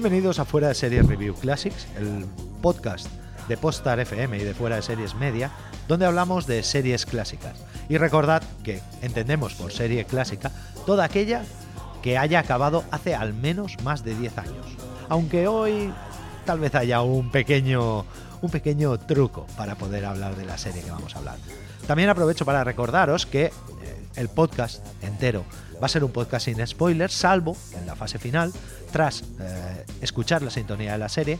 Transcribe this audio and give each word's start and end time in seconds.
Bienvenidos 0.00 0.38
a 0.38 0.44
Fuera 0.44 0.68
de 0.68 0.76
Series 0.76 1.08
Review 1.08 1.34
Classics, 1.34 1.88
el 1.96 2.24
podcast 2.62 3.08
de 3.48 3.56
Postar 3.56 3.98
FM 3.98 4.38
y 4.38 4.44
de 4.44 4.54
Fuera 4.54 4.76
de 4.76 4.82
Series 4.82 5.16
Media, 5.16 5.50
donde 5.88 6.06
hablamos 6.06 6.46
de 6.46 6.62
series 6.62 7.04
clásicas. 7.04 7.58
Y 7.88 7.98
recordad 7.98 8.44
que 8.62 8.80
entendemos 9.02 9.54
por 9.54 9.72
serie 9.72 10.04
clásica 10.04 10.52
toda 10.86 11.02
aquella 11.02 11.42
que 12.00 12.16
haya 12.16 12.38
acabado 12.38 12.84
hace 12.92 13.16
al 13.16 13.34
menos 13.34 13.74
más 13.82 14.04
de 14.04 14.14
10 14.14 14.38
años. 14.38 14.66
Aunque 15.08 15.48
hoy 15.48 15.92
tal 16.46 16.60
vez 16.60 16.76
haya 16.76 17.02
un 17.02 17.32
pequeño, 17.32 18.06
un 18.40 18.50
pequeño 18.52 18.96
truco 18.98 19.48
para 19.56 19.74
poder 19.74 20.04
hablar 20.04 20.36
de 20.36 20.44
la 20.44 20.58
serie 20.58 20.82
que 20.82 20.92
vamos 20.92 21.16
a 21.16 21.18
hablar. 21.18 21.38
También 21.88 22.08
aprovecho 22.08 22.44
para 22.44 22.62
recordaros 22.62 23.26
que 23.26 23.46
eh, 23.46 23.50
el 24.14 24.28
podcast 24.28 24.86
entero 25.02 25.44
va 25.82 25.86
a 25.86 25.88
ser 25.88 26.04
un 26.04 26.12
podcast 26.12 26.44
sin 26.44 26.64
spoilers, 26.64 27.14
salvo 27.14 27.56
en 27.76 27.86
la 27.86 27.96
fase 27.96 28.18
final, 28.18 28.52
tras 28.90 29.22
eh, 29.40 29.84
escuchar 30.00 30.42
la 30.42 30.50
sintonía 30.50 30.92
de 30.92 30.98
la 30.98 31.08
serie 31.08 31.38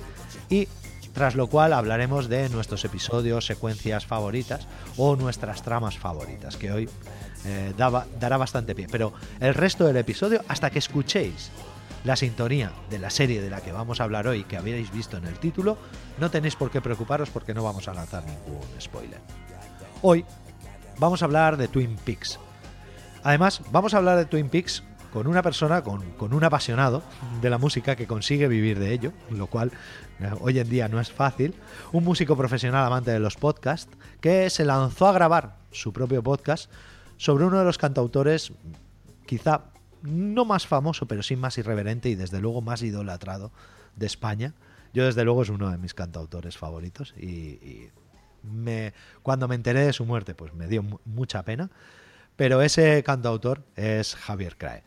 y 0.49 0.69
tras 1.15 1.35
lo 1.35 1.49
cual 1.49 1.73
hablaremos 1.73 2.29
de 2.29 2.49
nuestros 2.51 2.85
episodios, 2.85 3.47
secuencias 3.47 4.07
favoritas 4.07 4.67
o 4.97 5.17
nuestras 5.17 5.63
tramas 5.63 5.99
favoritas, 5.99 6.57
que 6.57 6.71
hoy 6.71 6.89
eh, 7.45 7.73
daba- 7.77 8.07
dará 8.21 8.37
bastante 8.37 8.75
pie. 8.75 8.87
Pero 8.91 9.13
el 9.41 9.55
resto 9.55 9.85
del 9.85 9.97
episodio, 9.97 10.43
hasta 10.49 10.71
que 10.71 10.79
escuchéis 10.79 11.51
la 12.05 12.15
sintonía 12.15 12.71
de 12.91 13.01
la 13.01 13.11
serie 13.11 13.41
de 13.41 13.51
la 13.51 13.61
que 13.61 13.73
vamos 13.73 14.01
a 14.01 14.05
hablar 14.05 14.29
hoy, 14.29 14.45
que 14.45 14.57
habéis 14.57 14.93
visto 14.93 15.17
en 15.17 15.27
el 15.27 15.39
título, 15.41 15.77
no 16.19 16.31
tenéis 16.31 16.55
por 16.55 16.71
qué 16.71 16.81
preocuparos 16.81 17.31
porque 17.31 17.55
no 17.55 17.65
vamos 17.65 17.89
a 17.89 17.95
lanzar 17.95 18.23
ningún 18.25 18.61
spoiler. 18.81 19.19
Hoy 20.03 20.25
vamos 20.99 21.23
a 21.23 21.25
hablar 21.25 21.57
de 21.57 21.67
Twin 21.67 21.97
Peaks. 22.05 22.39
Además, 23.25 23.63
vamos 23.73 23.95
a 23.95 23.97
hablar 23.97 24.17
de 24.19 24.27
Twin 24.27 24.49
Peaks 24.49 24.85
con 25.13 25.27
una 25.27 25.43
persona, 25.43 25.83
con, 25.83 26.03
con 26.13 26.33
un 26.35 26.45
apasionado 26.45 27.03
de 27.41 27.51
la 27.51 27.59
música 27.59 27.97
que 27.97 28.07
consigue 28.07 28.49
vivir 28.49 28.79
de 28.79 28.93
ello, 28.93 29.13
lo 29.31 29.47
cual 29.47 29.73
eh, 30.21 30.31
hoy 30.41 30.59
en 30.59 30.69
día 30.69 30.89
no 30.89 31.01
es 31.01 31.11
fácil. 31.11 31.55
Un 31.93 32.05
músico 32.05 32.37
profesional 32.37 32.87
amante 32.87 33.11
de 33.11 33.19
los 33.21 33.37
podcasts 33.37 33.97
que 34.21 34.51
se 34.51 34.65
lanzó 34.65 35.07
a 35.09 35.13
grabar 35.13 35.57
su 35.71 35.93
propio 35.93 36.23
podcast 36.23 36.71
sobre 37.17 37.45
uno 37.45 37.59
de 37.59 37.65
los 37.65 37.79
cantautores 37.79 38.53
quizá 39.27 39.65
no 40.03 40.45
más 40.45 40.67
famoso, 40.67 41.07
pero 41.07 41.23
sí 41.23 41.37
más 41.37 41.59
irreverente 41.59 42.09
y 42.09 42.15
desde 42.15 42.41
luego 42.41 42.61
más 42.63 42.83
idolatrado 42.83 43.51
de 43.97 44.07
España. 44.07 44.55
Yo 44.95 45.05
desde 45.05 45.25
luego 45.25 45.43
es 45.43 45.49
uno 45.49 45.71
de 45.71 45.79
mis 45.79 45.95
cantautores 45.95 46.57
favoritos 46.57 47.15
y, 47.17 47.89
me, 48.43 48.95
cuando 49.23 49.49
me 49.49 49.55
enteré 49.57 49.81
de 49.81 49.93
su 49.93 50.05
muerte 50.05 50.35
pues 50.35 50.55
me 50.55 50.69
dio 50.69 50.83
mu- 50.83 50.99
mucha 51.05 51.43
pena. 51.43 51.71
Pero 52.37 52.63
ese 52.63 53.03
cantautor 53.03 53.65
es 53.75 54.15
Javier 54.15 54.57
Crae. 54.57 54.85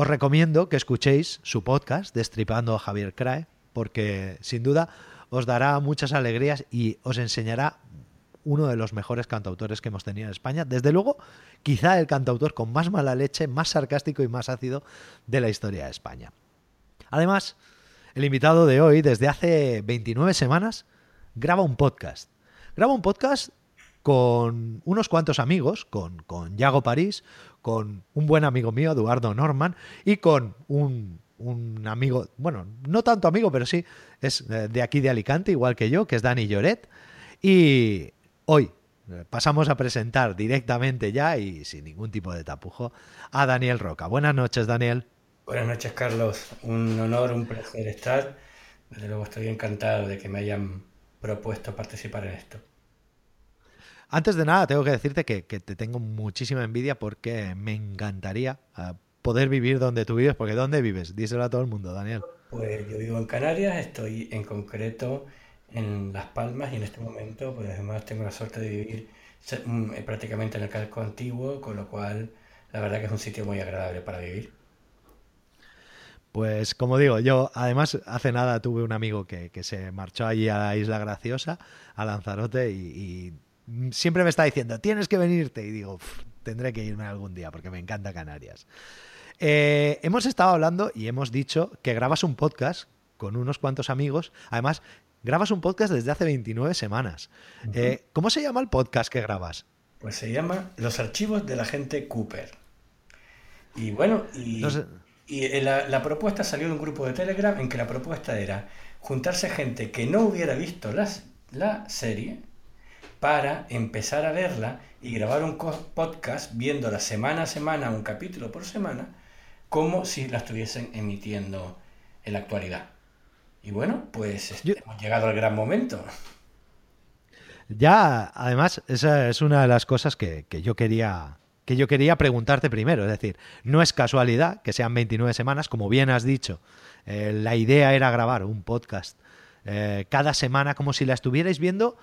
Os 0.00 0.06
recomiendo 0.06 0.68
que 0.68 0.76
escuchéis 0.76 1.40
su 1.42 1.64
podcast 1.64 2.14
Destripando 2.14 2.72
a 2.72 2.78
Javier 2.78 3.16
Crae 3.16 3.48
porque 3.72 4.38
sin 4.42 4.62
duda 4.62 4.90
os 5.28 5.44
dará 5.44 5.80
muchas 5.80 6.12
alegrías 6.12 6.64
y 6.70 6.98
os 7.02 7.18
enseñará 7.18 7.78
uno 8.44 8.68
de 8.68 8.76
los 8.76 8.92
mejores 8.92 9.26
cantautores 9.26 9.80
que 9.80 9.88
hemos 9.88 10.04
tenido 10.04 10.28
en 10.28 10.30
España. 10.30 10.64
Desde 10.64 10.92
luego, 10.92 11.16
quizá 11.64 11.98
el 11.98 12.06
cantautor 12.06 12.54
con 12.54 12.72
más 12.72 12.92
mala 12.92 13.16
leche, 13.16 13.48
más 13.48 13.70
sarcástico 13.70 14.22
y 14.22 14.28
más 14.28 14.48
ácido 14.48 14.84
de 15.26 15.40
la 15.40 15.48
historia 15.48 15.86
de 15.86 15.90
España. 15.90 16.32
Además, 17.10 17.56
el 18.14 18.24
invitado 18.24 18.66
de 18.66 18.80
hoy, 18.80 19.02
desde 19.02 19.26
hace 19.26 19.82
29 19.84 20.32
semanas, 20.32 20.86
graba 21.34 21.62
un 21.62 21.74
podcast. 21.74 22.30
Graba 22.76 22.92
un 22.92 23.02
podcast 23.02 23.48
con 24.04 24.80
unos 24.84 25.08
cuantos 25.08 25.40
amigos, 25.40 25.84
con, 25.84 26.22
con 26.22 26.56
Yago 26.56 26.82
París, 26.82 27.24
con 27.68 28.02
un 28.14 28.26
buen 28.26 28.44
amigo 28.44 28.72
mío, 28.72 28.92
Eduardo 28.92 29.34
Norman, 29.34 29.76
y 30.02 30.16
con 30.16 30.54
un, 30.68 31.20
un 31.36 31.86
amigo, 31.86 32.26
bueno, 32.38 32.64
no 32.88 33.02
tanto 33.02 33.28
amigo, 33.28 33.52
pero 33.52 33.66
sí, 33.66 33.84
es 34.22 34.40
eh, 34.48 34.68
de 34.68 34.80
aquí 34.80 35.00
de 35.00 35.10
Alicante, 35.10 35.52
igual 35.52 35.76
que 35.76 35.90
yo, 35.90 36.06
que 36.06 36.16
es 36.16 36.22
Dani 36.22 36.46
Lloret. 36.46 36.88
Y 37.42 38.14
hoy 38.46 38.70
eh, 39.10 39.26
pasamos 39.28 39.68
a 39.68 39.76
presentar 39.76 40.34
directamente 40.34 41.12
ya 41.12 41.36
y 41.36 41.66
sin 41.66 41.84
ningún 41.84 42.10
tipo 42.10 42.32
de 42.32 42.42
tapujo 42.42 42.90
a 43.32 43.44
Daniel 43.44 43.78
Roca. 43.78 44.06
Buenas 44.06 44.34
noches, 44.34 44.66
Daniel. 44.66 45.06
Buenas 45.44 45.66
noches, 45.66 45.92
Carlos. 45.92 46.48
Un 46.62 46.98
honor, 46.98 47.32
un 47.32 47.44
placer 47.44 47.86
estar. 47.86 48.38
Desde 48.88 49.08
luego 49.08 49.24
estoy 49.24 49.48
encantado 49.48 50.08
de 50.08 50.16
que 50.16 50.30
me 50.30 50.38
hayan 50.38 50.84
propuesto 51.20 51.76
participar 51.76 52.24
en 52.24 52.32
esto. 52.32 52.58
Antes 54.10 54.36
de 54.36 54.46
nada, 54.46 54.66
tengo 54.66 54.84
que 54.84 54.90
decirte 54.90 55.24
que, 55.24 55.44
que 55.44 55.60
te 55.60 55.76
tengo 55.76 55.98
muchísima 55.98 56.64
envidia 56.64 56.98
porque 56.98 57.54
me 57.54 57.74
encantaría 57.74 58.58
eh, 58.78 58.94
poder 59.20 59.50
vivir 59.50 59.78
donde 59.78 60.06
tú 60.06 60.14
vives, 60.14 60.34
porque 60.34 60.54
¿dónde 60.54 60.80
vives? 60.80 61.14
Díselo 61.14 61.44
a 61.44 61.50
todo 61.50 61.60
el 61.60 61.66
mundo, 61.66 61.92
Daniel. 61.92 62.22
Pues 62.48 62.88
yo 62.88 62.96
vivo 62.96 63.18
en 63.18 63.26
Canarias, 63.26 63.76
estoy 63.76 64.30
en 64.32 64.44
concreto 64.44 65.26
en 65.72 66.14
Las 66.14 66.24
Palmas 66.26 66.72
y 66.72 66.76
en 66.76 66.84
este 66.84 67.00
momento, 67.00 67.54
pues 67.54 67.68
además 67.68 68.06
tengo 68.06 68.24
la 68.24 68.30
suerte 68.30 68.60
de 68.60 68.70
vivir 68.70 69.08
mm, 69.66 69.92
eh, 69.92 70.02
prácticamente 70.02 70.56
en 70.56 70.64
el 70.64 70.70
casco 70.70 71.02
antiguo, 71.02 71.60
con 71.60 71.76
lo 71.76 71.88
cual 71.88 72.30
la 72.72 72.80
verdad 72.80 73.00
que 73.00 73.06
es 73.06 73.12
un 73.12 73.18
sitio 73.18 73.44
muy 73.44 73.60
agradable 73.60 74.00
para 74.00 74.20
vivir. 74.20 74.50
Pues 76.32 76.74
como 76.74 76.96
digo, 76.96 77.18
yo 77.20 77.50
además 77.54 77.98
hace 78.06 78.32
nada 78.32 78.60
tuve 78.62 78.82
un 78.82 78.92
amigo 78.92 79.26
que, 79.26 79.50
que 79.50 79.62
se 79.62 79.92
marchó 79.92 80.26
allí 80.26 80.48
a 80.48 80.56
la 80.56 80.76
Isla 80.76 80.98
Graciosa, 80.98 81.58
a 81.94 82.04
Lanzarote, 82.06 82.70
y, 82.70 82.76
y 82.76 83.32
siempre 83.90 84.24
me 84.24 84.30
está 84.30 84.44
diciendo, 84.44 84.80
tienes 84.80 85.08
que 85.08 85.18
venirte. 85.18 85.64
Y 85.64 85.70
digo, 85.70 85.94
"Uf, 85.94 86.22
tendré 86.42 86.72
que 86.72 86.84
irme 86.84 87.04
algún 87.04 87.34
día 87.34 87.50
porque 87.50 87.70
me 87.70 87.78
encanta 87.78 88.12
Canarias. 88.12 88.66
Eh, 89.38 90.00
hemos 90.02 90.26
estado 90.26 90.50
hablando 90.50 90.90
y 90.94 91.06
hemos 91.06 91.30
dicho 91.30 91.70
que 91.82 91.94
grabas 91.94 92.24
un 92.24 92.34
podcast 92.34 92.88
con 93.16 93.36
unos 93.36 93.58
cuantos 93.58 93.90
amigos. 93.90 94.32
Además, 94.50 94.82
grabas 95.22 95.50
un 95.50 95.60
podcast 95.60 95.92
desde 95.92 96.10
hace 96.10 96.24
29 96.24 96.74
semanas. 96.74 97.30
Eh, 97.74 98.04
¿Cómo 98.12 98.30
se 98.30 98.42
llama 98.42 98.60
el 98.60 98.68
podcast 98.68 99.12
que 99.12 99.20
grabas? 99.20 99.66
Pues 99.98 100.16
se 100.16 100.32
llama 100.32 100.70
Los 100.76 100.98
archivos 101.00 101.44
del 101.44 101.60
agente 101.60 102.08
Cooper. 102.08 102.50
Y 103.76 103.90
bueno, 103.90 104.24
y, 104.34 104.64
eh, 105.28 105.60
la, 105.62 105.88
la 105.88 106.02
propuesta 106.02 106.42
salió 106.42 106.66
de 106.68 106.72
un 106.72 106.80
grupo 106.80 107.06
de 107.06 107.12
Telegram 107.12 107.60
en 107.60 107.68
que 107.68 107.76
la 107.76 107.86
propuesta 107.86 108.38
era 108.38 108.68
juntarse 109.00 109.50
gente 109.50 109.90
que 109.90 110.06
no 110.06 110.22
hubiera 110.22 110.54
visto 110.54 110.92
las, 110.92 111.24
la 111.52 111.88
serie 111.88 112.40
para 113.20 113.66
empezar 113.68 114.24
a 114.26 114.32
verla 114.32 114.80
y 115.02 115.12
grabar 115.14 115.42
un 115.42 115.56
podcast 115.58 116.52
viéndola 116.54 117.00
semana 117.00 117.42
a 117.42 117.46
semana, 117.46 117.90
un 117.90 118.02
capítulo 118.02 118.50
por 118.52 118.64
semana, 118.64 119.08
como 119.68 120.04
si 120.04 120.28
la 120.28 120.38
estuviesen 120.38 120.90
emitiendo 120.94 121.78
en 122.24 122.32
la 122.34 122.38
actualidad. 122.40 122.90
Y 123.62 123.70
bueno, 123.70 124.04
pues 124.12 124.52
este, 124.52 124.68
Yo- 124.68 124.74
hemos 124.82 125.00
llegado 125.00 125.26
al 125.28 125.34
gran 125.36 125.54
momento. 125.54 126.02
Ya, 127.68 128.32
además, 128.34 128.82
esa 128.88 129.28
es 129.28 129.42
una 129.42 129.60
de 129.62 129.68
las 129.68 129.84
cosas 129.84 130.16
que, 130.16 130.46
que 130.48 130.62
yo 130.62 130.74
quería 130.74 131.36
que 131.66 131.76
yo 131.76 131.86
quería 131.86 132.16
preguntarte 132.16 132.70
primero. 132.70 133.04
Es 133.04 133.10
decir, 133.10 133.36
no 133.62 133.82
es 133.82 133.92
casualidad 133.92 134.62
que 134.62 134.72
sean 134.72 134.94
29 134.94 135.34
semanas, 135.34 135.68
como 135.68 135.90
bien 135.90 136.08
has 136.08 136.24
dicho. 136.24 136.60
eh, 137.04 137.32
la 137.34 137.56
idea 137.56 137.92
era 137.92 138.10
grabar 138.10 138.42
un 138.44 138.62
podcast 138.62 139.18
eh, 139.66 140.06
cada 140.08 140.32
semana 140.32 140.74
como 140.74 140.94
si 140.94 141.04
la 141.04 141.12
estuvierais 141.12 141.58
viendo 141.58 141.98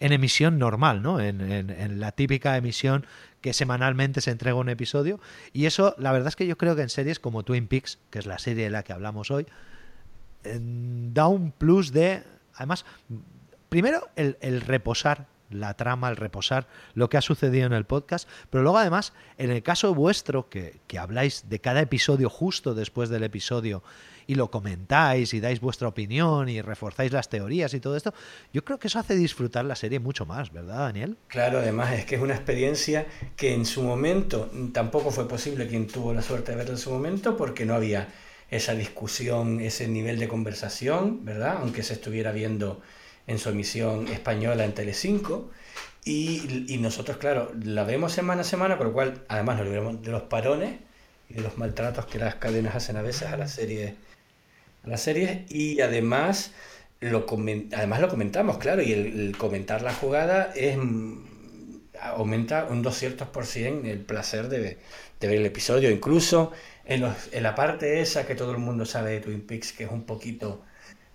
en 0.00 0.12
emisión 0.12 0.58
normal, 0.58 1.02
¿no? 1.02 1.20
En, 1.20 1.40
en- 1.40 2.00
la 2.00 2.12
típica 2.12 2.56
emisión 2.56 3.06
que 3.40 3.52
semanalmente 3.52 4.20
se 4.20 4.30
entrega 4.30 4.56
un 4.56 4.68
episodio. 4.68 5.20
Y 5.52 5.66
eso, 5.66 5.94
la 5.98 6.12
verdad 6.12 6.28
es 6.28 6.36
que 6.36 6.46
yo 6.46 6.56
creo 6.58 6.74
que 6.74 6.82
en 6.82 6.88
series 6.88 7.20
como 7.20 7.42
Twin 7.42 7.68
Peaks, 7.68 7.98
que 8.10 8.18
es 8.18 8.26
la 8.26 8.38
serie 8.38 8.64
de 8.64 8.70
la 8.70 8.82
que 8.82 8.92
hablamos 8.92 9.30
hoy, 9.30 9.46
eh, 10.44 10.58
da 10.60 11.28
un 11.28 11.52
plus 11.52 11.92
de, 11.92 12.22
además, 12.54 12.84
primero 13.68 14.08
el, 14.16 14.36
el 14.40 14.62
reposar 14.62 15.26
la 15.50 15.74
trama, 15.74 16.08
el 16.08 16.16
reposar 16.16 16.66
lo 16.94 17.10
que 17.10 17.16
ha 17.16 17.22
sucedido 17.22 17.66
en 17.66 17.72
el 17.72 17.84
podcast, 17.84 18.28
pero 18.50 18.62
luego 18.62 18.78
además, 18.78 19.12
en 19.36 19.50
el 19.50 19.62
caso 19.62 19.94
vuestro, 19.94 20.48
que, 20.48 20.80
que, 20.86 20.98
habláis 20.98 21.48
de 21.48 21.60
cada 21.60 21.80
episodio 21.80 22.30
justo 22.30 22.74
después 22.74 23.08
del 23.08 23.24
episodio 23.24 23.82
y 24.30 24.36
lo 24.36 24.48
comentáis 24.48 25.34
y 25.34 25.40
dais 25.40 25.60
vuestra 25.60 25.88
opinión 25.88 26.48
y 26.48 26.62
reforzáis 26.62 27.10
las 27.10 27.28
teorías 27.28 27.74
y 27.74 27.80
todo 27.80 27.96
esto, 27.96 28.14
yo 28.52 28.64
creo 28.64 28.78
que 28.78 28.86
eso 28.86 29.00
hace 29.00 29.16
disfrutar 29.16 29.64
la 29.64 29.74
serie 29.74 29.98
mucho 29.98 30.24
más, 30.24 30.52
¿verdad, 30.52 30.78
Daniel? 30.78 31.16
Claro, 31.26 31.58
además 31.58 31.94
es 31.94 32.04
que 32.04 32.14
es 32.14 32.20
una 32.22 32.34
experiencia 32.34 33.08
que 33.34 33.52
en 33.52 33.66
su 33.66 33.82
momento 33.82 34.48
tampoco 34.72 35.10
fue 35.10 35.26
posible 35.26 35.66
quien 35.66 35.88
tuvo 35.88 36.14
la 36.14 36.22
suerte 36.22 36.52
de 36.52 36.58
verla 36.58 36.74
en 36.74 36.78
su 36.78 36.92
momento 36.92 37.36
porque 37.36 37.66
no 37.66 37.74
había 37.74 38.06
esa 38.52 38.76
discusión, 38.76 39.58
ese 39.58 39.88
nivel 39.88 40.20
de 40.20 40.28
conversación, 40.28 41.24
¿verdad? 41.24 41.56
Aunque 41.58 41.82
se 41.82 41.94
estuviera 41.94 42.30
viendo 42.30 42.80
en 43.26 43.40
su 43.40 43.48
emisión 43.48 44.06
española 44.06 44.64
en 44.64 44.74
Telecinco. 44.74 45.50
Y, 46.04 46.66
y 46.72 46.78
nosotros, 46.78 47.16
claro, 47.16 47.50
la 47.64 47.82
vemos 47.82 48.12
semana 48.12 48.42
a 48.42 48.44
semana, 48.44 48.78
con 48.78 48.86
lo 48.86 48.92
cual 48.92 49.24
además 49.26 49.56
nos 49.56 49.66
libramos 49.66 50.02
de 50.02 50.12
los 50.12 50.22
parones 50.22 50.78
y 51.28 51.34
de 51.34 51.40
los 51.40 51.58
maltratos 51.58 52.06
que 52.06 52.20
las 52.20 52.36
cadenas 52.36 52.76
hacen 52.76 52.96
a 52.96 53.02
veces 53.02 53.28
a 53.28 53.36
las 53.36 53.50
series. 53.50 53.94
A 54.84 54.88
las 54.88 55.02
series 55.02 55.50
y 55.50 55.80
además 55.80 56.52
lo, 57.00 57.26
además 57.72 58.00
lo 58.00 58.08
comentamos, 58.08 58.58
claro, 58.58 58.82
y 58.82 58.92
el, 58.92 59.36
comentar 59.38 59.82
la 59.82 59.92
jugada 59.94 60.52
es 60.54 60.76
aumenta 62.00 62.64
un 62.64 62.82
200% 62.82 63.84
el 63.86 64.00
placer 64.00 64.48
de, 64.48 64.78
ver 65.20 65.32
el 65.32 65.46
episodio. 65.46 65.90
Incluso 65.90 66.52
en, 66.84 67.02
los, 67.02 67.14
en 67.32 67.42
la 67.42 67.54
parte 67.54 68.00
esa 68.00 68.26
que 68.26 68.34
todo 68.34 68.52
el 68.52 68.58
mundo 68.58 68.84
sabe 68.86 69.12
de 69.12 69.20
Twin 69.20 69.42
Peaks, 69.42 69.72
que 69.72 69.84
es 69.84 69.90
un 69.90 70.04
poquito 70.04 70.62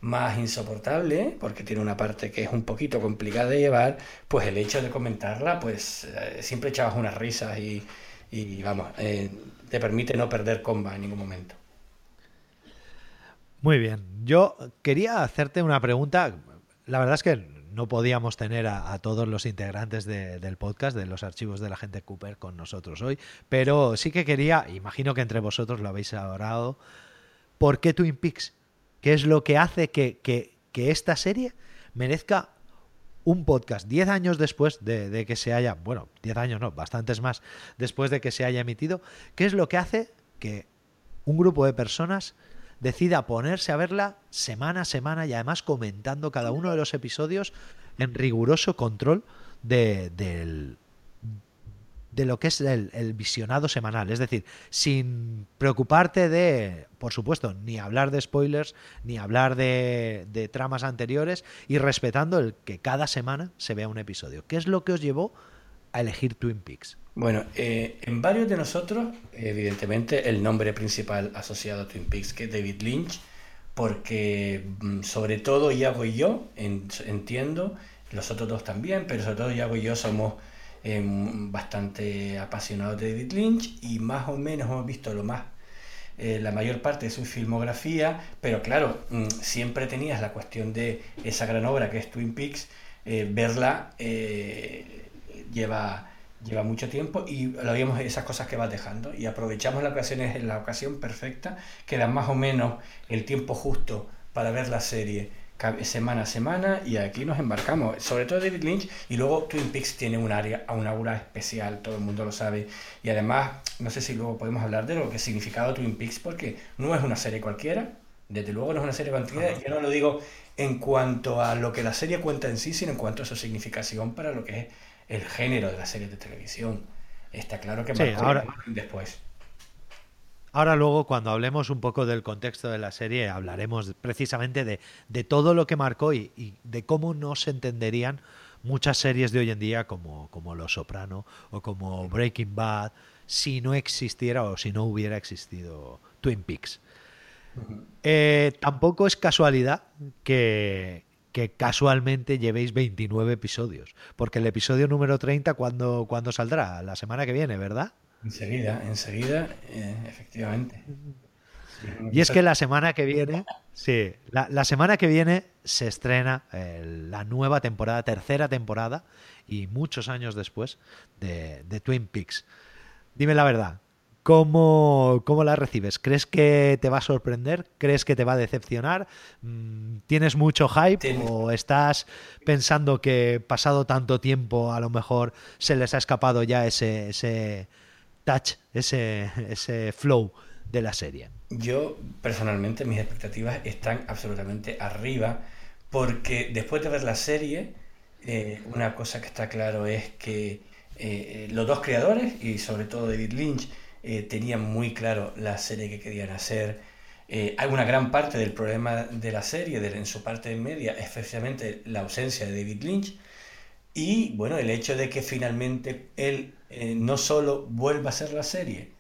más 0.02 0.38
insoportable, 0.38 1.36
porque 1.40 1.64
tiene 1.64 1.82
una 1.82 1.98
parte 1.98 2.32
que 2.32 2.44
es 2.44 2.52
un 2.52 2.64
poquito 2.64 3.02
complicada 3.02 3.50
de 3.50 3.60
llevar, 3.60 3.98
pues 4.28 4.48
el 4.48 4.58
hecho 4.58 4.82
de 4.82 4.90
comentarla, 4.90 5.60
pues 5.60 6.06
eh, 6.06 6.38
siempre 6.42 6.70
echabas 6.70 6.96
unas 6.96 7.16
risas 7.18 7.58
y, 7.58 7.84
y 8.32 8.62
vamos, 8.62 8.90
eh, 9.00 9.30
te 9.70 9.80
permite 9.80 10.16
no 10.16 10.30
perder 10.30 10.62
comba 10.62 10.96
en 10.96 11.02
ningún 11.02 11.20
momento. 11.20 11.56
Muy 13.66 13.80
bien, 13.80 14.06
yo 14.26 14.58
quería 14.84 15.24
hacerte 15.24 15.64
una 15.64 15.80
pregunta, 15.80 16.36
la 16.86 17.00
verdad 17.00 17.16
es 17.16 17.24
que 17.24 17.36
no 17.72 17.88
podíamos 17.88 18.38
tener 18.38 18.68
a, 18.68 18.96
todos 19.00 19.28
los 19.28 19.48
integrantes 19.48 20.06
de, 20.06 20.38
del 20.38 20.56
podcast, 20.56 20.96
de 20.96 21.08
los 21.08 21.24
archivos 21.24 21.60
de 21.60 21.70
la 21.70 21.76
gente 21.76 22.04
Cooper, 22.04 22.38
con 22.38 22.58
nosotros 22.58 23.02
hoy, 23.02 23.18
pero 23.50 23.98
sí 23.98 24.12
que 24.12 24.24
quería, 24.24 24.68
imagino 24.70 25.16
que 25.16 25.22
entre 25.22 25.40
vosotros 25.40 25.80
lo 25.80 25.90
habéis 25.90 26.14
hablado, 26.14 26.78
¿por 27.58 27.80
qué 27.80 27.96
Twin 27.96 28.18
Peaks? 28.18 28.54
¿Qué 29.02 29.14
es 29.14 29.26
lo 29.26 29.44
que 29.44 29.58
hace 29.58 29.90
que, 29.90 30.20
que, 30.20 30.60
que 30.72 30.92
esta 30.92 31.16
serie 31.16 31.56
merezca 31.96 32.50
un 33.24 33.46
podcast 33.46 33.88
10 33.88 34.10
años 34.10 34.38
después 34.38 34.86
de, 34.86 35.10
de, 35.10 35.26
que 35.26 35.36
se 35.36 35.54
haya, 35.54 35.74
bueno, 35.74 36.10
10 36.22 36.38
años 36.38 36.62
no, 36.62 36.70
bastantes 36.70 37.20
más 37.20 37.42
después 37.80 38.12
de 38.12 38.22
que 38.22 38.30
se 38.30 38.46
haya 38.46 38.60
emitido? 38.60 39.02
¿Qué 39.34 39.46
es 39.46 39.54
lo 39.54 39.68
que 39.68 39.78
hace 39.78 40.14
que 40.38 40.68
un 41.26 41.40
grupo 41.40 41.66
de 41.66 41.74
personas 41.74 42.36
decida 42.86 43.26
ponerse 43.26 43.72
a 43.72 43.78
verla 43.78 44.18
semana 44.30 44.82
a 44.82 44.86
semana 44.86 45.26
y 45.26 45.34
además 45.34 45.64
comentando 45.64 46.32
cada 46.32 46.52
uno 46.52 46.70
de 46.70 46.78
los 46.78 46.94
episodios 46.94 47.52
en 47.98 48.14
riguroso 48.14 48.76
control 48.76 49.24
de, 49.64 50.12
de 50.12 50.76
lo 52.26 52.40
que 52.40 52.50
es 52.50 52.62
el, 52.62 52.92
el, 52.94 53.14
visionado 53.14 53.70
semanal. 53.70 54.12
Es 54.12 54.20
decir, 54.20 54.46
sin 54.70 55.48
preocuparte 55.58 56.30
de, 56.30 56.86
por 57.00 57.12
supuesto, 57.12 57.56
ni 57.56 57.80
hablar 57.80 58.12
de 58.12 58.22
spoilers, 58.22 58.76
ni 59.04 59.18
hablar 59.18 59.56
de, 59.56 60.28
de, 60.32 60.48
tramas 60.48 60.84
anteriores 60.84 61.44
y 61.68 61.80
respetando 61.80 62.38
el 62.38 62.54
que 62.66 62.78
cada 62.78 63.08
semana 63.08 63.52
se 63.58 63.74
vea 63.74 63.88
un 63.88 63.98
episodio. 63.98 64.46
¿Qué 64.46 64.58
es 64.58 64.68
lo 64.68 64.84
que 64.84 64.94
os 64.94 65.02
llevó 65.02 65.34
a 65.92 66.02
elegir 66.02 66.36
Twin 66.36 66.60
Peaks? 66.60 67.00
Bueno, 67.16 67.46
eh, 67.56 67.98
en 68.02 68.22
varios 68.22 68.50
de 68.50 68.58
nosotros, 68.58 69.16
evidentemente, 69.34 70.30
el 70.30 70.44
nombre 70.44 70.74
principal 70.74 71.32
asociado 71.34 71.84
a 71.84 71.88
Twin 71.88 72.06
Peaks, 72.06 72.34
que 72.34 72.44
es 72.46 72.52
David 72.52 72.82
Lynch, 72.82 73.20
porque 73.74 74.66
mm, 74.82 75.02
sobre 75.04 75.40
todo 75.40 75.72
Iago 75.72 76.06
y 76.06 76.14
yo 76.14 76.48
en, 76.56 76.88
entiendo, 77.06 77.76
los 78.12 78.32
otros 78.32 78.50
dos 78.50 78.64
también, 78.64 79.06
pero 79.08 79.24
sobre 79.24 79.36
todo 79.38 79.52
Iago 79.52 79.76
y 79.76 79.82
yo 79.82 79.96
somos 79.96 80.36
eh, 80.84 81.02
bastante 81.04 82.38
apasionado 82.40 82.96
de 82.96 83.12
David 83.12 83.34
Lynch 83.34 83.78
y 83.82 84.00
más 84.00 84.30
o 84.30 84.38
menos 84.38 84.70
hemos 84.70 84.86
visto 84.86 85.14
lo 85.14 85.24
más 85.24 85.44
eh, 86.18 86.40
la 86.42 86.52
mayor 86.52 86.82
parte 86.82 87.08
de 87.08 87.12
su 87.12 87.26
filmografía, 87.26 88.22
pero 88.40 88.62
claro, 88.62 89.00
mmm, 89.10 89.28
siempre 89.28 89.86
tenías 89.88 90.22
la 90.22 90.32
cuestión 90.32 90.72
de 90.72 91.02
esa 91.26 91.46
gran 91.46 91.66
obra 91.66 91.90
que 91.90 91.98
es 91.98 92.10
Twin 92.10 92.34
Peaks, 92.34 92.70
eh, 93.04 93.28
verla 93.30 93.92
eh, 94.00 95.10
lleva, 95.52 96.10
lleva 96.46 96.64
mucho 96.64 96.90
tiempo 96.90 97.26
y 97.28 97.48
lo 97.48 97.70
habíamos 97.70 98.00
esas 98.00 98.24
cosas 98.24 98.48
que 98.48 98.56
vas 98.56 98.70
dejando. 98.70 99.14
Y 99.14 99.26
aprovechamos 99.26 99.84
la 99.84 99.90
ocasión, 99.90 100.22
es 100.22 100.44
la 100.44 100.60
ocasión 100.60 101.00
perfecta, 101.00 101.58
que 101.86 101.98
da 101.98 102.08
más 102.08 102.30
o 102.30 102.36
menos 102.36 102.76
el 103.10 103.26
tiempo 103.26 103.54
justo 103.54 104.08
para 104.34 104.52
ver 104.52 104.70
la 104.70 104.80
serie 104.80 105.32
semana 105.84 106.24
a 106.24 106.26
semana 106.26 106.82
y 106.86 106.98
aquí 106.98 107.24
nos 107.24 107.40
embarcamos, 107.40 108.04
sobre 108.04 108.26
todo 108.26 108.40
David 108.40 108.64
Lynch 108.64 108.90
y 109.08 109.16
luego 109.16 109.44
Twin 109.44 109.70
Peaks 109.70 109.96
tiene 109.96 110.18
un 110.18 110.32
área, 110.32 110.66
una 110.70 110.90
aura 110.90 111.16
especial, 111.16 111.80
todo 111.82 111.96
el 111.96 112.02
mundo 112.02 112.26
lo 112.26 112.32
sabe. 112.32 112.68
Y 113.04 113.10
además 113.10 113.52
no 113.80 113.90
sé 113.90 114.02
si 114.02 114.14
luego 114.14 114.38
podemos 114.38 114.62
hablar 114.64 114.86
de 114.86 114.96
lo 114.96 115.10
que 115.10 115.18
significado 115.18 115.74
Twin 115.74 115.96
Peaks 115.96 116.20
porque 116.20 116.58
no 116.78 116.94
es 116.94 117.02
una 117.04 117.16
serie 117.16 117.40
cualquiera, 117.40 117.94
desde 118.28 118.52
luego 118.52 118.74
no 118.74 118.80
es 118.80 118.84
una 118.84 118.94
serie 118.94 119.12
cualquiera, 119.12 119.58
yo 119.58 119.74
no 119.74 119.80
lo 119.80 119.90
digo 119.90 120.20
en 120.58 120.78
cuanto 120.78 121.42
a 121.42 121.56
lo 121.56 121.72
que 121.72 121.84
la 121.84 121.94
serie 121.94 122.20
cuenta 122.20 122.50
en 122.50 122.58
sí, 122.58 122.74
sino 122.74 122.92
en 122.92 122.98
cuanto 122.98 123.24
a 123.24 123.26
su 123.26 123.36
significación 123.36 124.14
para 124.14 124.32
lo 124.32 124.44
que 124.44 124.60
es 124.60 124.68
el 125.08 125.22
género 125.22 125.72
de 125.72 125.78
la 125.78 125.86
serie 125.86 126.08
de 126.08 126.18
televisión. 126.18 126.84
Está 127.32 127.60
claro 127.60 127.86
que 127.86 127.96
sí, 127.96 128.04
ahora 128.18 128.46
después. 128.66 129.20
Ahora 130.52 130.78
luego, 130.78 131.06
cuando 131.06 131.32
hablemos 131.32 131.70
un 131.70 131.82
poco 131.82 132.06
del 132.06 132.24
contexto 132.24 132.70
de 132.70 132.78
la 132.78 132.92
serie, 132.92 133.28
hablaremos 133.28 133.94
precisamente 134.00 134.64
de, 134.64 134.80
de 135.10 135.24
todo 135.26 135.54
lo 135.54 135.68
que 135.68 135.76
marcó 135.76 136.14
y, 136.14 136.32
y, 136.38 136.54
de 136.64 136.86
cómo 136.86 137.14
no 137.14 137.36
se 137.36 137.52
entenderían 137.52 138.22
muchas 138.64 138.98
series 138.98 139.32
de 139.34 139.40
hoy 139.40 139.52
en 139.52 139.60
día 139.60 139.86
como, 139.86 140.30
como 140.32 140.56
Los 140.56 140.74
Soprano 140.74 141.26
o 141.52 141.62
como 141.62 142.08
Breaking 142.08 142.56
Bad 142.56 142.94
si 143.26 143.62
no 143.62 143.74
existiera 143.74 144.44
o 144.44 144.58
si 144.58 144.72
no 144.72 144.86
hubiera 144.86 145.18
existido 145.18 146.00
Twin 146.22 146.44
Peaks. 146.44 146.80
Eh, 148.04 148.54
tampoco 148.60 149.08
es 149.08 149.16
casualidad 149.16 149.84
que, 150.24 151.05
que 151.36 151.52
casualmente 151.52 152.40
llevéis 152.40 152.74
29 152.74 153.34
episodios, 153.34 153.94
porque 154.16 154.40
el 154.40 154.48
episodio 154.48 154.88
número 154.88 155.20
30, 155.20 155.54
¿cuándo, 155.56 156.06
¿cuándo 156.08 156.32
saldrá? 156.32 156.82
La 156.82 156.96
semana 156.96 157.26
que 157.26 157.34
viene, 157.34 157.58
¿verdad? 157.58 157.92
Enseguida, 158.24 158.82
enseguida, 158.86 159.50
eh, 159.68 159.98
efectivamente. 160.08 160.82
Sí, 161.82 161.88
y 162.14 162.22
es 162.22 162.32
que 162.32 162.42
la 162.42 162.56
semana 162.56 162.94
que 162.94 163.04
viene, 163.04 163.44
sí, 163.74 164.14
la, 164.30 164.48
la 164.50 164.64
semana 164.64 164.96
que 164.96 165.08
viene 165.08 165.44
se 165.66 165.90
estrena 165.90 166.46
eh, 166.54 166.82
la 167.10 167.26
nueva 167.26 167.60
temporada, 167.60 168.02
tercera 168.04 168.48
temporada, 168.48 169.04
y 169.46 169.68
muchos 169.68 170.08
años 170.08 170.36
después 170.36 170.78
de, 171.20 171.64
de 171.64 171.82
Twin 171.82 172.08
Peaks. 172.08 172.46
Dime 173.16 173.36
la 173.36 173.44
verdad, 173.44 173.82
¿Cómo, 174.26 175.22
¿Cómo, 175.24 175.44
la 175.44 175.56
recibes? 175.56 176.00
¿Crees 176.00 176.26
que 176.26 176.80
te 176.82 176.90
va 176.90 176.98
a 176.98 177.02
sorprender? 177.02 177.70
¿Crees 177.78 178.06
que 178.06 178.16
te 178.16 178.24
va 178.24 178.34
a 178.34 178.38
decepcionar? 178.38 179.06
Mm, 179.44 179.98
¿Tienes 180.08 180.36
mucho 180.36 180.68
hype 180.68 180.98
sí. 181.00 181.16
o 181.30 181.52
estás 181.52 182.08
pensando 182.44 183.02
que 183.02 183.40
pasado 183.40 183.86
tanto 183.86 184.20
tiempo 184.20 184.74
a 184.74 184.80
lo 184.80 184.90
mejor 184.90 185.32
se 185.60 185.76
les 185.76 185.94
ha 185.94 186.00
escapado 186.00 186.42
ya 186.42 186.66
ese, 186.66 187.10
ese 187.10 187.68
touch, 188.24 188.54
ese, 188.74 189.30
ese 189.48 189.92
flow 189.92 190.34
de 190.72 190.82
la 190.82 190.94
serie? 190.94 191.30
Yo 191.52 191.96
personalmente 192.24 192.84
mis 192.84 192.98
expectativas 192.98 193.60
están 193.64 194.06
absolutamente 194.08 194.78
arriba 194.80 195.42
porque 195.92 196.50
después 196.52 196.82
de 196.82 196.90
ver 196.90 197.04
la 197.04 197.16
serie 197.16 197.76
eh, 198.26 198.60
una 198.74 198.96
cosa 198.96 199.22
que 199.22 199.28
está 199.28 199.50
claro 199.50 199.86
es 199.86 200.10
que 200.18 200.62
eh, 200.98 201.48
los 201.52 201.68
dos 201.68 201.82
creadores 201.82 202.44
y 202.44 202.58
sobre 202.58 202.86
todo 202.86 203.08
David 203.08 203.34
Lynch 203.34 203.70
eh, 204.06 204.22
tenían 204.24 204.62
muy 204.62 204.94
claro 204.94 205.34
la 205.36 205.58
serie 205.58 205.90
que 205.90 206.00
querían 206.00 206.30
hacer. 206.30 206.80
Eh, 207.28 207.56
hay 207.58 207.70
una 207.70 207.86
gran 207.86 208.12
parte 208.12 208.38
del 208.38 208.54
problema 208.54 209.04
de 209.04 209.32
la 209.32 209.42
serie, 209.42 209.78
en 209.78 210.06
su 210.06 210.24
parte 210.24 210.56
media, 210.56 210.94
especialmente 210.94 211.82
la 211.86 212.02
ausencia 212.02 212.46
de 212.46 212.52
David 212.52 212.84
Lynch. 212.84 213.18
Y 213.94 214.36
bueno, 214.36 214.58
el 214.58 214.70
hecho 214.70 214.96
de 214.96 215.10
que 215.10 215.22
finalmente 215.22 216.10
él 216.18 216.54
eh, 216.70 216.94
no 216.96 217.18
solo 217.18 217.66
vuelva 217.68 218.10
a 218.10 218.14
hacer 218.14 218.34
la 218.34 218.44
serie, 218.44 218.92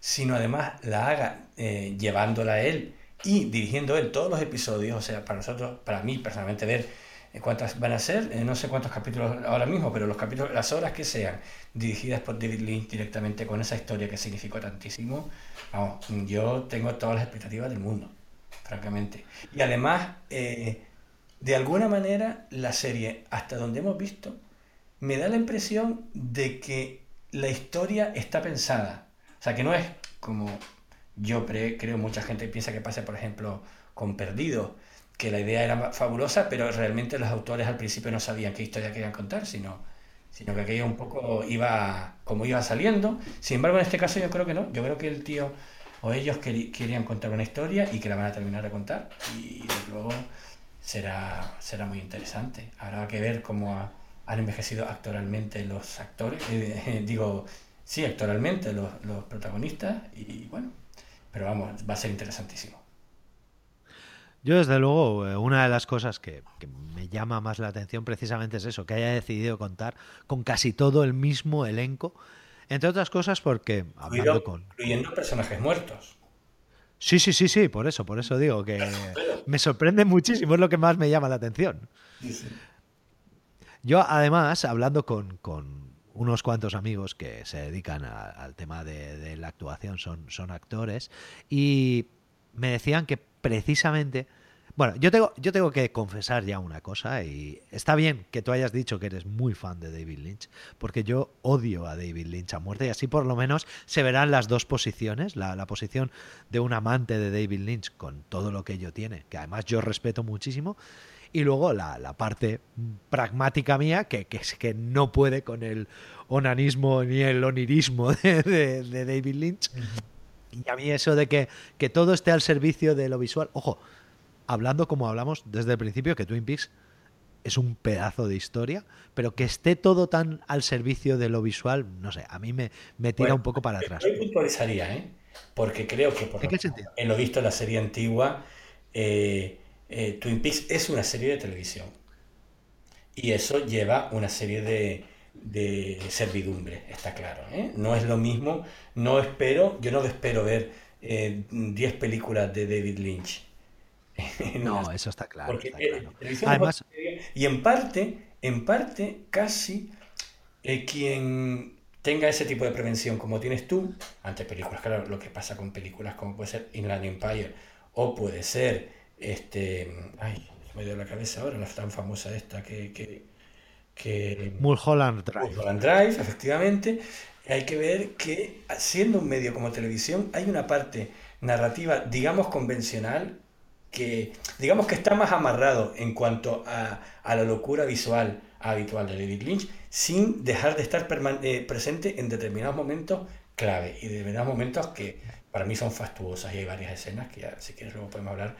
sino 0.00 0.34
además 0.34 0.72
la 0.84 1.08
haga 1.08 1.44
llevándola 1.56 2.54
a 2.54 2.62
él 2.62 2.94
y 3.24 3.46
dirigiendo 3.46 3.96
él 3.96 4.12
todos 4.12 4.30
los 4.30 4.40
episodios. 4.40 4.96
O 4.96 5.02
sea, 5.02 5.24
para 5.24 5.38
nosotros, 5.38 5.78
para 5.84 6.02
mí 6.02 6.18
personalmente, 6.18 6.66
ver 6.66 6.86
cuántas 7.40 7.78
van 7.78 7.92
a 7.92 7.98
ser, 7.98 8.30
eh, 8.32 8.44
no 8.44 8.54
sé 8.54 8.68
cuántos 8.68 8.92
capítulos 8.92 9.44
ahora 9.44 9.66
mismo, 9.66 9.92
pero 9.92 10.06
los 10.06 10.16
capítulos, 10.16 10.52
las 10.52 10.72
horas 10.72 10.92
que 10.92 11.04
sean 11.04 11.40
dirigidas 11.74 12.20
por 12.20 12.38
David 12.38 12.60
Lynch 12.60 12.88
directamente 12.88 13.46
con 13.46 13.60
esa 13.60 13.76
historia 13.76 14.08
que 14.08 14.16
significó 14.16 14.60
tantísimo, 14.60 15.28
vamos, 15.72 16.06
yo 16.26 16.64
tengo 16.64 16.94
todas 16.96 17.16
las 17.16 17.24
expectativas 17.24 17.70
del 17.70 17.80
mundo. 17.80 18.10
francamente. 18.64 19.24
Y 19.54 19.62
además, 19.62 20.16
eh, 20.30 20.82
de 21.40 21.56
alguna 21.56 21.88
manera, 21.88 22.46
la 22.50 22.72
serie, 22.72 23.24
hasta 23.30 23.56
donde 23.56 23.80
hemos 23.80 23.96
visto, 23.96 24.36
me 25.00 25.16
da 25.16 25.28
la 25.28 25.36
impresión 25.36 26.06
de 26.14 26.60
que 26.60 27.02
la 27.32 27.48
historia 27.48 28.12
está 28.14 28.42
pensada. 28.42 29.06
O 29.40 29.42
sea, 29.42 29.54
que 29.54 29.64
no 29.64 29.72
es 29.74 29.86
como 30.20 30.50
yo 31.20 31.46
creo 31.46 31.98
mucha 31.98 32.22
gente 32.22 32.48
piensa 32.48 32.72
que 32.72 32.80
pasa, 32.80 33.04
por 33.04 33.14
ejemplo, 33.14 33.62
con 33.94 34.16
Perdido, 34.16 34.76
que 35.18 35.30
la 35.32 35.40
idea 35.40 35.64
era 35.64 35.92
fabulosa, 35.92 36.48
pero 36.48 36.70
realmente 36.72 37.18
los 37.18 37.28
autores 37.28 37.66
al 37.66 37.76
principio 37.76 38.10
no 38.12 38.20
sabían 38.20 38.54
qué 38.54 38.62
historia 38.62 38.92
querían 38.92 39.12
contar, 39.12 39.46
sino, 39.46 39.78
sino 40.30 40.54
que 40.54 40.62
aquello 40.62 40.86
un 40.86 40.96
poco 40.96 41.44
iba 41.44 42.14
como 42.24 42.46
iba 42.46 42.62
saliendo. 42.62 43.18
Sin 43.40 43.56
embargo, 43.56 43.78
en 43.78 43.84
este 43.84 43.98
caso 43.98 44.20
yo 44.20 44.30
creo 44.30 44.46
que 44.46 44.54
no. 44.54 44.72
Yo 44.72 44.82
creo 44.84 44.96
que 44.96 45.08
el 45.08 45.24
tío 45.24 45.52
o 46.02 46.12
ellos 46.12 46.38
querían 46.38 47.04
contar 47.04 47.32
una 47.32 47.42
historia 47.42 47.88
y 47.92 47.98
que 48.00 48.08
la 48.08 48.16
van 48.16 48.26
a 48.26 48.32
terminar 48.32 48.62
de 48.62 48.70
contar. 48.70 49.10
Y 49.36 49.64
luego 49.90 50.10
será, 50.80 51.56
será 51.58 51.86
muy 51.86 51.98
interesante. 51.98 52.70
Habrá 52.78 53.08
que 53.08 53.20
ver 53.20 53.42
cómo 53.42 53.90
han 54.26 54.38
envejecido 54.38 54.84
actoralmente 54.88 55.64
los 55.64 55.98
actores. 56.00 56.42
Eh, 56.50 57.02
digo, 57.04 57.44
sí, 57.84 58.04
actoralmente 58.04 58.72
los, 58.72 58.88
los 59.04 59.24
protagonistas. 59.24 59.96
Y 60.14 60.44
bueno, 60.44 60.70
pero 61.32 61.46
vamos, 61.46 61.84
va 61.88 61.94
a 61.94 61.96
ser 61.96 62.12
interesantísimo. 62.12 62.77
Yo, 64.44 64.56
desde 64.56 64.78
luego, 64.78 65.26
eh, 65.26 65.36
una 65.36 65.64
de 65.64 65.68
las 65.68 65.86
cosas 65.86 66.20
que, 66.20 66.42
me 66.94 67.08
llama 67.08 67.40
más 67.40 67.58
la 67.58 67.68
atención 67.68 68.04
precisamente 68.04 68.56
es 68.58 68.64
eso, 68.64 68.86
que 68.86 68.94
haya 68.94 69.12
decidido 69.12 69.58
contar 69.58 69.94
con 70.26 70.42
casi 70.42 70.72
todo 70.72 71.04
el 71.04 71.12
mismo 71.12 71.66
elenco, 71.66 72.14
entre 72.68 72.88
otras 72.88 73.10
cosas 73.10 73.40
porque, 73.40 73.84
hablando 73.96 74.44
con... 74.44 74.62
Incluyendo 74.62 75.14
personajes 75.14 75.60
muertos. 75.60 76.18
Sí, 76.98 77.18
sí, 77.18 77.32
sí, 77.32 77.48
sí, 77.48 77.68
por 77.68 77.86
eso, 77.86 78.04
por 78.04 78.18
eso 78.18 78.38
digo 78.38 78.64
que 78.64 78.84
me 79.46 79.58
sorprende 79.58 80.04
muchísimo, 80.04 80.54
es 80.54 80.60
lo 80.60 80.68
que 80.68 80.76
más 80.76 80.98
me 80.98 81.08
llama 81.08 81.28
la 81.28 81.36
atención. 81.36 81.88
Yo, 83.82 84.04
además, 84.06 84.64
hablando 84.64 85.06
con, 85.06 85.38
unos 86.14 86.42
cuantos 86.42 86.74
amigos 86.74 87.14
que 87.14 87.44
se 87.44 87.58
dedican 87.58 88.04
al 88.04 88.54
tema 88.56 88.82
de, 88.82 89.16
de, 89.16 89.36
la 89.36 89.48
actuación, 89.48 89.98
son, 89.98 90.26
son 90.28 90.50
actores, 90.50 91.10
y 91.48 92.06
me 92.52 92.70
decían 92.70 93.06
que 93.06 93.27
precisamente... 93.40 94.26
Bueno, 94.76 94.94
yo 94.94 95.10
tengo, 95.10 95.32
yo 95.36 95.50
tengo 95.50 95.72
que 95.72 95.90
confesar 95.90 96.44
ya 96.44 96.60
una 96.60 96.80
cosa 96.80 97.24
y 97.24 97.60
está 97.72 97.96
bien 97.96 98.26
que 98.30 98.42
tú 98.42 98.52
hayas 98.52 98.70
dicho 98.70 99.00
que 99.00 99.06
eres 99.06 99.26
muy 99.26 99.54
fan 99.54 99.80
de 99.80 99.90
David 99.90 100.18
Lynch, 100.18 100.48
porque 100.78 101.02
yo 101.02 101.32
odio 101.42 101.86
a 101.86 101.96
David 101.96 102.26
Lynch 102.26 102.54
a 102.54 102.60
muerte 102.60 102.86
y 102.86 102.90
así 102.90 103.08
por 103.08 103.26
lo 103.26 103.34
menos 103.34 103.66
se 103.86 104.04
verán 104.04 104.30
las 104.30 104.46
dos 104.46 104.66
posiciones, 104.66 105.34
la, 105.34 105.66
posición 105.66 106.12
de 106.50 106.60
un 106.60 106.72
amante 106.72 107.18
de 107.18 107.32
David 107.32 107.58
Lynch 107.58 107.96
con 107.96 108.22
todo 108.28 108.52
lo 108.52 108.62
que 108.62 108.74
ello 108.74 108.92
tiene, 108.92 109.24
que 109.28 109.38
además 109.38 109.64
yo 109.64 109.80
respeto 109.80 110.22
muchísimo, 110.22 110.76
y 111.32 111.42
luego 111.42 111.72
la, 111.72 112.14
parte 112.16 112.60
pragmática 113.10 113.78
mía 113.78 114.04
que, 114.04 114.26
que, 114.26 114.40
que 114.58 114.74
no 114.74 115.10
puede 115.10 115.42
con 115.42 115.64
el 115.64 115.88
onanismo 116.28 117.02
ni 117.04 117.20
el 117.20 117.42
onirismo 117.42 118.12
de, 118.22 119.04
David 119.04 119.34
Lynch. 119.34 119.70
Y 120.50 120.68
a 120.68 120.76
mí 120.76 120.90
eso 120.90 121.14
de 121.14 121.26
que, 121.26 121.48
que 121.76 121.88
todo 121.88 122.14
esté 122.14 122.30
al 122.30 122.40
servicio 122.40 122.94
de 122.94 123.08
lo 123.08 123.18
visual, 123.18 123.50
ojo, 123.52 123.78
hablando 124.46 124.88
como 124.88 125.08
hablamos 125.08 125.42
desde 125.46 125.72
el 125.72 125.78
principio, 125.78 126.16
que 126.16 126.26
Twin 126.26 126.44
Peaks 126.44 126.70
es 127.44 127.58
un 127.58 127.76
pedazo 127.76 128.28
de 128.28 128.36
historia, 128.36 128.84
pero 129.14 129.34
que 129.34 129.44
esté 129.44 129.76
todo 129.76 130.08
tan 130.08 130.40
al 130.46 130.62
servicio 130.62 131.18
de 131.18 131.28
lo 131.28 131.42
visual, 131.42 131.86
no 132.00 132.12
sé, 132.12 132.24
a 132.28 132.38
mí 132.38 132.52
me, 132.52 132.70
me 132.98 133.12
tira 133.12 133.34
un 133.34 133.42
poco 133.42 133.62
para 133.62 133.78
atrás. 133.78 134.02
Yo 134.04 134.18
puntualizaría, 134.18 134.94
¿eh? 134.94 135.10
porque 135.54 135.86
creo 135.86 136.14
que 136.14 136.26
por 136.26 136.40
¿En, 136.96 137.08
lo 137.08 137.16
visto 137.16 137.38
en 137.40 137.44
la 137.44 137.50
serie 137.50 137.78
antigua, 137.78 138.44
eh, 138.92 139.58
eh, 139.88 140.18
Twin 140.20 140.40
Peaks 140.40 140.70
es 140.70 140.90
una 140.90 141.02
serie 141.02 141.30
de 141.30 141.36
televisión. 141.38 141.86
Y 143.14 143.32
eso 143.32 143.64
lleva 143.64 144.10
una 144.12 144.28
serie 144.28 144.62
de, 144.62 145.04
de 145.42 146.00
servidumbre, 146.08 146.84
está 146.88 147.14
claro. 147.14 147.42
¿eh? 147.52 147.72
No 147.76 147.94
es 147.94 148.04
lo 148.04 148.16
mismo, 148.16 148.64
no 148.94 149.20
espero, 149.20 149.78
yo 149.80 149.90
no 149.90 150.04
espero 150.04 150.44
ver 150.44 150.72
10 151.00 151.44
eh, 151.50 151.96
películas 151.98 152.52
de 152.52 152.66
David 152.66 152.98
Lynch. 152.98 153.44
no, 154.60 154.90
eso 154.90 155.10
está 155.10 155.26
claro. 155.26 155.58
Además, 156.46 156.84
y 157.34 157.44
en 157.46 157.62
parte, 157.62 158.18
en 158.42 158.64
parte, 158.64 159.20
casi 159.30 159.90
eh, 160.62 160.84
quien 160.84 161.76
tenga 162.02 162.28
ese 162.28 162.44
tipo 162.44 162.64
de 162.64 162.72
prevención 162.72 163.18
como 163.18 163.38
tienes 163.38 163.68
tú, 163.68 163.94
ante 164.22 164.44
películas, 164.44 164.80
claro, 164.80 165.06
lo 165.06 165.18
que 165.18 165.30
pasa 165.30 165.56
con 165.56 165.72
películas 165.72 166.14
como 166.14 166.36
puede 166.36 166.50
ser 166.50 166.68
Inland 166.72 167.04
Empire, 167.04 167.54
o 167.92 168.14
puede 168.14 168.42
ser, 168.42 168.90
este, 169.18 169.92
ay, 170.18 170.48
me 170.74 170.84
dio 170.84 170.96
la 170.96 171.06
cabeza 171.06 171.42
ahora, 171.42 171.58
la 171.58 171.66
tan 171.66 171.90
famosa 171.90 172.34
esta 172.34 172.62
que, 172.62 172.92
que 172.92 173.27
que 174.00 174.52
Mulholland 174.60 175.24
Drive. 175.24 175.50
Mulholland 175.50 175.80
Drive, 175.80 176.20
efectivamente. 176.20 177.00
Hay 177.48 177.64
que 177.64 177.76
ver 177.76 178.10
que 178.10 178.62
siendo 178.78 179.18
un 179.18 179.28
medio 179.28 179.52
como 179.52 179.72
televisión 179.72 180.30
hay 180.32 180.44
una 180.44 180.66
parte 180.66 181.10
narrativa, 181.40 182.00
digamos, 182.00 182.48
convencional, 182.48 183.38
que 183.90 184.32
digamos 184.58 184.86
que 184.86 184.94
está 184.94 185.14
más 185.14 185.32
amarrado 185.32 185.94
en 185.96 186.14
cuanto 186.14 186.62
a, 186.66 187.00
la 187.24 187.44
locura 187.44 187.84
visual 187.84 188.40
habitual 188.60 189.06
de 189.06 189.14
David 189.14 189.42
Lynch, 189.42 189.68
sin 189.88 190.44
dejar 190.44 190.76
de 190.76 190.82
estar 190.82 191.08
eh, 191.42 191.64
presente 191.66 192.20
en 192.20 192.28
determinados 192.28 192.76
momentos 192.76 193.26
clave 193.54 193.98
y 194.00 194.08
determinados 194.08 194.48
momentos 194.48 194.88
que 194.88 195.20
para 195.50 195.64
mí 195.64 195.74
son 195.74 195.90
fastuosas 195.90 196.54
y 196.54 196.58
hay 196.58 196.64
varias 196.64 196.92
escenas 196.92 197.28
que 197.32 197.40
ya, 197.40 197.56
si 197.58 197.72
quieres 197.72 197.94
luego 197.94 198.10
podemos 198.10 198.32
hablar 198.32 198.56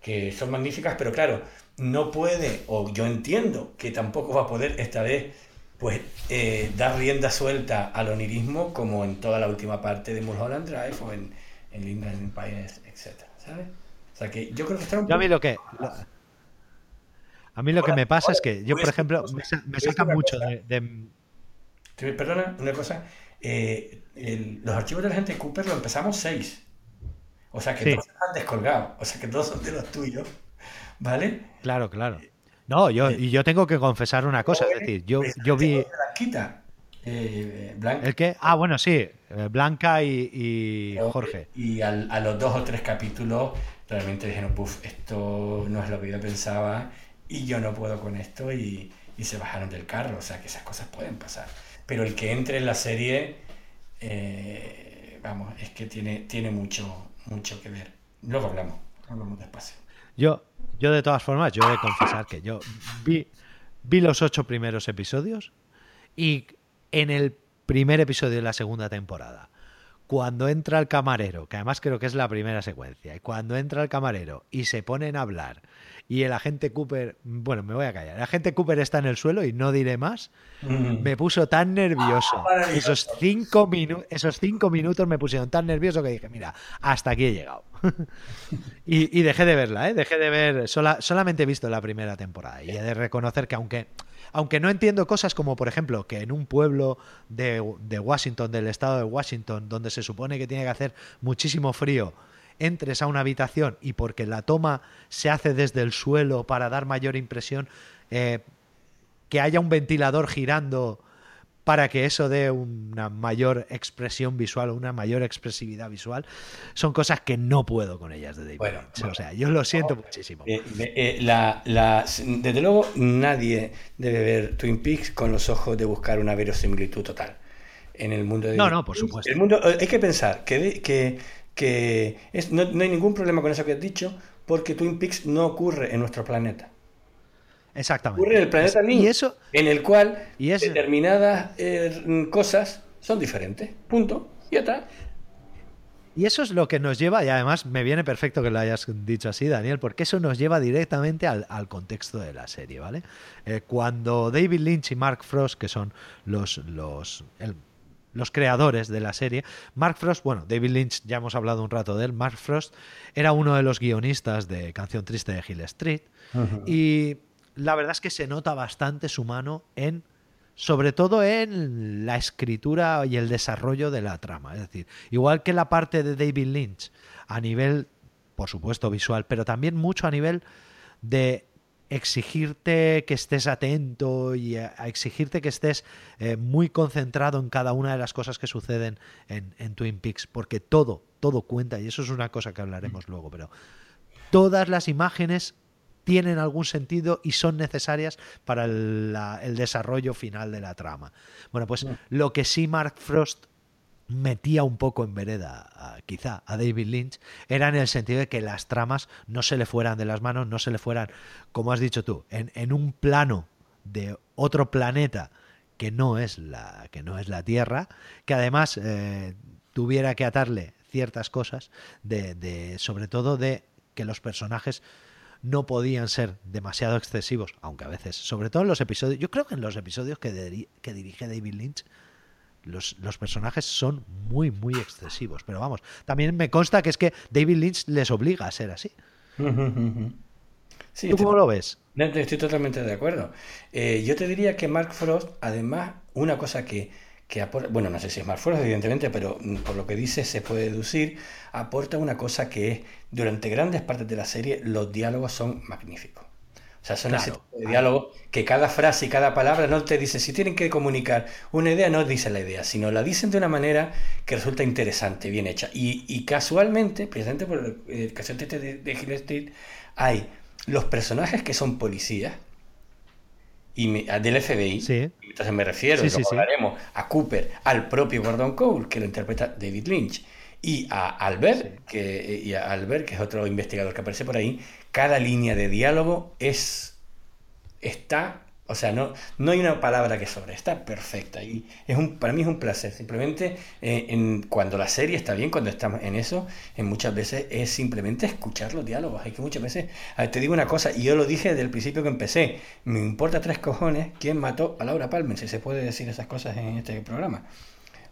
que 0.00 0.32
son 0.32 0.50
magníficas, 0.50 0.94
pero 0.96 1.12
claro, 1.12 1.42
no 1.78 2.10
puede, 2.10 2.62
o 2.66 2.92
yo 2.92 3.06
entiendo 3.06 3.72
que 3.78 3.90
tampoco 3.90 4.34
va 4.34 4.42
a 4.42 4.46
poder 4.46 4.80
esta 4.80 5.02
vez, 5.02 5.34
pues 5.78 6.00
eh, 6.28 6.72
dar 6.76 6.98
rienda 6.98 7.30
suelta 7.30 7.86
al 7.86 8.08
onirismo 8.08 8.74
como 8.74 9.04
en 9.04 9.20
toda 9.20 9.38
la 9.38 9.48
última 9.48 9.80
parte 9.80 10.12
de 10.12 10.20
Mulholland 10.20 10.68
Drive 10.68 10.96
o 11.00 11.12
en, 11.12 11.32
en 11.72 11.88
Inland 11.88 12.20
Empire, 12.20 12.66
etc. 12.84 13.22
¿Sabes? 13.38 13.66
O 14.14 14.16
sea 14.16 14.30
que 14.30 14.52
yo 14.52 14.66
creo 14.66 14.76
que 14.76 14.84
está 14.84 14.98
un 14.98 15.04
poco... 15.04 15.14
a 15.14 15.18
mí 15.18 15.28
lo 15.28 15.40
que... 15.40 15.56
A 17.54 17.62
mí 17.62 17.72
lo 17.72 17.82
que 17.82 17.92
me 17.92 18.06
pasa 18.06 18.30
es 18.30 18.40
que 18.40 18.64
yo, 18.64 18.76
por 18.76 18.88
ejemplo, 18.88 19.24
me, 19.34 19.80
saca 19.80 20.04
mucho 20.04 20.38
de, 20.38 20.62
Perdona, 21.96 22.56
una 22.60 22.72
cosa. 22.72 23.04
Eh, 23.40 24.02
los 24.62 24.76
archivos 24.76 25.02
de 25.02 25.08
la 25.08 25.16
gente 25.16 25.36
Cooper 25.36 25.66
lo 25.66 25.72
empezamos 25.72 26.16
seis. 26.16 26.62
O 27.50 27.60
sea 27.60 27.74
que 27.74 27.94
todos 27.94 28.06
están 28.06 28.32
descolgados. 28.32 28.92
O 29.00 29.04
sea 29.04 29.20
que 29.20 29.26
todos 29.26 29.48
son 29.48 29.62
de 29.64 29.72
los 29.72 29.84
tuyos. 29.90 30.28
¿Vale? 31.00 31.40
Claro, 31.62 31.90
claro. 31.90 32.20
No, 32.66 32.90
yo, 32.90 33.10
y 33.10 33.30
yo 33.30 33.44
tengo 33.44 33.66
que 33.66 33.78
confesar 33.78 34.26
una 34.26 34.44
cosa, 34.44 34.66
es 34.72 34.80
decir, 34.80 35.04
yo, 35.06 35.22
yo 35.44 35.56
vi... 35.56 35.84
Blanquita. 36.16 36.62
Eh, 37.04 37.74
Blanca. 37.78 38.06
¿El 38.06 38.14
qué? 38.14 38.36
Ah, 38.40 38.54
bueno, 38.54 38.76
sí, 38.76 38.92
eh, 38.92 39.48
Blanca 39.50 40.02
y, 40.02 40.98
Jorge. 41.10 41.48
Y 41.54 41.80
a 41.80 42.20
los 42.20 42.38
dos 42.38 42.54
o 42.54 42.64
tres 42.64 42.82
capítulos 42.82 43.52
realmente 43.88 44.26
dijeron, 44.26 44.54
puff, 44.54 44.84
esto 44.84 45.64
no 45.68 45.82
es 45.82 45.88
lo 45.88 46.00
que 46.00 46.10
yo 46.10 46.20
pensaba 46.20 46.90
y 47.28 47.46
yo 47.46 47.60
no 47.60 47.74
puedo 47.74 48.00
con 48.00 48.16
esto 48.16 48.52
y, 48.52 48.92
se 49.20 49.36
bajaron 49.36 49.68
del 49.68 49.84
carro, 49.84 50.16
o 50.16 50.22
sea 50.22 50.40
que 50.40 50.46
esas 50.46 50.62
cosas 50.62 50.86
pueden 50.88 51.16
pasar. 51.16 51.46
Pero 51.86 52.04
el 52.04 52.14
que 52.14 52.30
entre 52.30 52.58
en 52.58 52.66
la 52.66 52.74
serie, 52.74 53.36
eh, 54.00 55.18
vamos, 55.22 55.54
es 55.60 55.70
que 55.70 55.86
tiene, 55.86 56.20
tiene 56.20 56.52
mucho, 56.52 57.10
mucho 57.26 57.60
que 57.60 57.68
ver. 57.68 57.90
Luego 58.22 58.46
hablamos, 58.46 58.76
hablamos 59.08 59.38
despacio. 59.40 59.76
Yo, 60.16 60.44
yo 60.78 60.92
de 60.92 61.02
todas 61.02 61.22
formas, 61.22 61.52
yo 61.52 61.62
he 61.66 61.70
de 61.70 61.78
confesar 61.78 62.26
que 62.26 62.40
yo 62.40 62.60
vi, 63.04 63.28
vi 63.82 64.00
los 64.00 64.22
ocho 64.22 64.44
primeros 64.44 64.88
episodios 64.88 65.52
y 66.16 66.46
en 66.92 67.10
el 67.10 67.36
primer 67.66 68.00
episodio 68.00 68.36
de 68.36 68.42
la 68.42 68.52
segunda 68.52 68.88
temporada, 68.88 69.50
cuando 70.06 70.48
entra 70.48 70.78
el 70.78 70.88
camarero, 70.88 71.46
que 71.48 71.56
además 71.56 71.82
creo 71.82 71.98
que 71.98 72.06
es 72.06 72.14
la 72.14 72.28
primera 72.28 72.62
secuencia, 72.62 73.14
y 73.14 73.20
cuando 73.20 73.56
entra 73.56 73.82
el 73.82 73.90
camarero 73.90 74.46
y 74.50 74.64
se 74.64 74.82
ponen 74.82 75.16
a 75.16 75.20
hablar 75.20 75.62
y 76.08 76.22
el 76.22 76.32
agente 76.32 76.72
Cooper, 76.72 77.18
bueno, 77.22 77.62
me 77.62 77.74
voy 77.74 77.84
a 77.84 77.92
callar, 77.92 78.16
el 78.16 78.22
agente 78.22 78.54
Cooper 78.54 78.78
está 78.78 78.98
en 78.98 79.04
el 79.04 79.18
suelo 79.18 79.44
y 79.44 79.52
no 79.52 79.70
diré 79.70 79.98
más, 79.98 80.30
mm. 80.62 81.02
me 81.02 81.18
puso 81.18 81.46
tan 81.48 81.74
nervioso. 81.74 82.42
Ah, 82.48 82.72
esos, 82.72 83.06
cinco 83.18 83.68
esos 84.08 84.40
cinco 84.40 84.70
minutos 84.70 85.06
me 85.06 85.18
pusieron 85.18 85.50
tan 85.50 85.66
nervioso 85.66 86.02
que 86.02 86.08
dije, 86.08 86.30
mira, 86.30 86.54
hasta 86.80 87.10
aquí 87.10 87.26
he 87.26 87.34
llegado. 87.34 87.64
y, 88.86 89.22
dejé 89.22 89.44
de 89.44 89.54
verla, 89.54 89.88
¿eh? 89.88 89.94
dejé 89.94 90.18
de 90.18 90.30
ver, 90.30 90.68
solamente 90.68 91.42
he 91.42 91.46
visto 91.46 91.68
la 91.68 91.80
primera 91.80 92.16
temporada 92.16 92.62
y 92.62 92.70
he 92.70 92.82
de 92.82 92.94
reconocer 92.94 93.48
que 93.48 93.54
aunque... 93.54 93.86
Aunque 94.30 94.60
no 94.60 94.68
entiendo 94.68 95.06
cosas 95.06 95.34
como, 95.34 95.56
por 95.56 95.68
ejemplo, 95.68 96.06
que 96.06 96.20
en 96.20 96.32
un 96.32 96.44
pueblo 96.44 96.98
de, 97.30 97.60
Washington, 97.60 98.52
del 98.52 98.66
estado 98.66 98.98
de 98.98 99.04
Washington, 99.04 99.70
donde 99.70 99.88
se 99.88 100.02
supone 100.02 100.36
que 100.36 100.46
tiene 100.46 100.64
que 100.64 100.68
hacer 100.68 100.94
muchísimo 101.22 101.72
frío, 101.72 102.12
entres 102.58 103.00
a 103.00 103.06
una 103.06 103.20
habitación 103.20 103.78
y 103.80 103.94
porque 103.94 104.26
la 104.26 104.42
toma 104.42 104.82
se 105.08 105.30
hace 105.30 105.54
desde 105.54 105.80
el 105.80 105.92
suelo 105.92 106.44
para 106.44 106.68
dar 106.68 106.84
mayor 106.84 107.16
impresión, 107.16 107.70
eh, 108.10 108.40
que 109.30 109.40
haya 109.40 109.60
un 109.60 109.70
ventilador 109.70 110.28
girando 110.28 111.00
para 111.68 111.90
que 111.90 112.06
eso 112.06 112.30
dé 112.30 112.50
una 112.50 113.10
mayor 113.10 113.66
expresión 113.68 114.38
visual 114.38 114.70
o 114.70 114.74
una 114.74 114.94
mayor 114.94 115.22
expresividad 115.22 115.90
visual, 115.90 116.24
son 116.72 116.94
cosas 116.94 117.20
que 117.20 117.36
no 117.36 117.66
puedo 117.66 117.98
con 117.98 118.10
ellas 118.10 118.38
de 118.38 118.44
David 118.44 118.56
Bueno, 118.56 118.80
Lynch. 118.96 119.04
O 119.10 119.14
sea, 119.14 119.34
yo 119.34 119.50
lo 119.50 119.62
siento 119.66 119.94
muchísimo. 119.94 120.44
Eh, 120.46 120.62
eh, 120.78 121.18
la- 121.20 121.60
la- 121.66 122.06
desde 122.24 122.62
luego, 122.62 122.86
nadie 122.96 123.72
debe 123.98 124.20
ver 124.24 124.56
Twin 124.56 124.78
Peaks 124.82 125.10
con 125.10 125.30
los 125.30 125.50
ojos 125.50 125.76
de 125.76 125.84
buscar 125.84 126.18
una 126.20 126.34
verosimilitud 126.34 127.02
total 127.02 127.36
en 127.92 128.14
el 128.14 128.24
mundo 128.24 128.48
de 128.48 128.56
No, 128.56 128.70
no, 128.70 128.82
por 128.82 128.96
supuesto. 128.96 129.30
El 129.30 129.36
mundo, 129.36 129.60
eh, 129.62 129.76
hay 129.78 129.86
que 129.86 129.98
pensar 129.98 130.44
que, 130.44 130.80
que, 130.80 131.18
que 131.54 132.16
es- 132.32 132.50
no, 132.50 132.64
no 132.64 132.82
hay 132.82 132.88
ningún 132.88 133.12
problema 133.12 133.42
con 133.42 133.50
eso 133.52 133.66
que 133.66 133.72
has 133.72 133.80
dicho, 133.80 134.16
porque 134.46 134.74
Twin 134.74 134.98
Peaks 134.98 135.26
no 135.26 135.44
ocurre 135.44 135.92
en 135.92 136.00
nuestro 136.00 136.24
planeta. 136.24 136.70
Exactamente. 137.78 138.20
Ocurre 138.20 138.36
en 138.36 138.42
el 138.42 138.48
planeta 138.50 138.82
Link, 138.82 139.02
Y 139.02 139.06
eso, 139.06 139.36
en 139.52 139.66
el 139.68 139.82
cual 139.82 140.18
Y 140.38 140.48
determinadas 140.48 141.50
eh, 141.58 142.26
cosas 142.30 142.82
son 143.00 143.18
diferentes. 143.18 143.70
Punto. 143.88 144.28
Y 144.50 144.56
está. 144.56 144.86
Y 146.16 146.26
eso 146.26 146.42
es 146.42 146.50
lo 146.50 146.66
que 146.66 146.80
nos 146.80 146.98
lleva, 146.98 147.24
y 147.24 147.28
además 147.28 147.64
me 147.64 147.84
viene 147.84 148.02
perfecto 148.02 148.42
que 148.42 148.50
lo 148.50 148.58
hayas 148.58 148.86
dicho 149.06 149.28
así, 149.28 149.46
Daniel, 149.46 149.78
porque 149.78 150.02
eso 150.02 150.18
nos 150.18 150.36
lleva 150.36 150.58
directamente 150.58 151.28
al, 151.28 151.46
al 151.48 151.68
contexto 151.68 152.18
de 152.18 152.32
la 152.32 152.48
serie, 152.48 152.80
¿vale? 152.80 153.04
Eh, 153.46 153.60
cuando 153.64 154.32
David 154.32 154.58
Lynch 154.58 154.90
y 154.90 154.96
Mark 154.96 155.22
Frost, 155.22 155.60
que 155.60 155.68
son 155.68 155.92
los, 156.24 156.58
los, 156.66 157.24
el- 157.38 157.54
los 158.14 158.32
creadores 158.32 158.88
de 158.88 158.98
la 158.98 159.12
serie, 159.12 159.44
Mark 159.76 159.96
Frost, 159.96 160.24
bueno, 160.24 160.44
David 160.48 160.70
Lynch, 160.70 161.02
ya 161.04 161.18
hemos 161.18 161.36
hablado 161.36 161.62
un 161.62 161.70
rato 161.70 161.96
de 161.96 162.06
él, 162.06 162.12
Mark 162.12 162.36
Frost 162.36 162.74
era 163.14 163.30
uno 163.30 163.54
de 163.54 163.62
los 163.62 163.78
guionistas 163.78 164.48
de 164.48 164.72
Canción 164.72 165.04
Triste 165.04 165.30
de 165.32 165.44
Hill 165.46 165.60
Street, 165.60 166.00
y 166.66 167.16
la 167.58 167.74
verdad 167.74 167.92
es 167.92 168.00
que 168.00 168.10
se 168.10 168.26
nota 168.26 168.54
bastante 168.54 169.08
su 169.08 169.24
mano 169.24 169.64
en 169.76 170.04
sobre 170.54 170.92
todo 170.92 171.22
en 171.22 172.04
la 172.04 172.16
escritura 172.16 173.06
y 173.06 173.16
el 173.16 173.28
desarrollo 173.28 173.92
de 173.92 174.02
la 174.02 174.18
trama. 174.18 174.54
Es 174.54 174.60
decir, 174.60 174.88
igual 175.12 175.44
que 175.44 175.52
la 175.52 175.68
parte 175.68 176.02
de 176.02 176.16
David 176.16 176.48
Lynch 176.48 176.90
a 177.28 177.40
nivel, 177.40 177.86
por 178.34 178.48
supuesto, 178.48 178.90
visual, 178.90 179.24
pero 179.26 179.44
también 179.44 179.76
mucho 179.76 180.08
a 180.08 180.10
nivel 180.10 180.42
de 181.00 181.46
exigirte 181.90 183.04
que 183.06 183.14
estés 183.14 183.46
atento 183.46 184.34
y 184.34 184.56
a 184.56 184.74
exigirte 184.88 185.40
que 185.40 185.48
estés 185.48 185.84
eh, 186.18 186.36
muy 186.36 186.68
concentrado 186.70 187.38
en 187.38 187.50
cada 187.50 187.72
una 187.72 187.92
de 187.92 187.98
las 187.98 188.12
cosas 188.12 188.38
que 188.40 188.48
suceden 188.48 188.98
en, 189.28 189.54
en 189.58 189.76
Twin 189.76 190.00
Peaks, 190.00 190.26
porque 190.26 190.58
todo, 190.58 191.04
todo 191.20 191.42
cuenta, 191.42 191.80
y 191.80 191.86
eso 191.86 192.02
es 192.02 192.10
una 192.10 192.30
cosa 192.30 192.52
que 192.52 192.62
hablaremos 192.62 193.08
luego, 193.08 193.30
pero 193.30 193.48
todas 194.30 194.68
las 194.68 194.88
imágenes 194.88 195.54
tienen 196.08 196.38
algún 196.38 196.64
sentido 196.64 197.20
y 197.22 197.32
son 197.32 197.58
necesarias 197.58 198.18
para 198.46 198.64
el, 198.64 199.12
la- 199.12 199.40
el 199.42 199.56
desarrollo 199.56 200.14
final 200.14 200.50
de 200.50 200.60
la 200.62 200.74
trama. 200.74 201.12
Bueno, 201.52 201.66
pues 201.66 201.86
lo 202.08 202.32
que 202.32 202.44
sí 202.46 202.66
Mark 202.66 202.94
Frost 202.96 203.44
metía 204.08 204.64
un 204.64 204.78
poco 204.78 205.04
en 205.04 205.14
vereda, 205.14 205.98
quizá, 206.06 206.42
a 206.46 206.56
David 206.56 206.86
Lynch, 206.86 207.20
era 207.48 207.68
en 207.68 207.74
el 207.76 207.88
sentido 207.88 208.20
de 208.20 208.28
que 208.30 208.40
las 208.40 208.66
tramas 208.66 209.10
no 209.26 209.42
se 209.42 209.58
le 209.58 209.66
fueran 209.66 209.98
de 209.98 210.06
las 210.06 210.22
manos, 210.22 210.46
no 210.46 210.58
se 210.58 210.70
le 210.70 210.78
fueran, 210.78 211.10
como 211.52 211.72
has 211.72 211.80
dicho 211.80 212.02
tú, 212.02 212.24
en, 212.30 212.50
en 212.54 212.72
un 212.72 212.94
plano 212.94 213.46
de 213.84 214.16
otro 214.34 214.70
planeta 214.70 215.30
que 215.76 215.90
no 215.90 216.16
es 216.16 216.38
la, 216.38 216.88
que 216.90 217.02
no 217.02 217.18
es 217.18 217.28
la 217.28 217.42
Tierra, 217.42 217.86
que 218.24 218.32
además 218.32 218.78
eh, 218.82 219.34
tuviera 219.74 220.14
que 220.14 220.24
atarle 220.24 220.72
ciertas 220.90 221.28
cosas, 221.28 221.70
de, 222.02 222.34
de- 222.34 222.78
sobre 222.78 223.08
todo 223.08 223.36
de 223.36 223.62
que 223.94 224.06
los 224.06 224.22
personajes 224.22 224.82
no 225.42 225.66
podían 225.66 226.08
ser 226.08 226.36
demasiado 226.44 226.96
excesivos, 226.96 227.52
aunque 227.60 227.84
a 227.84 227.88
veces, 227.88 228.16
sobre 228.16 228.50
todo 228.50 228.62
en 228.62 228.68
los 228.68 228.80
episodios, 228.80 229.18
yo 229.18 229.30
creo 229.30 229.46
que 229.46 229.54
en 229.54 229.60
los 229.60 229.76
episodios 229.76 230.18
que, 230.18 230.32
diri- 230.32 230.68
que 230.82 230.92
dirige 230.94 231.26
David 231.28 231.54
Lynch, 231.54 231.84
los, 232.64 232.96
los 232.98 233.18
personajes 233.18 233.64
son 233.64 234.04
muy, 234.28 234.50
muy 234.50 234.74
excesivos. 234.74 235.42
Pero 235.44 235.60
vamos, 235.60 235.80
también 236.04 236.36
me 236.36 236.50
consta 236.50 236.82
que 236.82 236.90
es 236.90 236.98
que 236.98 237.12
David 237.30 237.56
Lynch 237.56 237.88
les 237.88 238.10
obliga 238.10 238.46
a 238.46 238.50
ser 238.50 238.70
así. 238.70 238.90
Sí, 240.92 241.10
¿Tú 241.10 241.16
cómo 241.16 241.34
lo 241.34 241.46
ves? 241.46 241.78
Estoy 241.94 242.38
totalmente 242.38 242.82
de 242.82 242.92
acuerdo. 242.92 243.32
Eh, 243.72 244.02
yo 244.04 244.16
te 244.16 244.26
diría 244.26 244.56
que 244.56 244.66
Mark 244.66 244.92
Frost, 244.92 245.28
además, 245.40 245.92
una 246.14 246.38
cosa 246.38 246.64
que, 246.64 246.90
que 247.28 247.42
aporta, 247.42 247.68
bueno, 247.70 247.90
no 247.90 248.00
sé 248.00 248.10
si 248.10 248.20
es 248.20 248.26
Mark 248.26 248.40
Frost, 248.40 248.62
evidentemente, 248.62 249.10
pero 249.10 249.38
mm, 249.40 249.58
por 249.58 249.76
lo 249.76 249.86
que 249.86 249.96
dice 249.96 250.24
se 250.24 250.40
puede 250.42 250.70
deducir, 250.70 251.18
aporta 251.52 251.98
una 251.98 252.16
cosa 252.16 252.48
que 252.50 252.72
es, 252.72 252.80
durante 253.10 253.50
grandes 253.50 253.82
partes 253.82 254.08
de 254.08 254.16
la 254.16 254.24
serie, 254.24 254.60
los 254.64 254.92
diálogos 254.92 255.32
son 255.32 255.62
magníficos. 255.68 256.24
O 256.82 256.86
sea, 256.88 256.96
son 256.96 257.14
ese 257.14 257.32
Claro. 257.32 257.32
tipo 257.32 257.58
de 257.58 257.66
diálogo 257.66 258.12
que 258.30 258.44
cada 258.44 258.68
frase 258.68 259.06
y 259.06 259.08
cada 259.10 259.34
palabra 259.34 259.66
no 259.66 259.84
te 259.84 259.98
dice, 259.98 260.20
si 260.20 260.32
tienen 260.32 260.54
que 260.56 260.70
comunicar 260.70 261.26
una 261.52 261.70
idea, 261.72 261.90
no 261.90 262.04
dice 262.04 262.30
la 262.30 262.40
idea, 262.40 262.64
sino 262.64 262.90
la 262.90 263.02
dicen 263.02 263.30
de 263.30 263.38
una 263.38 263.48
manera 263.48 263.92
que 264.24 264.36
resulta 264.36 264.62
interesante, 264.62 265.28
bien 265.30 265.46
hecha. 265.46 265.68
Y, 265.74 266.04
y 266.08 266.24
casualmente, 266.24 267.06
precisamente 267.06 267.46
por 267.46 267.76
el 267.88 268.12
caso 268.14 268.32
de, 268.34 268.46
de, 268.46 268.74
de 268.78 269.52
hay 269.96 270.28
los 270.66 270.84
personajes 270.84 271.42
que 271.42 271.54
son 271.54 271.78
policías 271.78 272.34
y 273.78 273.86
me- 273.86 274.02
del 274.20 274.36
FBI. 274.42 274.80
Sí. 274.80 275.08
Entonces 275.22 275.54
me 275.54 275.62
refiero, 275.62 276.02
sí. 276.08 276.20
hablaremos, 276.32 276.76
a 276.94 277.06
Cooper, 277.08 277.52
al 277.62 277.88
propio 277.88 278.20
Gordon 278.24 278.56
Cole, 278.56 278.88
que 278.88 278.98
lo 278.98 279.06
interpreta 279.06 279.54
David 279.56 279.86
Lynch, 279.86 280.24
y 280.60 280.88
a 280.90 281.08
Albert, 281.10 281.84
que, 281.86 282.42
y 282.44 282.54
a 282.54 282.72
Albert, 282.72 283.06
que 283.06 283.14
es 283.14 283.20
otro 283.20 283.46
investigador 283.46 283.94
que 283.94 284.00
aparece 284.00 284.24
por 284.24 284.36
ahí, 284.36 284.58
cada 284.90 285.20
línea 285.20 285.54
de 285.54 285.68
diálogo 285.68 286.34
es 286.40 286.98
está, 287.80 288.42
o 288.70 288.74
sea, 288.74 288.92
no, 288.92 289.14
no 289.38 289.50
hay 289.50 289.60
una 289.60 289.80
palabra 289.80 290.18
que 290.18 290.26
sobre, 290.26 290.52
está 290.52 290.84
perfecta. 290.84 291.42
Y 291.42 291.66
es 291.86 291.96
un, 291.96 292.18
para 292.18 292.34
mí 292.34 292.42
es 292.42 292.46
un 292.46 292.60
placer. 292.60 292.92
Simplemente 292.92 293.56
eh, 293.80 294.06
en, 294.10 294.42
cuando 294.42 294.76
la 294.76 294.88
serie 294.88 295.16
está 295.16 295.32
bien, 295.32 295.48
cuando 295.48 295.70
estamos 295.70 296.02
en 296.02 296.14
eso, 296.14 296.46
en 296.76 296.84
muchas 296.84 297.14
veces 297.14 297.46
es 297.50 297.70
simplemente 297.70 298.26
escuchar 298.26 298.74
los 298.74 298.84
diálogos. 298.84 299.22
Hay 299.24 299.32
que 299.32 299.40
muchas 299.40 299.62
veces, 299.62 299.86
te 300.30 300.38
digo 300.38 300.52
una 300.52 300.66
cosa, 300.66 300.92
y 300.94 301.02
yo 301.02 301.16
lo 301.16 301.24
dije 301.24 301.48
desde 301.48 301.62
el 301.62 301.70
principio 301.70 302.02
que 302.02 302.10
empecé, 302.10 302.60
me 302.84 303.00
importa 303.00 303.40
tres 303.40 303.58
cojones 303.58 304.08
quién 304.20 304.36
mató 304.36 304.76
a 304.78 304.84
Laura 304.84 305.08
Palmer, 305.08 305.38
si 305.38 305.48
se 305.48 305.60
puede 305.60 305.82
decir 305.82 306.06
esas 306.10 306.26
cosas 306.26 306.58
en 306.58 306.76
este 306.76 307.00
programa. 307.00 307.44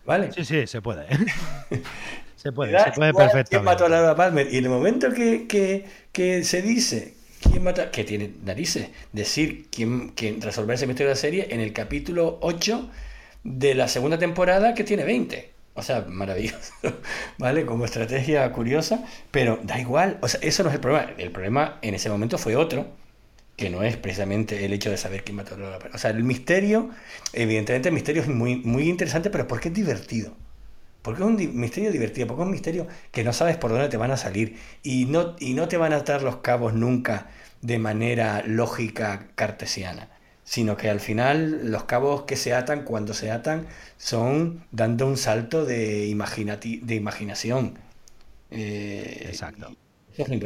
¿Vale? 0.07 0.33
Sí, 0.33 0.47
sí, 0.47 0.67
se 0.67 0.81
puede. 0.81 1.07
se 2.37 2.51
puede, 2.51 2.83
se 2.83 2.93
puede 2.93 3.11
igual 3.11 3.31
¿Quién 3.45 3.63
mató 3.63 3.85
a 3.85 3.89
perfectamente. 3.89 3.89
Laura 3.91 4.17
Palmer? 4.17 4.49
Y 4.51 4.57
en 4.57 4.65
el 4.65 4.71
momento 4.71 5.13
que, 5.13 5.47
que, 5.47 5.85
que 6.13 6.45
se 6.45 6.63
dice 6.63 7.16
quién 7.41 7.63
mata, 7.63 7.91
que 7.91 8.05
tiene 8.05 8.33
narices, 8.45 8.89
decir 9.13 9.67
quién, 9.71 10.11
quién 10.11 10.41
resolver 10.41 10.75
ese 10.75 10.87
misterio 10.87 11.09
de 11.09 11.15
la 11.15 11.21
serie 11.21 11.49
en 11.51 11.61
el 11.61 11.73
capítulo 11.73 12.39
8 12.43 12.91
de 13.45 13.75
la 13.75 13.89
segunda 13.89 14.19
temporada 14.19 14.75
que 14.75 14.85
tiene 14.85 15.05
20. 15.05 15.53
O 15.75 15.83
sea, 15.83 16.07
maravilloso, 16.09 16.73
¿vale? 17.39 17.67
Como 17.67 17.85
estrategia 17.85 18.51
curiosa, 18.51 19.05
pero 19.31 19.61
da 19.63 19.79
igual, 19.79 20.19
o 20.23 20.29
sea, 20.29 20.41
eso 20.43 20.63
no 20.63 20.71
es 20.71 20.75
el 20.75 20.81
problema. 20.81 21.13
El 21.19 21.31
problema 21.31 21.79
en 21.83 21.95
ese 21.95 22.09
momento 22.09 22.39
fue 22.39 22.57
otro, 22.57 22.87
que 23.57 23.71
no 23.71 23.83
es 23.83 23.97
precisamente 23.97 24.65
el 24.65 24.73
hecho 24.73 24.91
de 24.91 24.97
saber 24.97 25.23
quién 25.23 25.37
mató 25.37 25.55
a 25.55 25.59
Laura 25.59 25.79
Palmer. 25.79 25.97
O 25.97 25.99
sea, 25.99 26.11
el 26.11 26.25
misterio, 26.25 26.91
evidentemente 27.33 27.89
el 27.89 27.95
misterio 27.95 28.23
es 28.23 28.29
muy, 28.29 28.57
muy 28.57 28.89
interesante, 28.89 29.31
pero 29.31 29.47
porque 29.47 29.69
es 29.69 29.75
divertido. 29.75 30.35
Porque 31.07 31.23
es 31.23 31.29
un 31.29 31.37
di- 31.37 31.49
misterio 31.49 31.91
divertido, 31.93 32.27
porque 32.27 32.43
es 32.43 32.47
un 32.47 32.53
misterio 32.53 32.87
que 33.13 33.25
no 33.25 33.33
sabes 33.33 33.57
por 33.57 33.71
dónde 33.73 33.89
te 33.89 33.97
van 33.97 34.11
a 34.13 34.17
salir 34.19 34.59
y 34.83 35.07
no, 35.07 35.37
y 35.39 35.55
no 35.55 35.69
te 35.69 35.79
van 35.79 35.93
a 35.95 35.99
atar 35.99 36.23
los 36.23 36.39
cabos 36.39 36.75
nunca 36.75 37.29
de 37.63 37.79
manera 37.79 38.43
lógica 38.47 39.29
cartesiana, 39.37 40.09
sino 40.45 40.77
que 40.77 40.91
al 40.91 41.01
final 41.01 41.71
los 41.71 41.85
cabos 41.85 42.23
que 42.25 42.37
se 42.37 42.55
atan 42.55 42.83
cuando 42.85 43.15
se 43.15 43.31
atan 43.31 43.67
son 43.99 44.65
dando 44.73 45.07
un 45.07 45.17
salto 45.17 45.65
de, 45.65 46.07
imaginati- 46.09 46.83
de 46.83 46.95
imaginación. 46.97 47.79
Eh, 48.51 49.27
Exacto. 49.29 49.77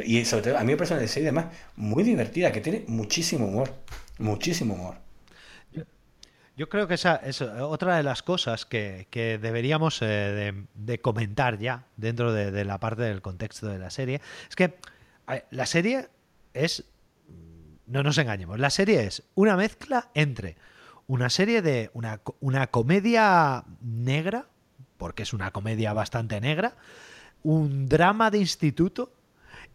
y, 0.05 0.25
sobre 0.25 0.43
todo, 0.43 0.57
a 0.57 0.61
mí 0.61 0.67
me 0.73 0.77
parece 0.77 0.95
una 0.95 1.07
serie 1.07 1.29
además 1.29 1.47
muy 1.77 2.03
divertida, 2.03 2.51
que 2.51 2.61
tiene 2.61 2.85
muchísimo 2.87 3.47
humor, 3.47 3.73
muchísimo 4.19 4.75
humor. 4.75 4.95
Yo 6.61 6.69
creo 6.69 6.87
que 6.87 6.93
esa 6.93 7.15
es 7.15 7.41
otra 7.41 7.97
de 7.97 8.03
las 8.03 8.21
cosas 8.21 8.67
que, 8.67 9.07
que 9.09 9.39
deberíamos 9.39 9.99
eh, 10.03 10.05
de, 10.05 10.65
de 10.75 11.01
comentar 11.01 11.57
ya 11.57 11.85
dentro 11.97 12.31
de, 12.33 12.51
de 12.51 12.65
la 12.65 12.79
parte 12.79 13.01
del 13.01 13.23
contexto 13.23 13.65
de 13.65 13.79
la 13.79 13.89
serie. 13.89 14.21
Es 14.47 14.55
que 14.55 14.77
ver, 15.27 15.47
la 15.49 15.65
serie 15.65 16.09
es, 16.53 16.83
no 17.87 18.03
nos 18.03 18.15
engañemos, 18.19 18.59
la 18.59 18.69
serie 18.69 19.05
es 19.05 19.23
una 19.33 19.57
mezcla 19.57 20.11
entre 20.13 20.55
una 21.07 21.31
serie 21.31 21.63
de 21.63 21.89
una, 21.95 22.21
una 22.41 22.67
comedia 22.67 23.63
negra, 23.81 24.45
porque 24.97 25.23
es 25.23 25.33
una 25.33 25.49
comedia 25.49 25.93
bastante 25.93 26.39
negra, 26.41 26.75
un 27.41 27.89
drama 27.89 28.29
de 28.29 28.37
instituto 28.37 29.11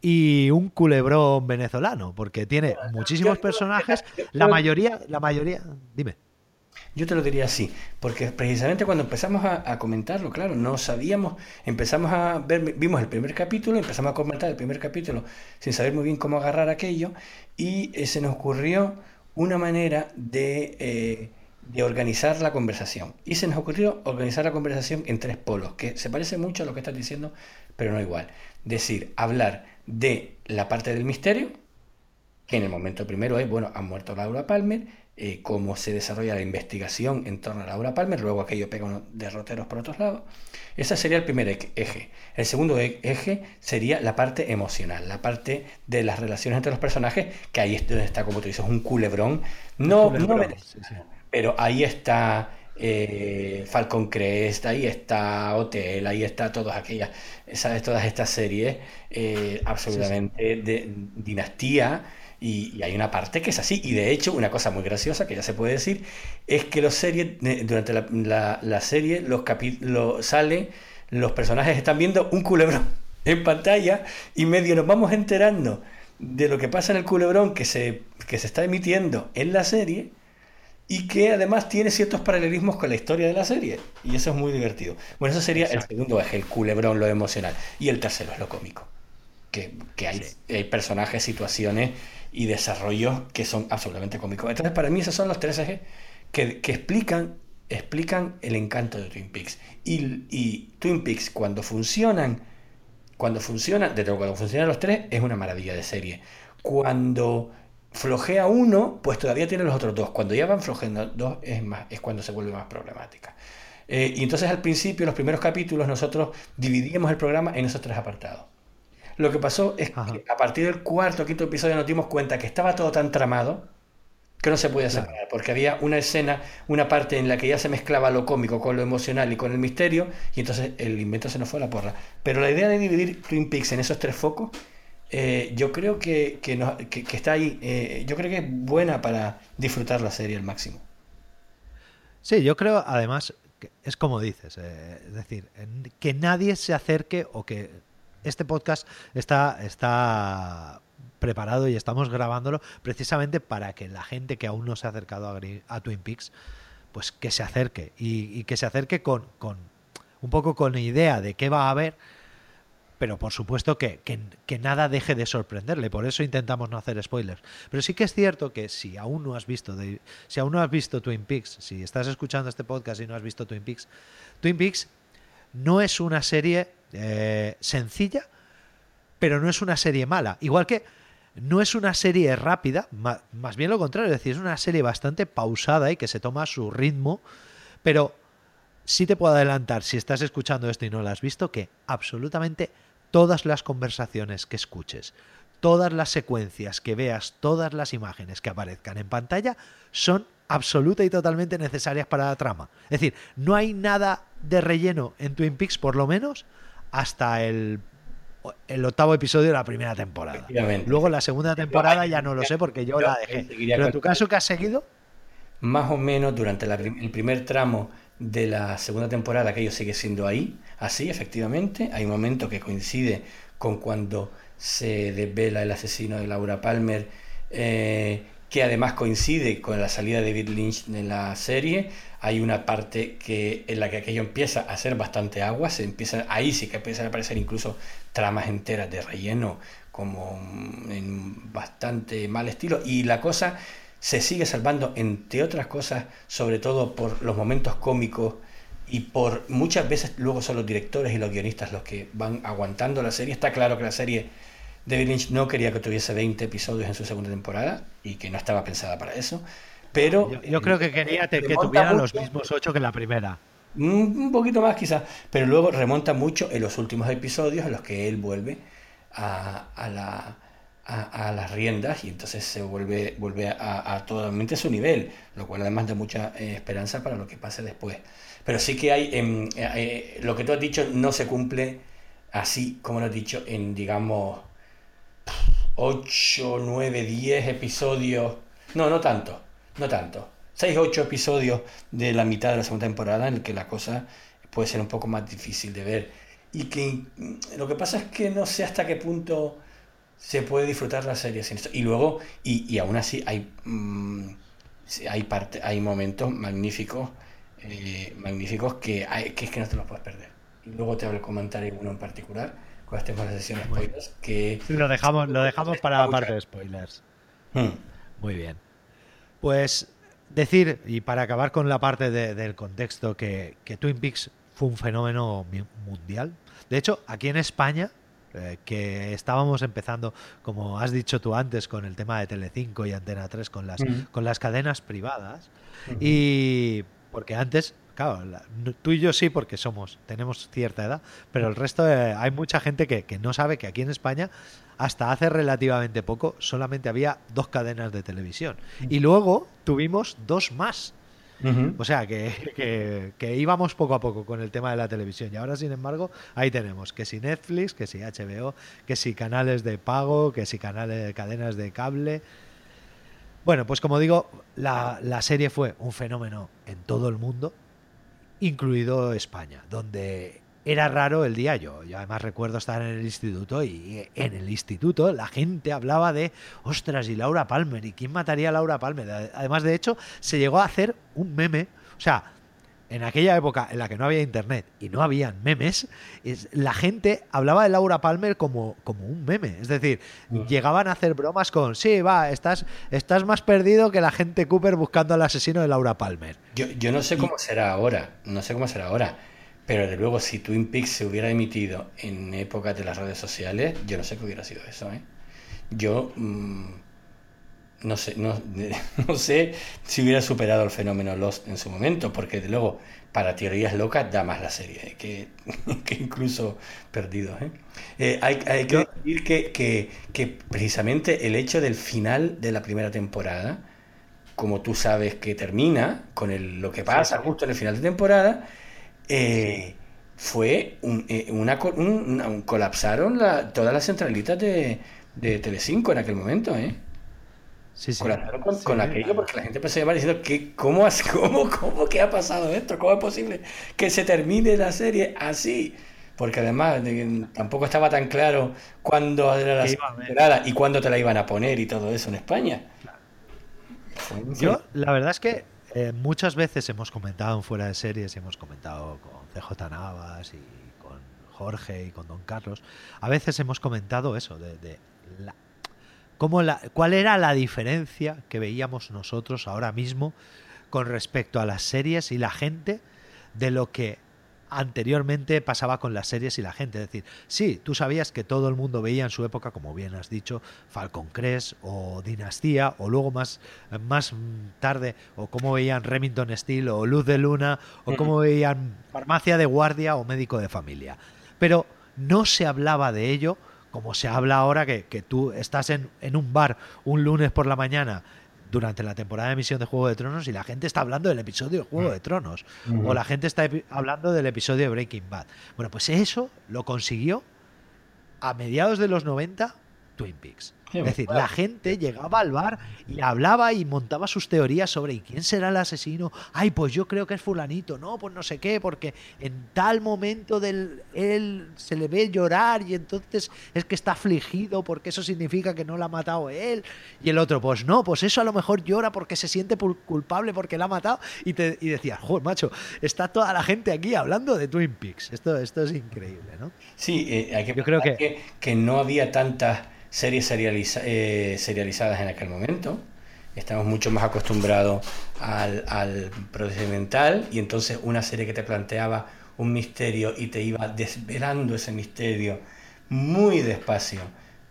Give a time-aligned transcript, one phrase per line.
[0.01, 6.25] y un culebrón venezolano, porque tiene muchísimos personajes, la mayoría, la mayoría, dime.
[6.96, 11.35] Yo te lo diría así, porque precisamente cuando empezamos a, comentarlo, claro, no sabíamos,
[11.66, 15.22] empezamos a ver, vimos el primer capítulo, empezamos a comentar el primer capítulo
[15.59, 17.12] sin saber muy bien cómo agarrar aquello,
[17.54, 18.94] y eh, se nos ocurrió
[19.35, 21.28] una manera de, eh,
[21.70, 23.12] de organizar la conversación.
[23.26, 26.66] Y se nos ocurrió organizar la conversación en tres polos, que se parece mucho a
[26.66, 27.35] lo que estás diciendo,
[27.76, 28.28] pero no igual.
[28.64, 31.50] Decir, hablar de la parte del misterio,
[32.48, 36.42] en el momento primero es, bueno, ha muerto Laura Palmer, eh, cómo se desarrolla la
[36.42, 40.22] investigación en torno a Laura Palmer, luego aquello pega unos derroteros por otros lados.
[40.76, 42.11] Ese sería el primer eje.
[42.35, 46.78] El segundo e-, eje sería la parte emocional, la parte de las relaciones entre los
[46.78, 49.42] personajes, que ahí es donde está, como tú dices, un culebrón.
[49.78, 50.94] No, Culebrón, no me- sí, sí.
[51.30, 57.11] pero ahí está eh, Falcon Crest, ahí está Hotel, ahí está todas aquellas,
[57.52, 57.82] ¿sabes?
[57.82, 58.76] Todas estas series
[59.11, 62.04] eh, absolutamente de dinastía.
[62.40, 63.81] Y, y hay una parte que es así.
[63.85, 66.05] Y de hecho, una cosa muy graciosa que ya se puede decir
[66.46, 70.70] es que los series, durante la, la- la serie, los capítulos sale,
[71.11, 72.87] los personajes están viendo un culebrón
[73.25, 75.83] en pantalla y medio nos vamos enterando
[76.18, 79.64] de lo que pasa en el culebrón que se, que se está emitiendo en la
[79.64, 80.11] serie
[80.88, 83.81] y que además tiene ciertos paralelismos con la historia de la serie.
[84.05, 84.96] Y eso es muy divertido.
[85.18, 87.55] Bueno, eso sería el segundo eje, el culebrón, lo emocional.
[87.81, 88.87] Y el tercero es lo cómico.
[89.57, 91.92] Que, que hay, hay personajes, situaciones
[92.31, 94.51] y desarrollos que son absolutamente cómicos.
[94.51, 95.81] Entonces, para mí esos son los tres ejes
[96.31, 97.37] que, que explican,
[97.71, 99.59] explican el encanto de Twin Peaks.
[99.83, 102.42] Y, y Twin Peaks, cuando funcionan,
[103.16, 106.21] cuando funciona, de todo, cuando funcionan los tres, es una maravilla de serie.
[106.61, 107.53] Cuando
[107.92, 110.11] flojea uno, pues todavía tiene los otros dos.
[110.11, 113.35] Cuando ya van flojeando dos, es, más, es cuando se vuelve más problemática.
[113.88, 117.97] Eh, y entonces al principio, los primeros capítulos, nosotros dividíamos el programa en esos tres
[117.97, 118.45] apartados.
[119.16, 120.05] Lo que pasó es Ajá.
[120.05, 123.11] que a partir del cuarto o quinto episodio nos dimos cuenta que estaba todo tan
[123.12, 123.68] tramado
[124.42, 124.90] que no se podía Claro.
[124.90, 128.61] separar, porque había una escena, una parte en la que ya se mezclaba lo cómico
[128.61, 131.64] con lo emocional y con el misterio, y entonces el invento se nos fue a
[131.64, 131.94] la porra.
[132.22, 134.50] Pero la idea de dividir Twin Peaks en esos tres focos,
[135.11, 138.44] eh, yo creo que, que, no- que- que está ahí, eh, yo creo que es
[138.48, 140.81] buena para disfrutar la serie al máximo.
[142.22, 145.48] Sí, yo creo, además, que es como dices, eh, es decir,
[145.98, 147.70] que nadie se acerque o que
[148.29, 150.81] este podcast está, está
[151.19, 155.29] preparado y estamos grabándolo precisamente para que la gente que aún no se ha acercado
[155.69, 156.33] a, Twin Peaks,
[156.93, 159.57] pues que se acerque y, que se acerque con, con
[160.21, 161.97] un poco con idea de qué va a haber,
[162.99, 167.43] pero por supuesto que, que- nada deje de sorprenderle, por eso intentamos no hacer spoilers.
[167.71, 169.77] Pero sí que es cierto que si aún no has visto,
[170.29, 173.23] si aún no has visto Twin Peaks, si estás escuchando este podcast y no has
[173.23, 173.89] visto Twin Peaks,
[174.41, 174.89] Twin Peaks
[175.53, 178.27] no es una serie eh, sencilla,
[179.18, 180.38] pero no es una serie mala.
[180.40, 180.85] Igual que
[181.35, 184.83] no es una serie rápida, ma- más bien lo contrario, es decir, es una serie
[184.83, 187.20] bastante pausada y que se toma su ritmo,
[187.83, 188.14] pero
[188.85, 192.70] sí te puedo adelantar, si estás escuchando esto y no lo has visto, que absolutamente
[193.11, 195.12] todas las conversaciones que escuches,
[195.61, 199.57] todas las secuencias que veas, todas las imágenes que aparezcan en pantalla
[199.90, 202.68] son absoluta y totalmente necesarias para la trama.
[202.85, 206.44] Es decir, no hay nada de relleno en Twin Peaks, por lo menos,
[207.00, 207.80] hasta el,
[208.68, 210.46] el octavo episodio de la primera temporada.
[210.87, 213.46] Luego la segunda temporada ya no lo sé porque yo la dejé.
[213.48, 214.85] Pero en tu caso que has seguido,
[215.61, 220.26] Más o menos durante la el primer tramo de la segunda temporada, aquello sigue siendo
[220.26, 221.90] ahí, así efectivamente.
[221.92, 223.24] Hay un momento que coincide
[223.59, 227.11] con cuando se desvela el asesino de Laura Palmer,
[227.50, 231.90] eh, que además coincide con la salida de David Lynch de la serie.
[232.20, 236.24] Hay una parte que, en la que aquello empieza a hacer bastante agua, se empieza,
[236.28, 237.76] ahí sí que empiezan a aparecer incluso
[238.12, 239.59] tramas enteras de relleno,
[239.90, 240.38] como
[240.90, 242.80] en bastante mal estilo.
[242.85, 243.59] Y la cosa
[244.00, 248.35] se sigue salvando, entre otras cosas, sobre todo por los momentos cómicos
[248.88, 253.02] y por muchas veces luego son los directores y los guionistas los que van aguantando
[253.02, 253.35] la serie.
[253.35, 254.28] Está claro que la serie
[254.87, 258.38] David Lynch no quería que tuviese 20 episodios en su segunda temporada y que no
[258.38, 259.42] estaba pensada para eso.
[259.92, 263.38] Pero yo, yo creo que quería te- que tuviera los mismos ocho que la primera.
[263.75, 267.83] Mm, Un poquito más quizás, pero luego remonta mucho en los últimos episodios en los
[267.83, 268.59] que él vuelve
[269.12, 270.38] a, a la,
[270.85, 275.46] a, a las riendas y entonces se vuelve, vuelve a, a totalmente su nivel, lo
[275.46, 277.99] cual además da mucha eh, esperanza para lo que pase después.
[278.44, 281.81] Pero sí que hay, em, eh, eh, lo que tú has dicho no se cumple
[282.33, 284.40] así como lo has dicho en, digamos,
[285.77, 288.35] 8, 9, 10 episodios.
[288.75, 289.41] No, no tanto,
[289.79, 290.29] no tanto.
[290.55, 291.61] 6, 8 episodios
[291.91, 294.07] de la mitad de la segunda temporada en el que la cosa
[294.51, 296.12] puede ser un poco más difícil de ver.
[296.53, 299.59] Y que mm, lo que pasa es que no sé hasta qué punto
[300.19, 301.69] se puede disfrutar la serie sin esto.
[301.73, 304.31] Y luego, y, y aún así hay, mm,
[305.11, 305.29] hay,
[305.62, 307.11] hay momentos magníficos,
[307.61, 310.31] eh, magníficos que, es que no te los puedes perder.
[310.65, 312.55] Y luego te hago el comentario uno en particular,
[312.88, 314.61] cuando estemos en la sesión spoilers, que...
[314.68, 317.03] Lo dejamos, lo dejamos para la parte de spoilers.
[317.53, 317.70] Hmm.
[318.20, 318.57] Muy bien.
[319.40, 319.88] Pues
[320.31, 324.68] decir, y para acabar con la parte de- del contexto, que, que Twin Peaks fue
[324.68, 325.44] un fenómeno
[325.85, 326.33] mundial.
[326.70, 327.90] De hecho, aquí en España,
[328.35, 332.92] eh, que estábamos empezando, como has dicho tú antes, con el tema de Telecinco y
[332.92, 334.07] Antena 3, con las, Ujú.
[334.12, 335.51] con las cadenas privadas,
[336.01, 338.42] y porque antes, claro, la-
[338.82, 342.87] tú y yo sí, porque somos, tenemos cierta edad, pero el resto hay mucha gente
[342.87, 344.30] que, que no sabe que aquí en España,
[344.78, 348.56] hasta hace relativamente poco, solamente había dos cadenas de televisión.
[348.88, 350.94] Y luego tuvimos dos más.
[351.78, 355.30] O sea, que, que- que íbamos poco a poco con el tema de la televisión.
[355.32, 358.54] Y ahora, sin embargo, ahí tenemos que si Netflix, que si HBO,
[358.87, 362.22] que si canales de pago, que si canales de cadenas de cable.
[363.44, 367.52] Bueno, pues como digo, la, la serie fue un fenómeno en todo el mundo,
[368.40, 371.57] incluido España, donde era raro el día.
[371.57, 376.12] Yo, yo además recuerdo estar en el instituto y en el instituto la gente hablaba
[376.12, 376.33] de,
[376.64, 379.31] ostras, y Laura Palmer, ¿y quién mataría a Laura Palmer?
[379.35, 382.33] Además, de hecho, se llegó a hacer un meme, o sea,
[382.88, 385.88] en aquella época en la que no había internet y no habían memes,
[386.25, 389.57] es- la gente hablaba de Laura Palmer como, como un meme.
[389.61, 390.01] Es decir,
[390.49, 394.77] llegaban a hacer bromas con, sí, va, estás, estás más perdido que la gente Cooper
[394.77, 396.37] buscando al asesino de Laura Palmer.
[396.55, 399.16] Yo, yo no sé cómo será ahora, no sé cómo será ahora,
[399.66, 403.77] pero desde luego si Twin Peaks se hubiera emitido en épocas de las redes sociales,
[403.87, 405.01] yo no sé qué hubiera sido eso, ¿eh?
[405.70, 406.66] Yo mm,
[407.87, 408.40] no sé, no,
[409.09, 412.81] no sé si hubiera superado el fenómeno Lost en su momento, porque desde luego
[413.12, 414.96] para teorías locas da más la serie ¿eh?
[414.99, 415.29] que,
[415.85, 416.59] que incluso
[416.90, 417.40] perdidos.
[417.42, 417.51] ¿eh?
[417.99, 422.62] Eh, hay, hay que decir que, que- que precisamente el hecho del final de la
[422.62, 423.64] primera temporada,
[424.35, 427.83] como tú sabes que termina con el- lo que pasa justo en el final de
[427.83, 428.49] temporada,
[429.09, 429.77] eh,
[430.16, 434.81] fue un, eh, una, un- un- colapsaron la- todas las centralitas de,
[435.14, 436.75] de Telecinco en aquel momento, ¿eh?
[437.79, 438.03] Sí, sí.
[438.03, 438.65] Con, Sí.
[438.65, 442.01] con aquello porque la gente empezó a llamar diciendo que cómo, has- cómo, cómo que
[442.01, 443.43] ha pasado esto, cómo es posible
[443.77, 445.77] que se termine la serie así.
[446.17, 450.97] Porque además de- tampoco estaba tan claro cuándo era la temporada y cuándo te la
[450.99, 452.62] iban a poner y todo eso en España.
[454.39, 458.19] Yo, la verdad es que eh, muchas veces hemos comentado en fuera de series, y
[458.19, 460.39] hemos comentado con CJ Navas y
[460.83, 460.99] con
[461.33, 462.62] Jorge y con Don Carlos,
[463.01, 464.79] a veces hemos comentado eso, de, de
[465.19, 465.35] la-
[466.18, 470.12] cómo la, cuál era la diferencia que veíamos nosotros ahora mismo
[470.70, 472.81] con respecto a las series y la gente
[473.35, 473.98] de lo que
[474.48, 476.79] anteriormente pasaba con las series y la gente.
[476.79, 479.94] Es decir, sí, tú sabías que todo el mundo veía en su época, como bien
[479.94, 483.40] has dicho, Falcon Crest o Dinastía, o luego más,
[483.87, 488.76] más mm, tarde, o cómo veían Remington Steel o Luz de Luna, o cómo veían
[488.92, 490.96] Farmacia de Guardia o Médico de Familia.
[491.38, 493.37] Pero no se hablaba de ello
[493.77, 497.47] como se habla ahora que, que tú estás en, en un bar un lunes por
[497.47, 498.03] la mañana
[498.51, 501.19] durante la temporada de emisión de Juego de Tronos y la gente está hablando del
[501.19, 502.47] episodio de Juego de Tronos
[502.87, 505.27] o la gente está hablando del episodio de Breaking Bad.
[505.57, 507.23] Bueno, pues eso lo consiguió
[508.21, 509.55] a mediados de los 90
[509.97, 510.55] Twin Peaks.
[510.72, 515.00] Es decir, la gente llegaba al bar y hablaba y montaba sus teorías sobre ¿y
[515.00, 516.12] quién será el asesino?
[516.33, 519.81] Ay, pues yo creo que es fulanito, no, pues no sé qué, porque en tal
[519.81, 525.02] momento del él se le ve llorar y entonces es que está afligido porque eso
[525.02, 526.64] significa que no la ha matado él.
[527.02, 529.79] Y el otro, pues no, pues eso a lo mejor llora porque se siente pul-
[529.87, 530.98] culpable porque la ha matado.
[531.24, 532.50] Y, te, y decías, joder, macho,
[532.83, 535.12] está toda la gente aquí hablando de Twin Peaks.
[535.12, 536.50] Esto, esto es increíble, ¿no?
[536.74, 539.61] Sí, eh, hay que Yo creo pensar que- que no había tantas
[539.96, 542.78] series serializa- eh, serializadas en aquel momento.
[543.35, 544.87] Estamos mucho más acostumbrados
[545.20, 549.06] al, al procedimental y entonces una serie que te planteaba
[549.38, 552.40] un misterio y te iba desvelando ese misterio
[552.90, 554.00] muy despacio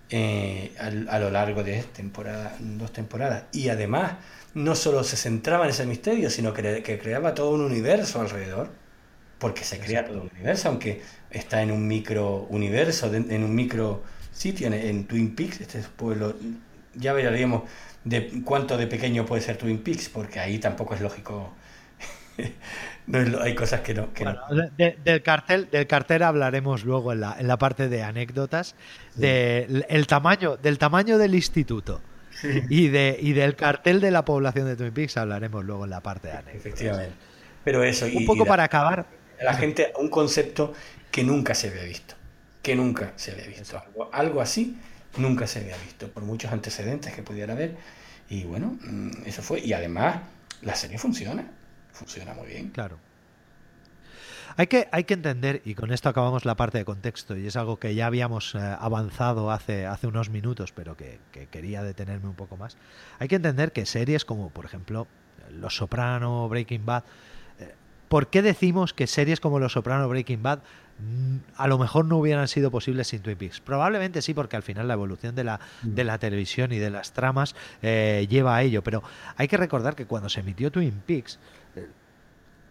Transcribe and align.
eh, 0.10 0.74
a, 0.80 1.20
lo 1.20 1.30
largo 1.30 1.64
de 1.64 1.84
temporada, 1.84 2.56
dos 2.60 2.92
temporadas. 2.92 3.44
Y 3.52 3.70
además 3.70 4.14
no 4.56 4.74
solo 4.76 5.04
se 5.04 5.16
centraba 5.16 5.66
en 5.66 5.70
ese 5.70 5.86
misterio, 5.86 6.32
sino 6.32 6.54
que, 6.54 6.82
que 6.82 6.98
creaba 6.98 7.36
todo 7.36 7.52
un 7.52 7.62
universo 7.62 8.20
alrededor 8.20 8.72
porque 9.38 9.64
se 9.64 9.78
crea 9.80 10.06
todo 10.06 10.24
un 10.24 10.32
universo, 10.34 10.70
aunque 10.70 11.04
está 11.30 11.62
en 11.62 11.70
un 11.70 11.88
micro 11.88 12.48
universo, 12.50 13.14
en 13.14 13.44
un 13.44 13.54
micro 13.54 14.15
sitio, 14.36 14.68
en, 14.68 14.74
en 14.74 15.06
Twin 15.08 15.36
Peaks, 15.36 15.62
este 15.62 15.80
pueblo, 15.96 16.36
ya 16.96 17.14
veríamos 17.14 17.64
de 18.04 18.42
cuánto 18.44 18.78
de 18.78 18.88
pequeño 18.88 19.26
puede 19.26 19.42
ser 19.42 19.58
Twin 19.58 19.80
Peaks, 19.80 20.10
porque 20.10 20.40
ahí 20.40 20.60
tampoco 20.60 20.94
es 20.96 21.02
lógico, 21.02 21.54
no 23.08 23.20
es 23.20 23.30
lo- 23.30 23.42
hay 23.42 23.56
cosas 23.56 23.82
que 23.82 23.94
no... 23.94 24.14
Que 24.14 24.26
no- 24.26 24.36
Bueno, 24.50 24.70
de- 24.78 24.92
de- 24.92 24.98
del 25.04 25.24
cartel, 25.24 25.70
del 25.72 25.88
cartel 25.88 26.24
hablaremos 26.24 26.84
luego 26.84 27.14
en 27.14 27.22
la, 27.22 27.36
en 27.40 27.48
la 27.48 27.58
parte 27.58 27.88
de 27.90 28.04
anécdotas. 28.04 28.76
De 29.16 29.86
el 29.90 30.08
tamaño, 30.08 30.58
del 30.58 30.78
tamaño 30.78 31.18
del 31.18 31.34
instituto 31.36 32.02
y, 32.70 32.90
de, 32.90 33.18
y 33.20 33.32
del 33.34 33.56
cartel 33.56 34.02
de 34.02 34.12
la 34.12 34.26
población 34.26 34.68
de 34.68 34.76
Twin 34.76 34.92
Peaks 34.92 35.16
hablaremos 35.18 35.64
luego 35.64 35.86
en 35.86 35.92
la 35.92 36.02
parte 36.02 36.28
de 36.28 36.34
anécdotas. 36.34 36.56
efectivamente. 36.66 37.16
Pero 37.64 37.84
eso, 37.84 38.08
y, 38.08 38.18
Un 38.18 38.26
poco 38.26 38.44
y 38.44 38.48
para 38.48 38.66
acabar. 38.66 39.06
la 39.42 39.54
gente 39.56 39.92
un 39.98 40.10
concepto 40.10 40.74
que 41.10 41.24
nunca 41.24 41.56
se 41.56 41.70
había 41.70 41.84
visto, 41.84 42.15
que 42.66 42.76
nunca 42.76 43.14
se 43.16 43.32
había 43.32 43.46
visto. 43.46 43.78
Algo, 43.78 44.10
algo 44.12 44.42
así 44.42 44.76
nunca 45.18 45.46
se 45.46 45.60
había 45.60 45.78
visto, 45.78 46.10
por 46.10 46.24
muchos 46.24 46.52
antecedentes 46.52 47.14
que 47.14 47.22
pudiera 47.22 47.54
haber. 47.54 47.78
Y 48.28 48.44
bueno, 48.46 48.76
mm, 48.82 49.12
eso 49.28 49.44
fue. 49.44 49.60
Y 49.60 49.74
además, 49.74 50.22
la 50.64 50.74
serie 50.74 50.98
funciona, 50.98 51.46
funciona 51.92 52.34
muy 52.34 52.48
bien. 52.48 52.70
Claro. 52.72 52.98
Hay 54.58 54.66
que, 54.66 54.88
hay 54.92 55.04
que 55.04 55.14
entender, 55.14 55.62
y 55.64 55.76
con 55.76 55.92
esto 55.92 56.10
acabamos 56.10 56.44
la 56.44 56.56
parte 56.56 56.80
de 56.80 56.86
contexto, 56.86 57.38
y 57.38 57.46
es 57.46 57.56
algo 57.56 57.78
que 57.78 57.94
ya 57.94 58.08
habíamos 58.08 58.56
eh, 58.56 58.58
avanzado 58.58 59.52
hace, 59.52 59.86
hace 59.86 60.08
unos 60.08 60.32
minutos, 60.32 60.72
pero 60.72 60.98
que, 60.98 61.20
que 61.32 61.46
quería 61.46 61.84
detenerme 61.84 62.30
un 62.30 62.36
poco 62.36 62.58
más. 62.58 62.78
Hay 63.20 63.28
que 63.28 63.36
entender 63.36 63.74
que 63.74 63.86
series 63.86 64.26
como, 64.26 64.50
por 64.50 64.66
ejemplo, 64.66 65.06
Los 65.52 65.76
Soprano, 65.76 66.50
Breaking 66.50 66.84
Bad. 66.84 67.04
eh, 67.60 67.76
¿Por 68.08 68.28
qué 68.28 68.42
decimos 68.42 68.94
que 68.94 69.06
series 69.06 69.40
como 69.40 69.60
Los 69.60 69.74
Soprano, 69.74 70.10
Breaking 70.10 70.42
Bad 70.42 70.62
a 71.58 71.68
lo 71.68 71.78
mejor 71.78 72.06
no 72.06 72.18
hubieran 72.18 72.48
sido 72.48 72.72
posibles 72.72 73.08
sin 73.08 73.22
Twin 73.22 73.38
Peaks? 73.38 73.60
Probablemente 73.60 74.22
sí, 74.22 74.34
porque 74.34 74.56
al 74.56 74.64
final 74.64 74.88
la 74.88 74.94
evolución 74.94 75.36
de 75.36 75.44
la, 75.44 75.60
de 75.84 76.04
la 76.04 76.18
televisión 76.18 76.72
y 76.72 76.78
de 76.78 76.90
las 76.90 77.12
tramas 77.14 77.56
eh, 77.82 78.26
lleva 78.30 78.56
a 78.56 78.62
ello. 78.64 78.82
Pero 78.84 79.04
hay 79.36 79.48
que 79.48 79.58
recordar 79.58 79.96
que 79.96 80.06
cuando 80.06 80.30
se 80.30 80.40
emitió 80.40 80.72
Twin 80.72 81.02
Peaks, 81.06 81.38
eh, 81.76 81.88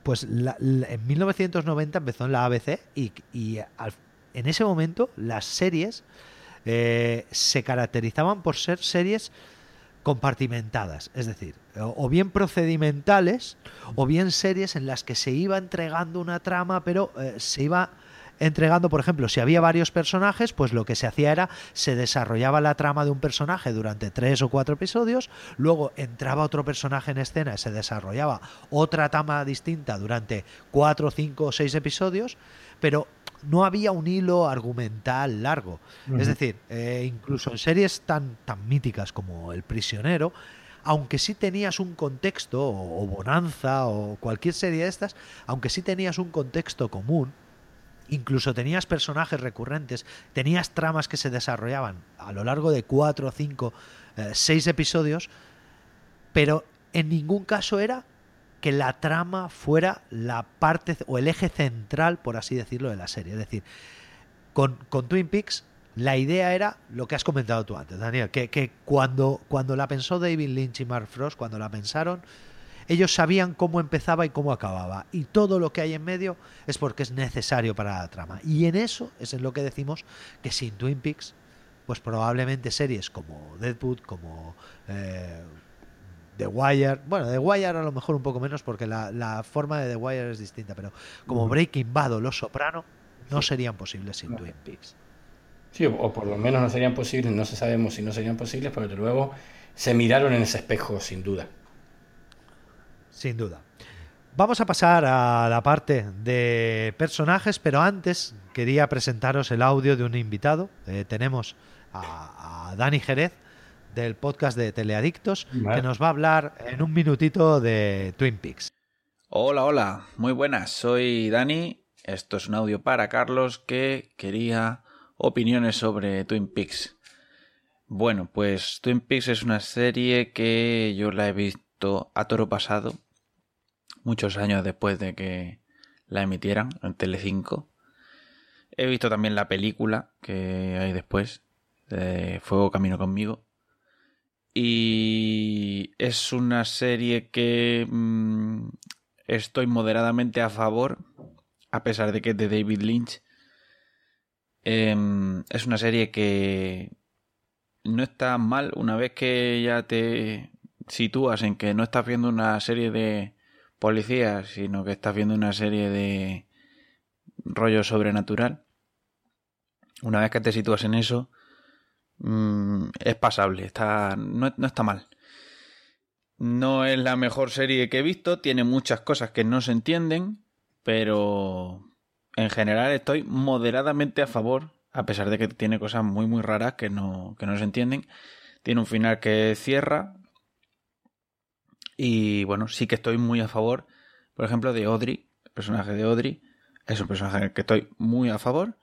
pues 0.03 0.25
la- 0.25 0.57
la- 0.59 0.89
en 0.89 1.07
1990 1.07 1.99
empezó 1.99 2.25
en 2.25 2.33
la 2.33 2.45
ABC 2.47 2.81
y, 2.95 3.13
y 3.33 3.59
al- 3.77 3.93
en 4.33 4.47
ese 4.47 4.65
momento 4.65 5.11
las 5.17 5.45
series 5.45 6.03
eh, 6.65 7.27
se 7.31 7.63
caracterizaban 7.63 8.43
por 8.43 8.57
ser 8.57 8.79
series 8.79 9.33
compartimentadas, 10.03 11.11
es 11.15 11.27
decir, 11.27 11.55
o, 11.81 11.95
o 11.97 12.09
bien 12.09 12.31
procedimentales 12.31 13.57
o 13.95 14.07
bien 14.07 14.31
series 14.33 14.77
en 14.77 14.87
las 14.87 15.03
que 15.05 15.15
se 15.15 15.31
iba 15.31 15.57
entregando 15.57 16.21
una 16.21 16.41
trama, 16.41 16.85
pero 16.85 17.11
eh, 17.19 17.35
se 17.39 17.63
iba 17.65 17.91
entregando, 18.41 18.89
por 18.89 19.01
ejemplo, 19.01 19.29
si 19.29 19.41
había 19.41 19.61
varios 19.61 19.91
personajes, 19.91 20.53
pues 20.53 20.73
lo 20.73 20.85
que 20.85 20.95
se 20.95 21.07
hacía 21.07 21.33
era 21.33 21.49
se 21.73 21.95
desarrollaba 21.97 22.61
la 22.61 22.75
trama 22.75 23.05
de 23.05 23.11
un 23.11 23.21
personaje 23.21 23.73
durante 23.73 24.11
tres 24.11 24.43
o 24.43 24.49
cuatro 24.49 24.75
episodios, 24.75 25.31
luego 25.57 25.93
entraba 25.97 26.43
otro 26.43 26.65
personaje 26.65 27.13
en 27.13 27.19
escena 27.19 27.55
y 27.55 27.59
se 27.59 27.71
desarrollaba 27.71 28.41
otra 28.71 29.09
trama 29.09 29.45
distinta 29.45 29.99
durante 29.99 30.45
cuatro, 30.71 31.11
cinco 31.11 31.47
o 31.47 31.53
seis 31.53 31.75
episodios, 31.75 32.37
pero 32.81 33.07
no 33.43 33.65
había 33.65 33.93
un 33.93 34.07
hilo 34.07 34.49
argumental 34.49 35.43
largo. 35.43 35.81
Es 36.19 36.27
decir, 36.27 36.57
eh, 36.69 37.05
incluso 37.07 37.51
en 37.51 37.59
series 37.59 38.01
tan, 38.03 38.37
tan 38.45 38.67
míticas 38.69 39.13
como 39.13 39.53
El 39.53 39.63
prisionero, 39.63 40.33
aunque 40.83 41.19
sí 41.19 41.35
tenías 41.35 41.81
un 41.81 41.95
contexto, 41.95 42.63
o, 42.63 43.03
o 43.03 43.07
Bonanza, 43.07 43.87
o 43.87 44.17
cualquier 44.17 44.55
serie 44.55 44.85
de 44.85 44.89
estas, 44.89 45.17
aunque 45.47 45.69
sí 45.69 45.83
tenías 45.83 46.19
un 46.19 46.31
contexto 46.31 46.89
común, 46.89 47.33
incluso 48.09 48.55
tenías 48.55 48.87
personajes 48.87 49.41
recurrentes, 49.41 50.05
tenías 50.33 50.71
tramas 50.71 51.09
que 51.09 51.17
se 51.17 51.31
desarrollaban 51.31 51.97
a 52.19 52.33
lo 52.33 52.45
largo 52.45 52.71
de 52.71 52.83
cuatro, 52.83 53.31
cinco, 53.31 53.73
eh, 54.17 54.31
seis 54.35 54.67
episodios, 54.67 55.31
pero 56.33 56.65
en 56.93 57.09
ningún 57.09 57.45
caso 57.45 57.79
era 57.79 58.05
que 58.61 58.73
la 58.73 59.01
trama 59.01 59.49
fuera 59.49 60.03
la 60.11 60.43
parte 60.43 60.97
o 61.07 61.19
el 61.19 61.29
eje 61.29 61.49
central, 61.49 62.19
por 62.19 62.37
así 62.37 62.55
decirlo, 62.55 62.89
de 62.89 62.97
la 62.97 63.09
serie. 63.09 63.35
Es 63.35 63.39
decir, 63.39 63.63
con, 64.53 64.79
con 64.89 65.07
Twin 65.07 65.29
Peaks 65.29 65.65
la 65.97 66.17
idea 66.17 66.55
era 66.55 66.79
lo 66.91 67.07
que 67.07 67.15
has 67.15 67.25
comentado 67.25 67.65
tú 67.65 67.77
antes, 67.77 67.99
Daniel, 67.99 68.31
que, 68.31 68.49
que 68.49 68.73
cuando, 68.85 69.41
cuando 69.49 69.77
la 69.77 69.87
pensó 69.87 70.19
David 70.19 70.49
Lynch 70.49 70.81
y 70.81 70.85
Mark 70.85 71.07
Frost, 71.07 71.37
cuando 71.37 71.59
la 71.59 71.69
pensaron, 71.69 72.23
ellos 72.89 73.15
sabían 73.15 73.55
cómo 73.55 73.81
empezaba 73.81 74.27
y 74.27 74.31
cómo 74.31 74.53
acababa. 74.53 75.07
Y 75.13 75.25
todo 75.25 75.59
lo 75.59 75.73
que 75.73 75.81
hay 75.81 75.95
en 75.95 76.05
medio 76.05 76.37
es 76.67 76.79
porque 76.79 77.03
es 77.03 77.13
necesario 77.13 77.75
para 77.75 77.99
la 77.99 78.09
trama. 78.09 78.41
Y 78.45 78.67
en 78.67 78.77
eso 78.77 79.11
es 79.19 79.35
en 79.35 79.43
lo 79.43 79.53
que 79.53 79.63
decimos 79.63 80.05
que 80.43 80.51
sin 80.51 80.73
Twin 80.73 81.01
Peaks, 81.01 81.35
pues 81.87 82.01
probablemente 82.01 82.71
series 82.71 83.11
como 83.11 83.57
Deadwood, 83.59 84.01
como 84.01 84.55
eh, 84.89 85.43
The 86.37 86.47
Wire, 86.47 87.01
bueno, 87.07 87.31
The 87.31 87.39
Wire 87.39 87.67
a 87.67 87.83
lo 87.83 87.93
mejor 87.93 88.17
un 88.17 88.23
poco 88.23 88.41
menos 88.41 88.63
porque 88.63 88.87
la, 88.87 89.11
la 89.13 89.43
forma 89.43 89.81
de 89.81 89.91
The 89.91 89.97
Wire 89.97 90.31
es 90.31 90.39
distinta, 90.39 90.75
pero 90.75 90.93
como 91.27 91.49
Breaking 91.49 91.93
Bad 91.93 92.15
o 92.15 92.21
Los 92.21 92.39
Soprano 92.39 92.85
no 93.31 93.43
serían 93.43 93.77
posibles 93.77 94.17
sin 94.17 94.35
Twin 94.37 94.55
Peaks. 94.65 94.97
Sí, 95.71 95.87
o, 95.87 95.95
o 95.95 96.13
por 96.13 96.27
lo 96.27 96.37
menos 96.37 96.63
no 96.63 96.71
serían 96.71 96.95
posibles, 96.95 97.33
no 97.33 97.45
se 97.45 97.57
sabemos 97.57 97.95
si 97.95 98.03
no 98.03 98.13
serían 98.13 98.37
posibles, 98.37 98.73
pero 98.73 98.87
desde 98.87 99.01
luego 99.01 99.33
se 99.75 99.93
miraron 99.95 100.33
en 100.33 100.43
ese 100.43 100.59
espejo, 100.59 101.01
sin 101.01 101.23
duda. 101.23 101.49
Sin 103.15 103.37
duda. 103.37 103.63
Vamos 104.37 104.61
a 104.61 104.67
pasar 104.67 105.05
a 105.05 105.49
la 105.49 105.63
parte 105.63 106.05
de 106.25 106.93
personajes, 106.99 107.61
pero 107.61 107.81
antes 107.81 108.35
quería 108.53 108.89
presentaros 108.89 109.53
el 109.53 109.63
audio 109.63 109.97
de 109.97 110.03
un 110.03 110.17
invitado. 110.17 110.69
Eh, 110.89 111.05
tenemos 111.07 111.55
a, 111.93 112.71
a 112.71 112.77
Dani 112.77 112.99
Jerez 112.99 113.33
del 113.95 114.17
podcast 114.17 114.59
de 114.59 114.73
Teleadictos, 114.73 115.47
Vale. 115.53 115.77
que 115.77 115.87
nos 115.87 116.03
va 116.03 116.07
a 116.07 116.11
hablar 116.11 116.55
en 116.67 116.83
un 116.83 116.93
minutito 116.93 117.61
de 117.61 118.13
Twin 118.19 118.39
Peaks. 118.39 118.69
Hola, 119.29 119.65
hola, 119.65 120.07
muy 120.17 120.33
buenas, 120.33 120.71
soy 120.71 121.31
Dani. 121.31 121.85
Esto 122.03 122.37
es 122.37 122.49
un 122.49 122.57
audio 122.57 122.83
para 122.83 123.09
Carlos 123.09 123.61
que 123.61 124.13
quería 124.17 124.83
opiniones 125.17 125.77
sobre 125.77 126.25
Twin 126.25 126.53
Peaks. 126.53 126.97
Bueno, 127.87 128.29
pues 128.33 128.81
Twin 128.83 129.01
Peaks 129.01 129.29
es 129.29 129.43
una 129.45 129.61
serie 129.61 130.33
que 130.33 130.95
yo 130.99 131.13
la 131.13 131.29
he 131.29 131.33
visto 131.33 131.64
a 132.15 132.25
toro 132.29 132.49
pasado, 132.49 132.95
muchos 134.05 134.37
años 134.37 134.65
después 134.65 134.99
de 134.99 135.15
que 135.15 135.61
la 136.07 136.23
emitieran 136.23 136.71
en 136.83 136.95
Telecinco. 136.95 137.69
He 138.77 138.87
visto 138.87 139.09
también 139.09 139.35
la 139.35 139.49
película 139.49 140.15
que 140.21 140.79
hay 140.81 140.93
después, 140.93 141.43
de 141.89 142.41
Fuego 142.43 142.71
Camino 142.71 142.99
conmigo. 142.99 143.45
Y 144.55 145.93
es 145.99 146.33
una 146.33 146.65
serie 146.65 147.29
que 147.31 147.87
mm, 147.89 148.69
estoy 149.27 149.67
moderadamente 149.67 150.41
a 150.41 150.51
favor, 150.51 150.99
a 151.71 151.83
pesar 151.83 152.13
de 152.13 152.23
que 152.23 152.31
es 152.31 152.37
de 152.37 152.49
David 152.49 152.83
Lynch. 152.83 153.23
Em, 154.63 155.45
es 155.51 155.67
una 155.67 155.77
serie 155.77 156.11
que 156.11 156.93
no 157.85 158.03
está 158.03 158.39
mal 158.39 158.73
una 158.77 158.97
vez 158.97 159.13
que 159.13 159.63
ya 159.63 159.87
te 159.87 160.54
sitúas 160.89 161.43
en 161.43 161.57
que 161.57 161.75
no 161.75 161.85
estás 161.85 162.07
viendo 162.07 162.29
una 162.29 162.59
serie 162.61 162.91
de 162.91 163.35
policías, 163.79 164.49
sino 164.49 164.85
que 164.85 164.93
estás 164.93 165.15
viendo 165.15 165.35
una 165.35 165.53
serie 165.53 165.91
de 165.91 166.47
rollo 167.45 167.85
sobrenatural. 167.85 168.65
Una 170.03 170.21
vez 170.21 170.31
que 170.31 170.41
te 170.41 170.53
sitúas 170.53 170.85
en 170.85 170.95
eso, 170.95 171.31
mm, 172.19 172.89
es 173.01 173.15
pasable, 173.17 173.65
está, 173.65 174.17
no, 174.17 174.53
no 174.57 174.67
está 174.67 174.83
mal. 174.83 175.09
No 176.39 176.85
es 176.85 176.99
la 176.99 177.17
mejor 177.17 177.51
serie 177.51 177.89
que 177.89 178.01
he 178.01 178.03
visto, 178.03 178.41
tiene 178.41 178.65
muchas 178.65 179.01
cosas 179.01 179.31
que 179.31 179.45
no 179.45 179.61
se 179.61 179.73
entienden, 179.73 180.45
pero 180.83 181.95
en 182.37 182.51
general 182.51 182.93
estoy 182.93 183.23
moderadamente 183.23 184.23
a 184.23 184.27
favor, 184.27 184.73
a 184.93 185.07
pesar 185.07 185.31
de 185.31 185.39
que 185.39 185.49
tiene 185.49 185.79
cosas 185.79 186.05
muy 186.05 186.27
muy 186.27 186.43
raras 186.43 186.75
que 186.75 186.91
no, 186.91 187.37
que 187.39 187.47
no 187.47 187.57
se 187.57 187.65
entienden. 187.65 188.07
Tiene 188.63 188.81
un 188.81 188.87
final 188.87 189.21
que 189.21 189.55
cierra. 189.57 190.15
Y 191.97 192.45
bueno, 192.45 192.69
sí 192.69 192.87
que 192.87 192.97
estoy 192.97 193.19
muy 193.19 193.41
a 193.41 193.49
favor, 193.49 193.87
por 194.35 194.45
ejemplo, 194.45 194.73
de 194.73 194.85
Audrey, 194.85 195.29
el 195.45 195.53
personaje 195.53 195.93
de 195.93 196.03
Audrey. 196.03 196.43
Es 196.87 197.01
un 197.01 197.09
personaje 197.09 197.53
que 197.53 197.61
estoy 197.63 197.89
muy 197.99 198.31
a 198.31 198.39
favor. 198.39 198.77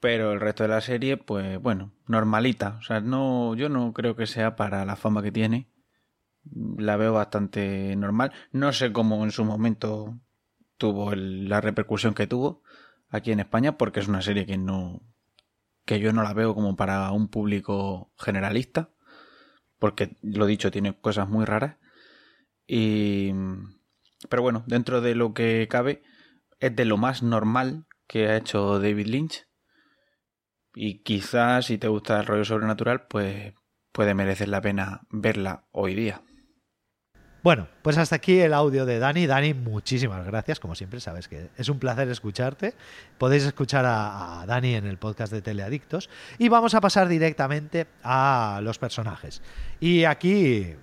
Pero 0.00 0.32
el 0.32 0.40
resto 0.40 0.62
de 0.62 0.70
la 0.70 0.80
serie, 0.80 1.16
pues 1.18 1.60
bueno, 1.60 1.92
normalita. 2.06 2.76
O 2.80 2.82
sea, 2.82 3.00
no, 3.00 3.54
yo 3.54 3.68
no 3.68 3.92
creo 3.92 4.16
que 4.16 4.26
sea 4.26 4.56
para 4.56 4.84
la 4.86 4.96
fama 4.96 5.22
que 5.22 5.32
tiene 5.32 5.68
la 6.78 6.96
veo 6.96 7.12
bastante 7.12 7.94
normal. 7.96 8.32
No 8.52 8.72
sé 8.72 8.92
cómo 8.92 9.24
en 9.24 9.30
su 9.30 9.44
momento 9.44 10.18
tuvo 10.78 11.12
el- 11.12 11.48
la 11.48 11.60
repercusión 11.60 12.14
que 12.14 12.26
tuvo 12.26 12.62
aquí 13.10 13.32
en 13.32 13.40
España, 13.40 13.76
porque 13.76 14.00
es 14.00 14.08
una 14.08 14.22
serie 14.22 14.46
que 14.46 14.56
no 14.58 15.02
que 15.86 16.00
yo 16.00 16.12
no 16.12 16.22
la 16.22 16.34
veo 16.34 16.54
como 16.54 16.76
para 16.76 17.10
un 17.12 17.28
público 17.28 18.12
generalista, 18.18 18.90
porque 19.78 20.16
lo 20.22 20.46
dicho 20.46 20.70
tiene 20.70 20.94
cosas 21.00 21.28
muy 21.28 21.44
raras 21.44 21.76
y 22.72 23.32
pero 24.28 24.42
bueno, 24.42 24.62
dentro 24.66 25.00
de 25.00 25.16
lo 25.16 25.34
que 25.34 25.66
cabe 25.68 26.02
es 26.60 26.76
de 26.76 26.84
lo 26.84 26.96
más 26.98 27.22
normal 27.22 27.86
que 28.06 28.28
ha 28.28 28.36
hecho 28.36 28.78
David 28.78 29.06
Lynch 29.06 29.46
y 30.74 31.02
quizás 31.02 31.66
si 31.66 31.78
te 31.78 31.88
gusta 31.88 32.20
el 32.20 32.26
rollo 32.26 32.44
sobrenatural, 32.44 33.06
pues 33.08 33.54
puede 33.90 34.14
merecer 34.14 34.48
la 34.48 34.60
pena 34.60 35.00
verla 35.10 35.64
hoy 35.72 35.96
día. 35.96 36.22
Bueno, 37.42 37.68
pues 37.82 37.98
hasta 37.98 38.16
aquí 38.16 38.38
el 38.38 38.52
audio 38.52 38.84
de 38.84 38.98
Dani. 38.98 39.26
Dani, 39.26 39.54
muchísimas 39.54 40.24
gracias. 40.26 40.60
Como 40.60 40.74
siempre, 40.74 41.00
sabes 41.00 41.26
que 41.26 41.48
es 41.56 41.68
un 41.70 41.78
placer 41.78 42.08
escucharte. 42.08 42.74
Podéis 43.18 43.44
escuchar 43.44 43.86
a, 43.86 44.42
a 44.42 44.46
Dani 44.46 44.74
en 44.74 44.86
el 44.86 44.98
podcast 44.98 45.32
de 45.32 45.40
Teleadictos. 45.40 46.10
Y 46.38 46.50
vamos 46.50 46.74
a 46.74 46.82
pasar 46.82 47.08
directamente 47.08 47.86
a 48.04 48.60
los 48.62 48.78
personajes. 48.78 49.42
Y 49.80 50.04
aquí, 50.04 50.76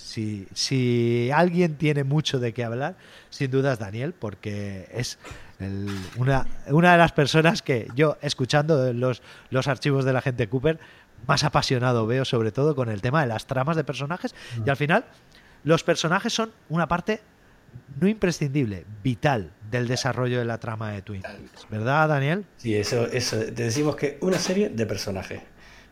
si, 0.00 0.46
si 0.54 1.30
alguien 1.34 1.76
tiene 1.76 2.04
mucho 2.04 2.38
de 2.40 2.52
qué 2.52 2.64
hablar, 2.64 2.96
sin 3.30 3.50
duda 3.50 3.72
es 3.74 3.78
Daniel, 3.78 4.12
porque 4.18 4.88
es 4.92 5.18
el- 5.58 5.88
una, 6.16 6.46
una 6.68 6.92
de 6.92 6.98
las 6.98 7.12
personas 7.12 7.62
que 7.62 7.86
yo, 7.94 8.16
escuchando 8.22 8.92
los, 8.92 9.22
los 9.50 9.68
archivos 9.68 10.04
de 10.04 10.12
la 10.12 10.20
gente 10.22 10.48
Cooper, 10.48 10.78
más 11.26 11.44
apasionado 11.44 12.06
veo, 12.06 12.24
sobre 12.24 12.50
todo 12.50 12.74
con 12.74 12.88
el 12.88 13.02
tema 13.02 13.20
de 13.20 13.26
las 13.28 13.46
tramas 13.46 13.76
de 13.76 13.84
personajes. 13.84 14.34
Y 14.64 14.70
al 14.70 14.76
final, 14.76 15.04
los 15.64 15.84
personajes 15.84 16.32
son 16.32 16.50
una 16.70 16.88
parte 16.88 17.20
no 18.00 18.08
imprescindible, 18.08 18.84
vital 19.04 19.52
del 19.70 19.86
desarrollo 19.86 20.38
de 20.38 20.44
la 20.44 20.58
trama 20.58 20.90
de 20.92 21.02
Twin 21.02 21.22
Peaks. 21.22 21.66
¿Verdad, 21.70 22.08
Daniel? 22.08 22.44
Sí, 22.56 22.74
eso, 22.74 23.06
eso. 23.06 23.36
Te 23.38 23.62
decimos 23.64 23.94
que 23.96 24.18
una 24.22 24.38
serie 24.38 24.70
de 24.70 24.86
personajes. 24.86 25.40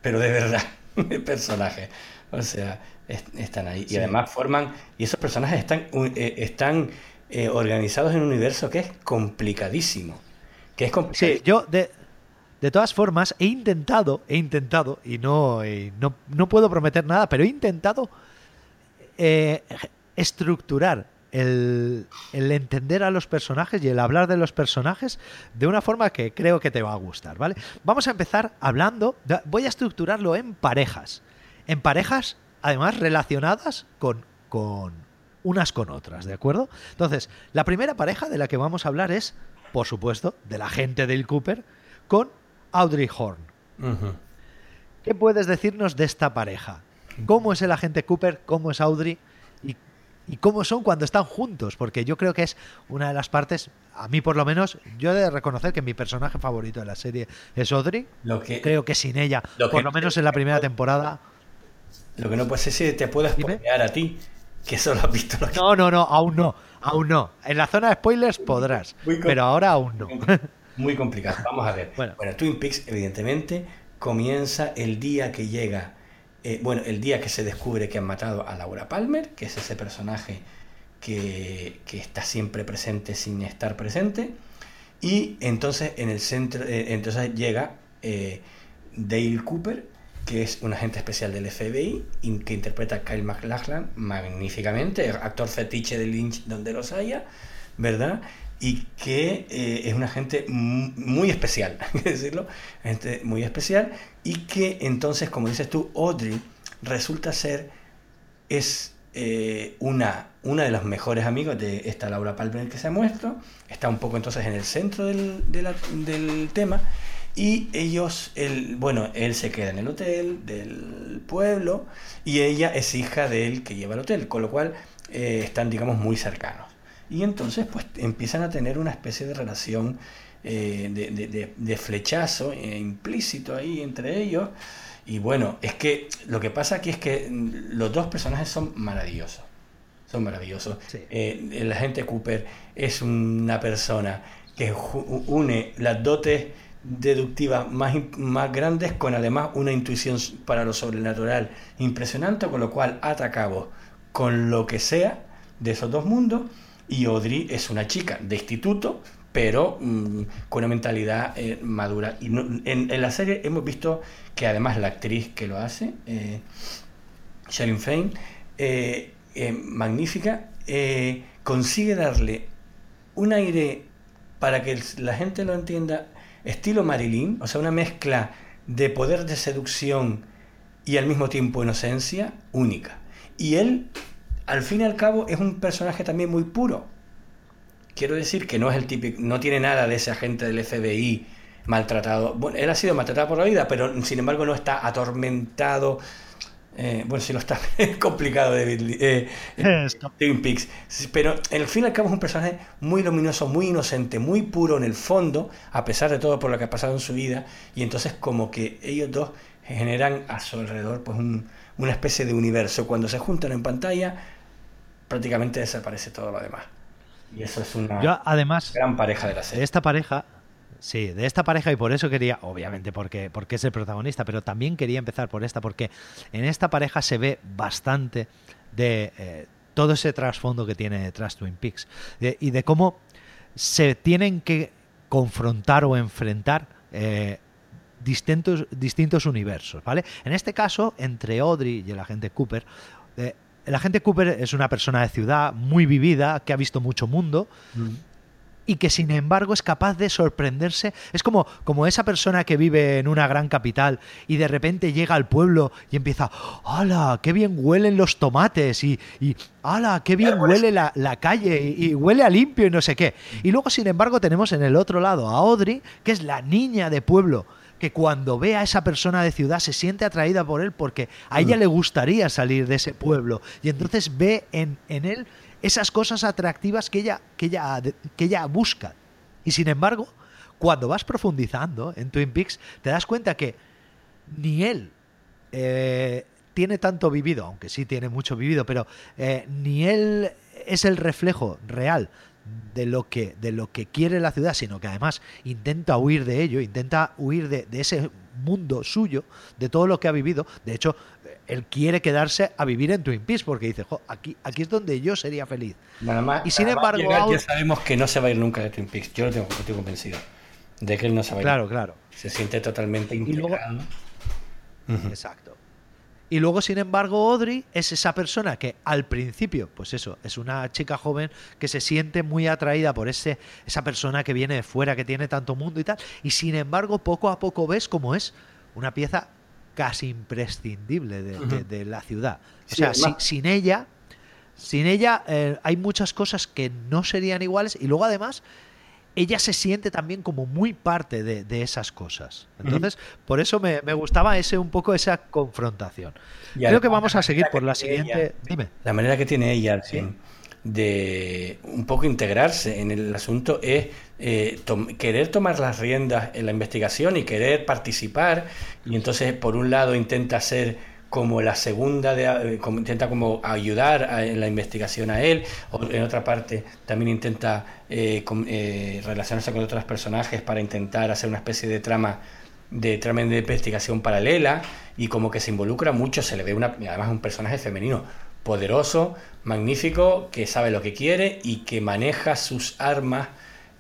Pero 0.03 0.19
de 0.19 0.33
verdad, 0.33 0.63
de 0.97 1.21
personajes. 1.21 1.89
O 2.33 2.43
sea, 2.43 2.81
están 3.09 3.67
ahí. 3.69 3.83
Y 3.85 3.89
Sí. 3.89 3.97
además 3.97 4.31
forman, 4.31 4.73
y 4.99 5.05
esos 5.05 5.19
personajes 5.19 5.59
están, 5.61 5.87
eh, 6.15 6.35
están 6.39 6.91
eh, 7.31 7.49
organizados 7.49 8.13
en 8.15 8.21
un 8.23 8.29
universo 8.29 8.71
que 8.71 8.79
es 8.81 8.93
complicadísimo. 9.05 10.19
Que 10.77 10.85
es 10.85 10.91
Sí, 10.91 10.95
complicadísimo. 10.95 11.45
yo 11.45 11.67
de, 11.71 11.91
de 12.61 12.71
todas 12.71 12.95
formas 12.95 13.35
he 13.39 13.47
intentado, 13.47 14.23
he 14.29 14.37
intentado, 14.37 14.99
y 15.05 15.19
no, 15.19 15.65
y 15.65 15.93
no, 16.01 16.15
no 16.29 16.49
puedo 16.49 16.69
prometer 16.71 17.05
nada, 17.05 17.29
pero 17.29 17.45
he 17.45 17.47
intentado 17.47 18.09
eh, 19.19 19.63
estructurar 20.17 21.07
el, 21.33 22.07
el 22.33 22.53
entender 22.53 23.03
a 23.03 23.11
los 23.11 23.27
personajes 23.27 23.83
y 23.85 23.89
el 23.89 23.99
hablar 23.99 24.27
de 24.29 24.37
los 24.37 24.53
personajes 24.53 25.19
de 25.55 25.67
una 25.67 25.83
forma 25.83 26.11
que 26.11 26.33
creo 26.33 26.61
que 26.61 26.71
te 26.71 26.81
va 26.83 26.93
a 26.93 26.97
gustar, 26.97 27.37
¿vale? 27.37 27.55
Vamos 27.85 28.09
a 28.09 28.13
empezar 28.13 28.53
hablando, 28.61 29.17
de- 29.25 29.41
voy 29.45 29.67
a 29.67 29.69
estructurarlo 29.69 30.35
en 30.37 30.55
parejas, 30.55 31.23
en 31.67 31.81
parejas 31.81 32.37
además 32.63 32.99
relacionadas 32.99 33.87
con, 33.99 34.25
con 34.49 34.93
unas 35.45 35.73
con 35.73 35.91
otras, 35.91 36.25
¿de 36.25 36.35
acuerdo? 36.35 36.69
Entonces, 36.91 37.31
la 37.53 37.65
primera 37.65 37.95
pareja 37.95 38.29
de 38.29 38.39
la 38.39 38.49
que 38.49 38.57
vamos 38.57 38.85
a 38.85 38.89
hablar 38.89 39.11
es, 39.13 39.35
por 39.73 39.87
supuesto, 39.87 40.35
de 40.49 40.59
la 40.59 40.69
gente 40.69 41.07
del 41.07 41.27
Cooper 41.27 41.65
con 42.07 42.31
Audrey 42.73 43.09
Horn. 43.17 43.39
¿Qué 45.05 45.15
puedes 45.15 45.47
decirnos 45.47 45.97
de 45.97 46.05
esta 46.05 46.35
pareja? 46.35 46.81
¿Cómo 47.27 47.53
es 47.53 47.63
el 47.63 47.73
agente 47.73 48.05
Cooper? 48.05 48.41
¿Cómo 48.45 48.71
es 48.71 48.81
Audrey? 48.81 49.19
¿Y, 49.63 49.77
y 50.27 50.37
cómo 50.37 50.65
son 50.65 50.83
cuando 50.83 51.05
están 51.05 51.25
juntos? 51.25 51.77
Porque 51.77 52.05
yo 52.05 52.17
creo 52.17 52.35
que 52.35 52.43
es 52.43 52.57
una 52.89 53.09
de 53.09 53.15
las 53.15 53.29
partes, 53.29 53.71
a 53.95 54.09
mí 54.09 54.21
por 54.21 54.37
lo 54.37 54.45
menos, 54.45 54.79
yo 54.99 55.13
he 55.13 55.15
de 55.15 55.31
reconocer 55.31 55.73
que 55.73 55.83
mi 55.83 55.95
personaje 55.95 56.39
favorito 56.39 56.81
de 56.81 56.87
la 56.87 56.95
serie 56.95 57.27
es 57.57 57.73
Audrey. 57.73 58.07
Lo 58.25 58.41
que, 58.41 58.61
Creo 58.61 58.85
que 58.85 58.95
sin 58.95 59.17
ella, 59.17 59.43
Lo 59.57 59.69
que- 59.69 59.73
por 59.73 59.85
lo 59.85 59.93
menos 59.93 60.17
en 60.17 60.25
la 60.25 60.33
primera 60.33 60.61
temporada. 60.61 61.21
Lo 62.19 62.29
que 62.31 62.37
no 62.37 62.47
puede 62.47 62.61
ser 62.63 62.73
es 62.73 62.79
que 62.97 63.07
te 63.07 63.07
Dime. 63.07 63.29
spoilear 63.29 63.83
a 63.83 63.89
ti, 63.89 64.19
que 64.67 64.79
solo 64.79 65.01
has 65.01 65.11
visto 65.11 65.37
lo 65.41 65.51
que 65.51 65.57
No, 65.57 65.75
no, 65.77 65.91
no, 65.91 66.03
aún 66.03 66.37
no, 66.37 66.55
aún 66.81 67.09
no. 67.09 67.31
En 67.45 67.57
la 67.57 67.67
zona 67.67 67.89
de 67.89 67.95
spoilers 67.95 68.39
podrás, 68.39 68.97
pero 69.23 69.43
ahora 69.45 69.71
aún 69.71 69.97
no. 69.99 70.09
Muy 70.77 70.95
complicado. 70.97 71.39
Vamos 71.45 71.67
a 71.67 71.73
ver. 71.73 71.93
Bueno. 71.97 72.15
Bueno, 72.17 72.37
Twin 72.37 72.59
Peaks, 72.59 72.85
evidentemente, 72.87 73.65
comienza 73.99 74.73
el 74.77 75.01
día 75.01 75.33
que 75.33 75.49
llega, 75.49 75.95
eh, 76.45 76.61
bueno, 76.63 76.83
el 76.85 77.01
día 77.01 77.21
que 77.21 77.29
se 77.29 77.43
descubre 77.45 77.89
que 77.89 77.99
han 77.99 78.05
matado 78.05 78.47
a 78.47 78.55
Laura 78.55 78.89
Palmer, 78.89 79.31
que 79.31 79.47
es 79.47 79.57
ese 79.57 79.75
personaje 79.77 80.41
que, 81.01 81.81
que 81.85 81.99
está 81.99 82.23
siempre 82.23 82.65
presente 82.65 83.15
sin 83.15 83.43
estar 83.43 83.77
presente. 83.77 84.35
Y 85.01 85.37
entonces 85.41 85.93
en 85.97 86.11
el 86.11 86.21
centro, 86.21 86.65
eh, 86.65 86.93
entonces 86.95 87.35
llega 87.35 87.73
eh, 88.03 88.43
Dale 88.97 89.43
Cooper, 89.45 89.87
que 90.29 90.43
es 90.43 90.59
un 90.61 90.75
agente 90.75 90.99
especial 90.99 91.33
del 91.33 91.47
FBI, 91.51 92.05
in- 92.23 92.43
que 92.45 92.53
interpreta 92.53 92.97
a 92.97 93.01
Kyle 93.03 93.23
MacLachlan 93.23 93.91
magníficamente, 93.97 95.09
actor 95.11 95.49
fetiche 95.49 95.97
de 95.99 96.07
Lynch 96.07 96.45
donde 96.45 96.73
los 96.73 96.93
haya, 96.93 97.25
¿verdad? 97.79 98.21
Y 98.61 98.87
que 99.03 99.47
eh, 99.49 99.83
es 99.87 99.95
un 99.95 100.03
agente 100.03 100.45
mu- 100.49 100.93
muy 100.97 101.31
especial, 101.31 101.79
hay 101.95 102.03
que 102.03 102.11
decirlo, 102.11 102.47
agente 102.85 103.21
muy 103.25 103.43
especial, 103.43 103.93
y 104.23 104.41
que 104.47 104.79
entonces, 104.83 105.31
como 105.31 105.49
dices 105.49 105.71
tú, 105.71 105.91
Audrey 105.95 106.39
resulta 106.83 107.33
ser, 107.33 107.71
es 108.51 108.93
eh, 109.15 109.77
una, 109.79 110.29
una 110.43 110.65
de 110.65 110.71
los 110.71 110.85
mejores 110.85 111.25
amigos 111.25 111.59
de 111.59 111.89
esta 111.89 112.11
Laura 112.11 112.37
Palmer 112.37 112.69
que 112.69 112.77
se 112.79 112.89
ha 112.89 112.91
muerto, 112.91 113.37
está 113.71 113.89
un 113.89 113.99
poco 113.99 114.17
entonces 114.19 114.45
en 114.45 114.53
el 114.53 114.65
centro 114.65 115.07
del, 115.07 115.43
del 115.51 116.49
tema, 116.53 116.83
y 117.39 117.69
ellos, 117.73 118.33
el, 118.35 118.77
bueno, 118.77 119.11
él 119.15 119.35
se 119.35 119.51
queda 119.51 119.71
en 119.71 119.79
el 119.79 119.89
hotel 119.89 120.45
del 120.47 121.21
pueblo 121.27 121.87
y 122.25 122.41
ella 122.41 122.75
es 122.75 122.95
hija 122.95 123.29
de 123.29 123.47
él 123.47 123.63
que 123.63 123.75
lleva 123.77 123.95
el 123.95 124.01
hotel, 124.01 124.29
con 124.29 124.43
lo 124.43 124.51
cual 124.51 124.75
eh, 125.11 125.43
están, 125.45 125.71
digamos, 125.71 125.99
muy 125.99 126.17
cercanos. 126.17 126.67
Y 127.11 127.23
entonces, 127.23 127.67
pues 127.73 127.87
empiezan 127.97 128.43
a 128.43 128.51
tener 128.51 128.79
una 128.79 128.91
especie 128.91 129.27
de 129.27 129.35
relación 129.35 129.99
eh, 130.45 130.89
de, 130.93 131.11
de- 131.11 131.29
de- 131.29 131.55
de 131.57 131.77
flechazo 131.77 132.53
eh, 132.53 132.77
implícito 132.79 133.57
ahí 133.57 133.81
entre 133.83 134.21
ellos. 134.23 134.51
Y 135.07 135.19
bueno, 135.21 135.59
es 135.63 135.75
que 135.75 136.09
lo 136.27 136.41
que 136.41 136.51
pasa 136.51 136.77
aquí 136.77 136.91
es 136.91 136.99
que 136.99 137.29
mm, 137.31 137.51
los 137.79 137.93
dos 137.93 138.09
personajes 138.09 138.49
son 138.49 138.73
maravillosos. 138.77 139.43
Son 140.11 140.25
maravillosos. 140.25 140.79
Sí. 140.87 141.01
El 141.11 141.71
agente 141.73 142.05
Cooper 142.07 142.47
es 142.75 143.03
una 143.03 143.61
persona 143.61 144.23
que 144.57 144.73
une 145.27 145.73
las 145.79 146.03
dotes 146.03 146.47
deductivas 146.83 147.71
más, 147.71 147.95
más 148.17 148.53
grandes 148.53 148.93
con 148.93 149.15
además 149.15 149.51
una 149.55 149.73
intuición 149.73 150.19
para 150.45 150.65
lo 150.65 150.73
sobrenatural 150.73 151.51
impresionante, 151.79 152.47
con 152.49 152.61
lo 152.61 152.71
cual 152.71 152.99
ata 153.03 153.27
a 153.27 153.31
cabo 153.31 153.71
con 154.13 154.51
lo 154.51 154.67
que 154.67 154.79
sea 154.79 155.25
de 155.61 155.73
esos 155.73 155.91
dos 155.91 156.05
mundos. 156.05 156.43
Y 156.89 157.05
Audrey 157.05 157.47
es 157.51 157.69
una 157.71 157.87
chica 157.87 158.19
de 158.23 158.37
instituto, 158.37 159.03
pero 159.33 159.77
mm, 159.81 160.23
con 160.49 160.61
una 160.65 160.69
mentalidad 160.69 161.35
eh, 161.37 161.59
madura. 161.63 162.17
Y 162.21 162.31
no- 162.31 162.47
en, 162.65 163.01
la 163.01 163.11
serie 163.11 163.43
hemos 163.45 163.65
visto 163.65 164.01
que 164.35 164.47
además 164.47 164.79
la 164.79 164.89
actriz 164.89 165.29
que 165.35 165.47
lo 165.47 165.59
hace, 165.59 165.95
eh, 166.07 166.41
Sharon 167.51 167.79
Fein, 167.79 168.13
eh, 168.59 169.13
magnífica, 169.65 170.51
eh, 170.67 171.25
consigue 171.45 171.95
darle 171.95 172.49
un 173.15 173.33
aire 173.33 173.85
para 174.39 174.63
que 174.63 174.79
la 174.99 175.15
gente 175.15 175.45
lo 175.45 175.55
entienda, 175.55 176.07
estilo 176.45 176.85
Marilyn, 176.85 177.39
o 177.41 177.47
sea, 177.47 177.61
una 177.61 177.71
mezcla 177.71 178.33
de 178.67 178.91
poder 178.91 179.27
de 179.27 179.37
seducción 179.37 180.27
y 180.85 180.97
al 180.97 181.07
mismo 181.07 181.29
tiempo 181.29 181.63
inocencia 181.63 182.35
única. 182.53 182.99
Y 183.37 183.57
él, 183.57 183.89
al 184.47 184.63
fin 184.63 184.81
y 184.81 184.85
al 184.85 184.97
cabo, 184.97 185.27
es 185.29 185.39
un 185.39 185.61
personaje 185.61 186.05
también 186.05 186.31
muy 186.31 186.45
puro. 186.45 186.87
Quiero 187.95 188.15
decir 188.15 188.47
que 188.47 188.59
no 188.59 188.71
es 188.71 188.77
el 188.77 188.87
típico, 188.87 189.21
no 189.21 189.41
tiene 189.41 189.61
nada 189.61 189.87
de 189.87 189.97
ese 189.97 190.11
agente 190.11 190.47
del 190.47 190.65
FBI 190.65 191.27
maltratado. 191.67 192.35
Bueno, 192.35 192.59
él 192.59 192.71
ha 192.71 192.75
sido 192.75 192.95
maltratado 192.95 193.29
por 193.29 193.39
la 193.39 193.45
vida, 193.45 193.69
pero 193.69 194.03
sin 194.03 194.19
embargo 194.19 194.47
no 194.47 194.55
está 194.55 194.87
atormentado. 194.87 195.99
Eh, 196.81 197.05
bueno, 197.09 197.23
si 197.25 197.33
lo 197.33 197.41
está, 197.41 197.59
es 197.79 197.97
complicado 197.97 198.53
de 198.53 198.77
eh, 199.01 199.29
Twin 200.19 200.41
Peaks. 200.43 200.69
Pero 201.13 201.35
al 201.53 201.67
fin 201.67 201.83
y 201.85 201.87
al 201.87 201.93
cabo 201.93 202.09
es 202.09 202.13
un 202.15 202.21
personaje 202.21 202.59
muy 202.81 203.03
luminoso, 203.03 203.49
muy 203.49 203.69
inocente, 203.69 204.19
muy 204.21 204.43
puro 204.43 204.77
en 204.77 204.85
el 204.85 204.95
fondo, 204.95 205.51
a 205.73 205.85
pesar 205.85 206.11
de 206.11 206.19
todo 206.19 206.39
por 206.39 206.51
lo 206.51 206.59
que 206.59 206.65
ha 206.65 206.71
pasado 206.71 206.93
en 206.93 207.01
su 207.01 207.15
vida. 207.15 207.47
Y 207.75 207.83
entonces 207.83 208.13
como 208.15 208.51
que 208.51 208.79
ellos 208.83 209.11
dos 209.11 209.31
generan 209.65 210.25
a 210.29 210.41
su 210.41 210.59
alrededor 210.61 211.03
pues 211.03 211.19
un- 211.19 211.49
una 211.79 211.91
especie 211.93 212.25
de 212.25 212.33
universo. 212.35 212.87
Cuando 212.87 213.09
se 213.09 213.19
juntan 213.19 213.53
en 213.53 213.63
pantalla, 213.63 214.17
prácticamente 215.09 215.61
desaparece 215.61 216.11
todo 216.11 216.31
lo 216.33 216.41
demás. 216.41 216.65
Y 217.37 217.43
eso 217.43 217.61
es 217.63 217.75
una 217.75 218.01
Yo 218.03 218.19
además 218.25 218.73
gran 218.73 218.97
pareja 218.97 219.29
de 219.29 219.35
la 219.35 219.43
serie. 219.43 219.65
esta 219.65 219.83
pareja, 219.83 220.25
sí, 220.81 221.09
de 221.09 221.27
esta 221.27 221.45
pareja 221.45 221.73
y 221.73 221.77
por 221.77 221.93
eso 221.93 222.09
quería, 222.11 222.39
obviamente 222.43 222.93
porque, 222.93 223.31
porque 223.31 223.57
es 223.57 223.65
el 223.65 223.73
protagonista, 223.73 224.25
pero 224.25 224.43
también 224.43 224.77
quería 224.77 224.99
empezar 224.99 225.29
por 225.29 225.45
esta, 225.45 225.61
porque 225.61 225.91
en 226.33 226.45
esta 226.45 226.71
pareja 226.71 227.03
se 227.03 227.19
ve 227.19 227.39
bastante 227.57 228.29
de 228.77 229.13
eh, 229.19 229.47
todo 229.75 229.93
ese 229.93 230.13
trasfondo 230.13 230.67
que 230.67 230.75
tiene 230.75 230.99
detrás 231.01 231.37
Twin 231.37 231.55
Peaks 231.55 231.89
de- 232.21 232.37
y 232.41 232.51
de 232.51 232.63
cómo 232.65 232.99
se 233.55 233.95
tienen 233.95 234.41
que 234.41 234.71
confrontar 235.09 235.85
o 235.85 235.97
enfrentar 235.97 236.67
eh, 236.93 237.39
distintos, 238.05 238.67
distintos 238.71 239.27
universos, 239.27 239.83
¿vale? 239.83 240.05
En 240.25 240.33
este 240.33 240.53
caso, 240.55 240.95
entre 240.99 241.41
Audrey 241.41 241.85
y 241.87 241.91
el 241.91 241.99
agente 241.99 242.31
Cooper, 242.31 242.65
eh, 243.17 243.35
el 243.67 243.75
agente 243.75 244.01
Cooper 244.01 244.29
es 244.29 244.53
una 244.53 244.69
persona 244.69 245.03
de 245.03 245.09
ciudad 245.09 245.53
muy 245.53 245.85
vivida, 245.87 246.41
que 246.41 246.53
ha 246.53 246.57
visto 246.57 246.81
mucho 246.81 247.07
mundo, 247.07 247.49
y 248.69 248.77
que 248.77 248.91
sin 248.91 249.11
embargo 249.11 249.55
es 249.55 249.63
capaz 249.63 249.97
de 249.97 250.11
sorprenderse. 250.11 250.93
Es 251.15 251.23
como, 251.23 251.47
como 251.65 251.87
esa 251.87 252.05
persona 252.05 252.45
que 252.45 252.59
vive 252.59 252.99
en 252.99 253.09
una 253.09 253.27
gran 253.27 253.49
capital 253.49 253.99
y 254.29 254.37
de 254.37 254.47
repente 254.47 254.93
llega 254.93 255.15
al 255.15 255.27
pueblo 255.27 255.73
y 255.91 255.97
empieza, 255.97 256.31
¡hala! 256.65 257.19
¡Qué 257.23 257.33
bien 257.33 257.57
huelen 257.57 257.97
los 257.97 258.19
tomates! 258.19 258.85
Y, 258.85 259.01
y 259.21 259.35
¡hala! 259.63 260.03
¡Qué 260.05 260.17
bien 260.17 260.39
huele 260.39 260.71
la, 260.71 260.93
la 260.97 261.17
calle! 261.17 261.75
Y, 261.79 261.87
y 261.87 261.95
huele 261.95 262.23
a 262.23 262.29
limpio 262.29 262.67
y 262.67 262.71
no 262.71 262.83
sé 262.83 262.95
qué. 262.95 263.15
Y 263.43 263.51
luego, 263.51 263.71
sin 263.71 263.87
embargo, 263.87 264.21
tenemos 264.21 264.53
en 264.53 264.63
el 264.63 264.77
otro 264.77 265.01
lado 265.01 265.27
a 265.29 265.39
Audrey, 265.39 265.83
que 266.05 266.13
es 266.13 266.23
la 266.23 266.43
niña 266.43 266.91
de 266.91 267.01
pueblo 267.01 267.47
que 267.79 267.93
cuando 267.93 268.39
ve 268.39 268.57
a 268.57 268.63
esa 268.63 268.85
persona 268.85 269.23
de 269.23 269.33
ciudad 269.33 269.61
se 269.61 269.73
siente 269.73 270.05
atraída 270.05 270.45
por 270.45 270.61
él 270.61 270.73
porque 270.73 271.09
a 271.31 271.41
ella 271.41 271.57
le 271.57 271.67
gustaría 271.67 272.29
salir 272.29 272.67
de 272.67 272.75
ese 272.75 272.93
pueblo 272.93 273.41
y 273.63 273.69
entonces 273.69 274.19
ve 274.19 274.45
en, 274.51 274.79
en 274.89 275.05
él 275.05 275.27
esas 275.63 275.91
cosas 275.91 276.25
atractivas 276.25 276.91
que 276.91 277.01
ella, 277.01 277.21
que, 277.37 277.47
ella, 277.47 277.83
que 278.17 278.25
ella 278.25 278.47
busca. 278.47 278.95
Y 279.45 279.51
sin 279.51 279.69
embargo, 279.69 280.09
cuando 280.59 280.89
vas 280.89 281.05
profundizando 281.05 281.93
en 281.97 282.11
Twin 282.11 282.33
Peaks, 282.33 282.59
te 282.83 282.91
das 282.91 283.07
cuenta 283.07 283.37
que 283.37 283.55
ni 284.37 284.65
él 284.65 284.91
eh, 285.53 286.27
tiene 286.55 286.79
tanto 286.79 287.11
vivido, 287.11 287.47
aunque 287.47 287.69
sí 287.69 287.87
tiene 287.87 288.09
mucho 288.09 288.37
vivido, 288.37 288.67
pero 288.67 288.87
eh, 289.17 289.47
ni 289.49 289.87
él 289.87 290.33
es 290.67 290.85
el 290.85 290.97
reflejo 290.97 291.59
real 291.67 292.11
de 292.75 292.87
lo 292.87 293.09
que 293.09 293.37
de 293.41 293.53
lo 293.53 293.71
que 293.71 293.87
quiere 293.87 294.21
la 294.21 294.33
ciudad, 294.33 294.55
sino 294.55 294.81
que 294.81 294.89
además 294.89 295.23
intenta 295.45 295.99
huir 295.99 296.25
de 296.25 296.43
ello, 296.43 296.61
intenta 296.61 297.13
huir 297.19 297.49
de, 297.49 297.67
de 297.67 297.81
ese 297.81 298.11
mundo 298.39 298.83
suyo, 298.85 299.25
de 299.59 299.69
todo 299.69 299.87
lo 299.87 299.99
que 300.01 300.09
ha 300.09 300.13
vivido. 300.13 300.47
De 300.65 300.75
hecho, 300.75 300.97
él 301.47 301.65
quiere 301.65 302.03
quedarse 302.03 302.53
a 302.57 302.65
vivir 302.65 302.91
en 302.93 303.03
Twin 303.03 303.21
Peaks 303.21 303.43
porque 303.43 303.67
dice, 303.67 303.83
"Jo, 303.85 304.01
aquí, 304.09 304.37
aquí 304.45 304.63
es 304.63 304.69
donde 304.69 305.01
yo 305.01 305.17
sería 305.17 305.47
feliz. 305.47 305.75
Nada 306.01 306.21
más. 306.23 306.47
Y 306.47 306.51
sin 306.51 306.65
nada 306.67 306.77
más 306.77 306.85
embargo, 306.85 307.03
llegar, 307.03 307.21
ahora- 307.23 307.39
ya 307.39 307.45
sabemos 307.45 307.81
que 307.81 307.97
no 307.97 308.07
se 308.07 308.21
va 308.21 308.29
a 308.29 308.31
ir 308.31 308.37
nunca 308.37 308.63
de 308.63 308.71
Twin 308.71 308.87
Peaks. 308.87 309.13
Yo 309.15 309.27
lo 309.27 309.31
tengo, 309.33 309.47
lo 309.49 309.65
tengo 309.65 309.79
convencido 309.79 310.19
de 310.81 310.97
que 310.99 311.07
él 311.07 311.15
no 311.15 311.23
se 311.23 311.31
va 311.33 311.37
a 311.39 311.41
ir. 311.41 311.45
Claro, 311.45 311.69
claro. 311.69 311.95
Se 312.15 312.29
siente 312.31 312.61
totalmente 312.61 313.15
Y 313.15 313.21
luego- 313.21 313.49
integrado. 313.49 313.81
Exacto. 315.09 315.48
Y 316.31 316.41
luego, 316.41 316.61
sin 316.61 316.77
embargo, 316.79 317.31
Audrey 317.33 317.65
es 317.73 317.91
esa 317.93 318.15
persona 318.15 318.59
que 318.59 318.77
al 318.85 319.07
principio, 319.07 319.69
pues 319.75 319.95
eso, 319.95 320.19
es 320.23 320.37
una 320.37 320.71
chica 320.71 320.99
joven 320.99 321.31
que 321.59 321.69
se 321.69 321.81
siente 321.81 322.23
muy 322.23 322.47
atraída 322.49 322.93
por 322.93 323.09
ese, 323.09 323.39
esa 323.67 323.83
persona 323.83 324.23
que 324.25 324.35
viene 324.35 324.55
de 324.57 324.63
fuera, 324.63 324.95
que 324.95 325.05
tiene 325.07 325.27
tanto 325.27 325.55
mundo 325.57 325.81
y 325.81 325.85
tal. 325.85 325.97
Y 326.23 326.31
sin 326.31 326.55
embargo, 326.55 326.99
poco 326.99 327.31
a 327.31 327.39
poco 327.39 327.67
ves 327.67 327.89
cómo 327.89 328.15
es 328.15 328.35
una 328.75 328.93
pieza 328.93 329.29
casi 329.75 330.09
imprescindible 330.09 331.23
de, 331.23 331.39
de- 331.47 331.65
de 331.65 331.85
la 331.85 332.01
ciudad. 332.03 332.41
O 332.43 332.69
Sí, 332.69 332.77
sea, 332.77 332.91
además- 332.91 333.15
si- 333.23 333.37
sin 333.37 333.47
ella, 333.47 333.87
sin 334.55 334.87
ella 334.87 335.25
eh, 335.29 335.57
hay 335.63 335.77
muchas 335.77 336.13
cosas 336.13 336.47
que 336.47 336.71
no 336.91 337.05
serían 337.05 337.41
iguales. 337.43 337.79
Y 337.81 337.87
luego, 337.87 338.05
además, 338.05 338.43
ella 339.21 339.39
se 339.39 339.53
siente 339.53 339.91
también 339.91 340.23
como 340.23 340.47
muy 340.47 340.73
parte 340.73 341.23
de, 341.23 341.45
de 341.45 341.63
esas 341.63 341.93
cosas. 341.93 342.49
Entonces, 342.63 342.99
por 343.27 343.41
eso 343.41 343.61
me, 343.61 343.81
me 343.83 343.93
gustaba 343.95 344.39
ese 344.39 344.59
un 344.59 344.71
poco 344.71 344.95
esa 344.95 345.17
confrontación. 345.19 346.13
Y 346.55 346.61
Creo 346.61 346.81
que 346.81 346.89
vamos 346.89 347.15
a 347.15 347.23
seguir 347.23 347.47
por 347.53 347.63
la 347.63 347.75
siguiente. 347.75 348.13
ella- 348.13 348.33
Dime. 348.49 348.69
La 348.85 348.93
manera 348.93 349.17
que 349.17 349.27
tiene 349.27 349.53
ella 349.53 349.79
de, 349.93 350.13
de 350.65 351.59
un 351.65 351.87
poco 351.87 352.05
integrarse 352.07 352.81
en 352.81 352.91
el 352.91 353.15
asunto 353.15 353.61
es 353.63 353.87
eh, 354.19 354.61
tom- 354.65 354.89
querer 354.97 355.29
tomar 355.29 355.59
las 355.61 355.79
riendas 355.79 356.31
en 356.35 356.47
la 356.47 356.53
investigación 356.53 357.17
y 357.17 357.25
querer 357.25 357.65
participar. 357.65 358.47
Y 358.85 358.97
entonces, 358.97 359.33
por 359.35 359.57
un 359.57 359.71
lado, 359.71 359.95
intenta 359.95 360.41
ser 360.41 360.77
como 361.09 361.41
la 361.41 361.55
segunda, 361.55 362.15
eh, 362.19 362.61
intenta 362.69 363.09
como 363.09 363.41
ayudar 363.43 364.25
en 364.25 364.41
la 364.41 364.47
investigación 364.47 365.11
a 365.11 365.23
él, 365.23 365.45
en 365.91 366.03
otra 366.03 366.23
parte 366.23 366.65
también 366.85 367.09
intenta 367.09 367.65
eh, 367.89 368.25
eh, 368.47 369.03
relacionarse 369.05 369.53
con 369.53 369.63
otros 369.63 369.85
personajes 369.85 370.43
para 370.43 370.61
intentar 370.61 371.11
hacer 371.11 371.29
una 371.29 371.39
especie 371.39 371.69
de 371.69 371.81
trama 371.81 372.21
de 372.71 372.99
trama 372.99 373.23
de 373.23 373.39
investigación 373.39 374.03
paralela 374.03 374.61
y 374.99 375.09
como 375.09 375.31
que 375.31 375.41
se 375.41 375.51
involucra 375.51 375.93
mucho, 375.93 376.21
se 376.21 376.37
le 376.37 376.43
ve 376.43 376.53
una, 376.53 376.77
además 376.87 377.09
un 377.09 377.21
personaje 377.21 377.57
femenino 377.57 378.05
poderoso, 378.43 379.15
magnífico, 379.45 380.29
que 380.31 380.47
sabe 380.47 380.71
lo 380.71 380.83
que 380.83 380.93
quiere 380.93 381.39
y 381.43 381.65
que 381.65 381.81
maneja 381.81 382.37
sus 382.37 382.79
armas 382.79 383.29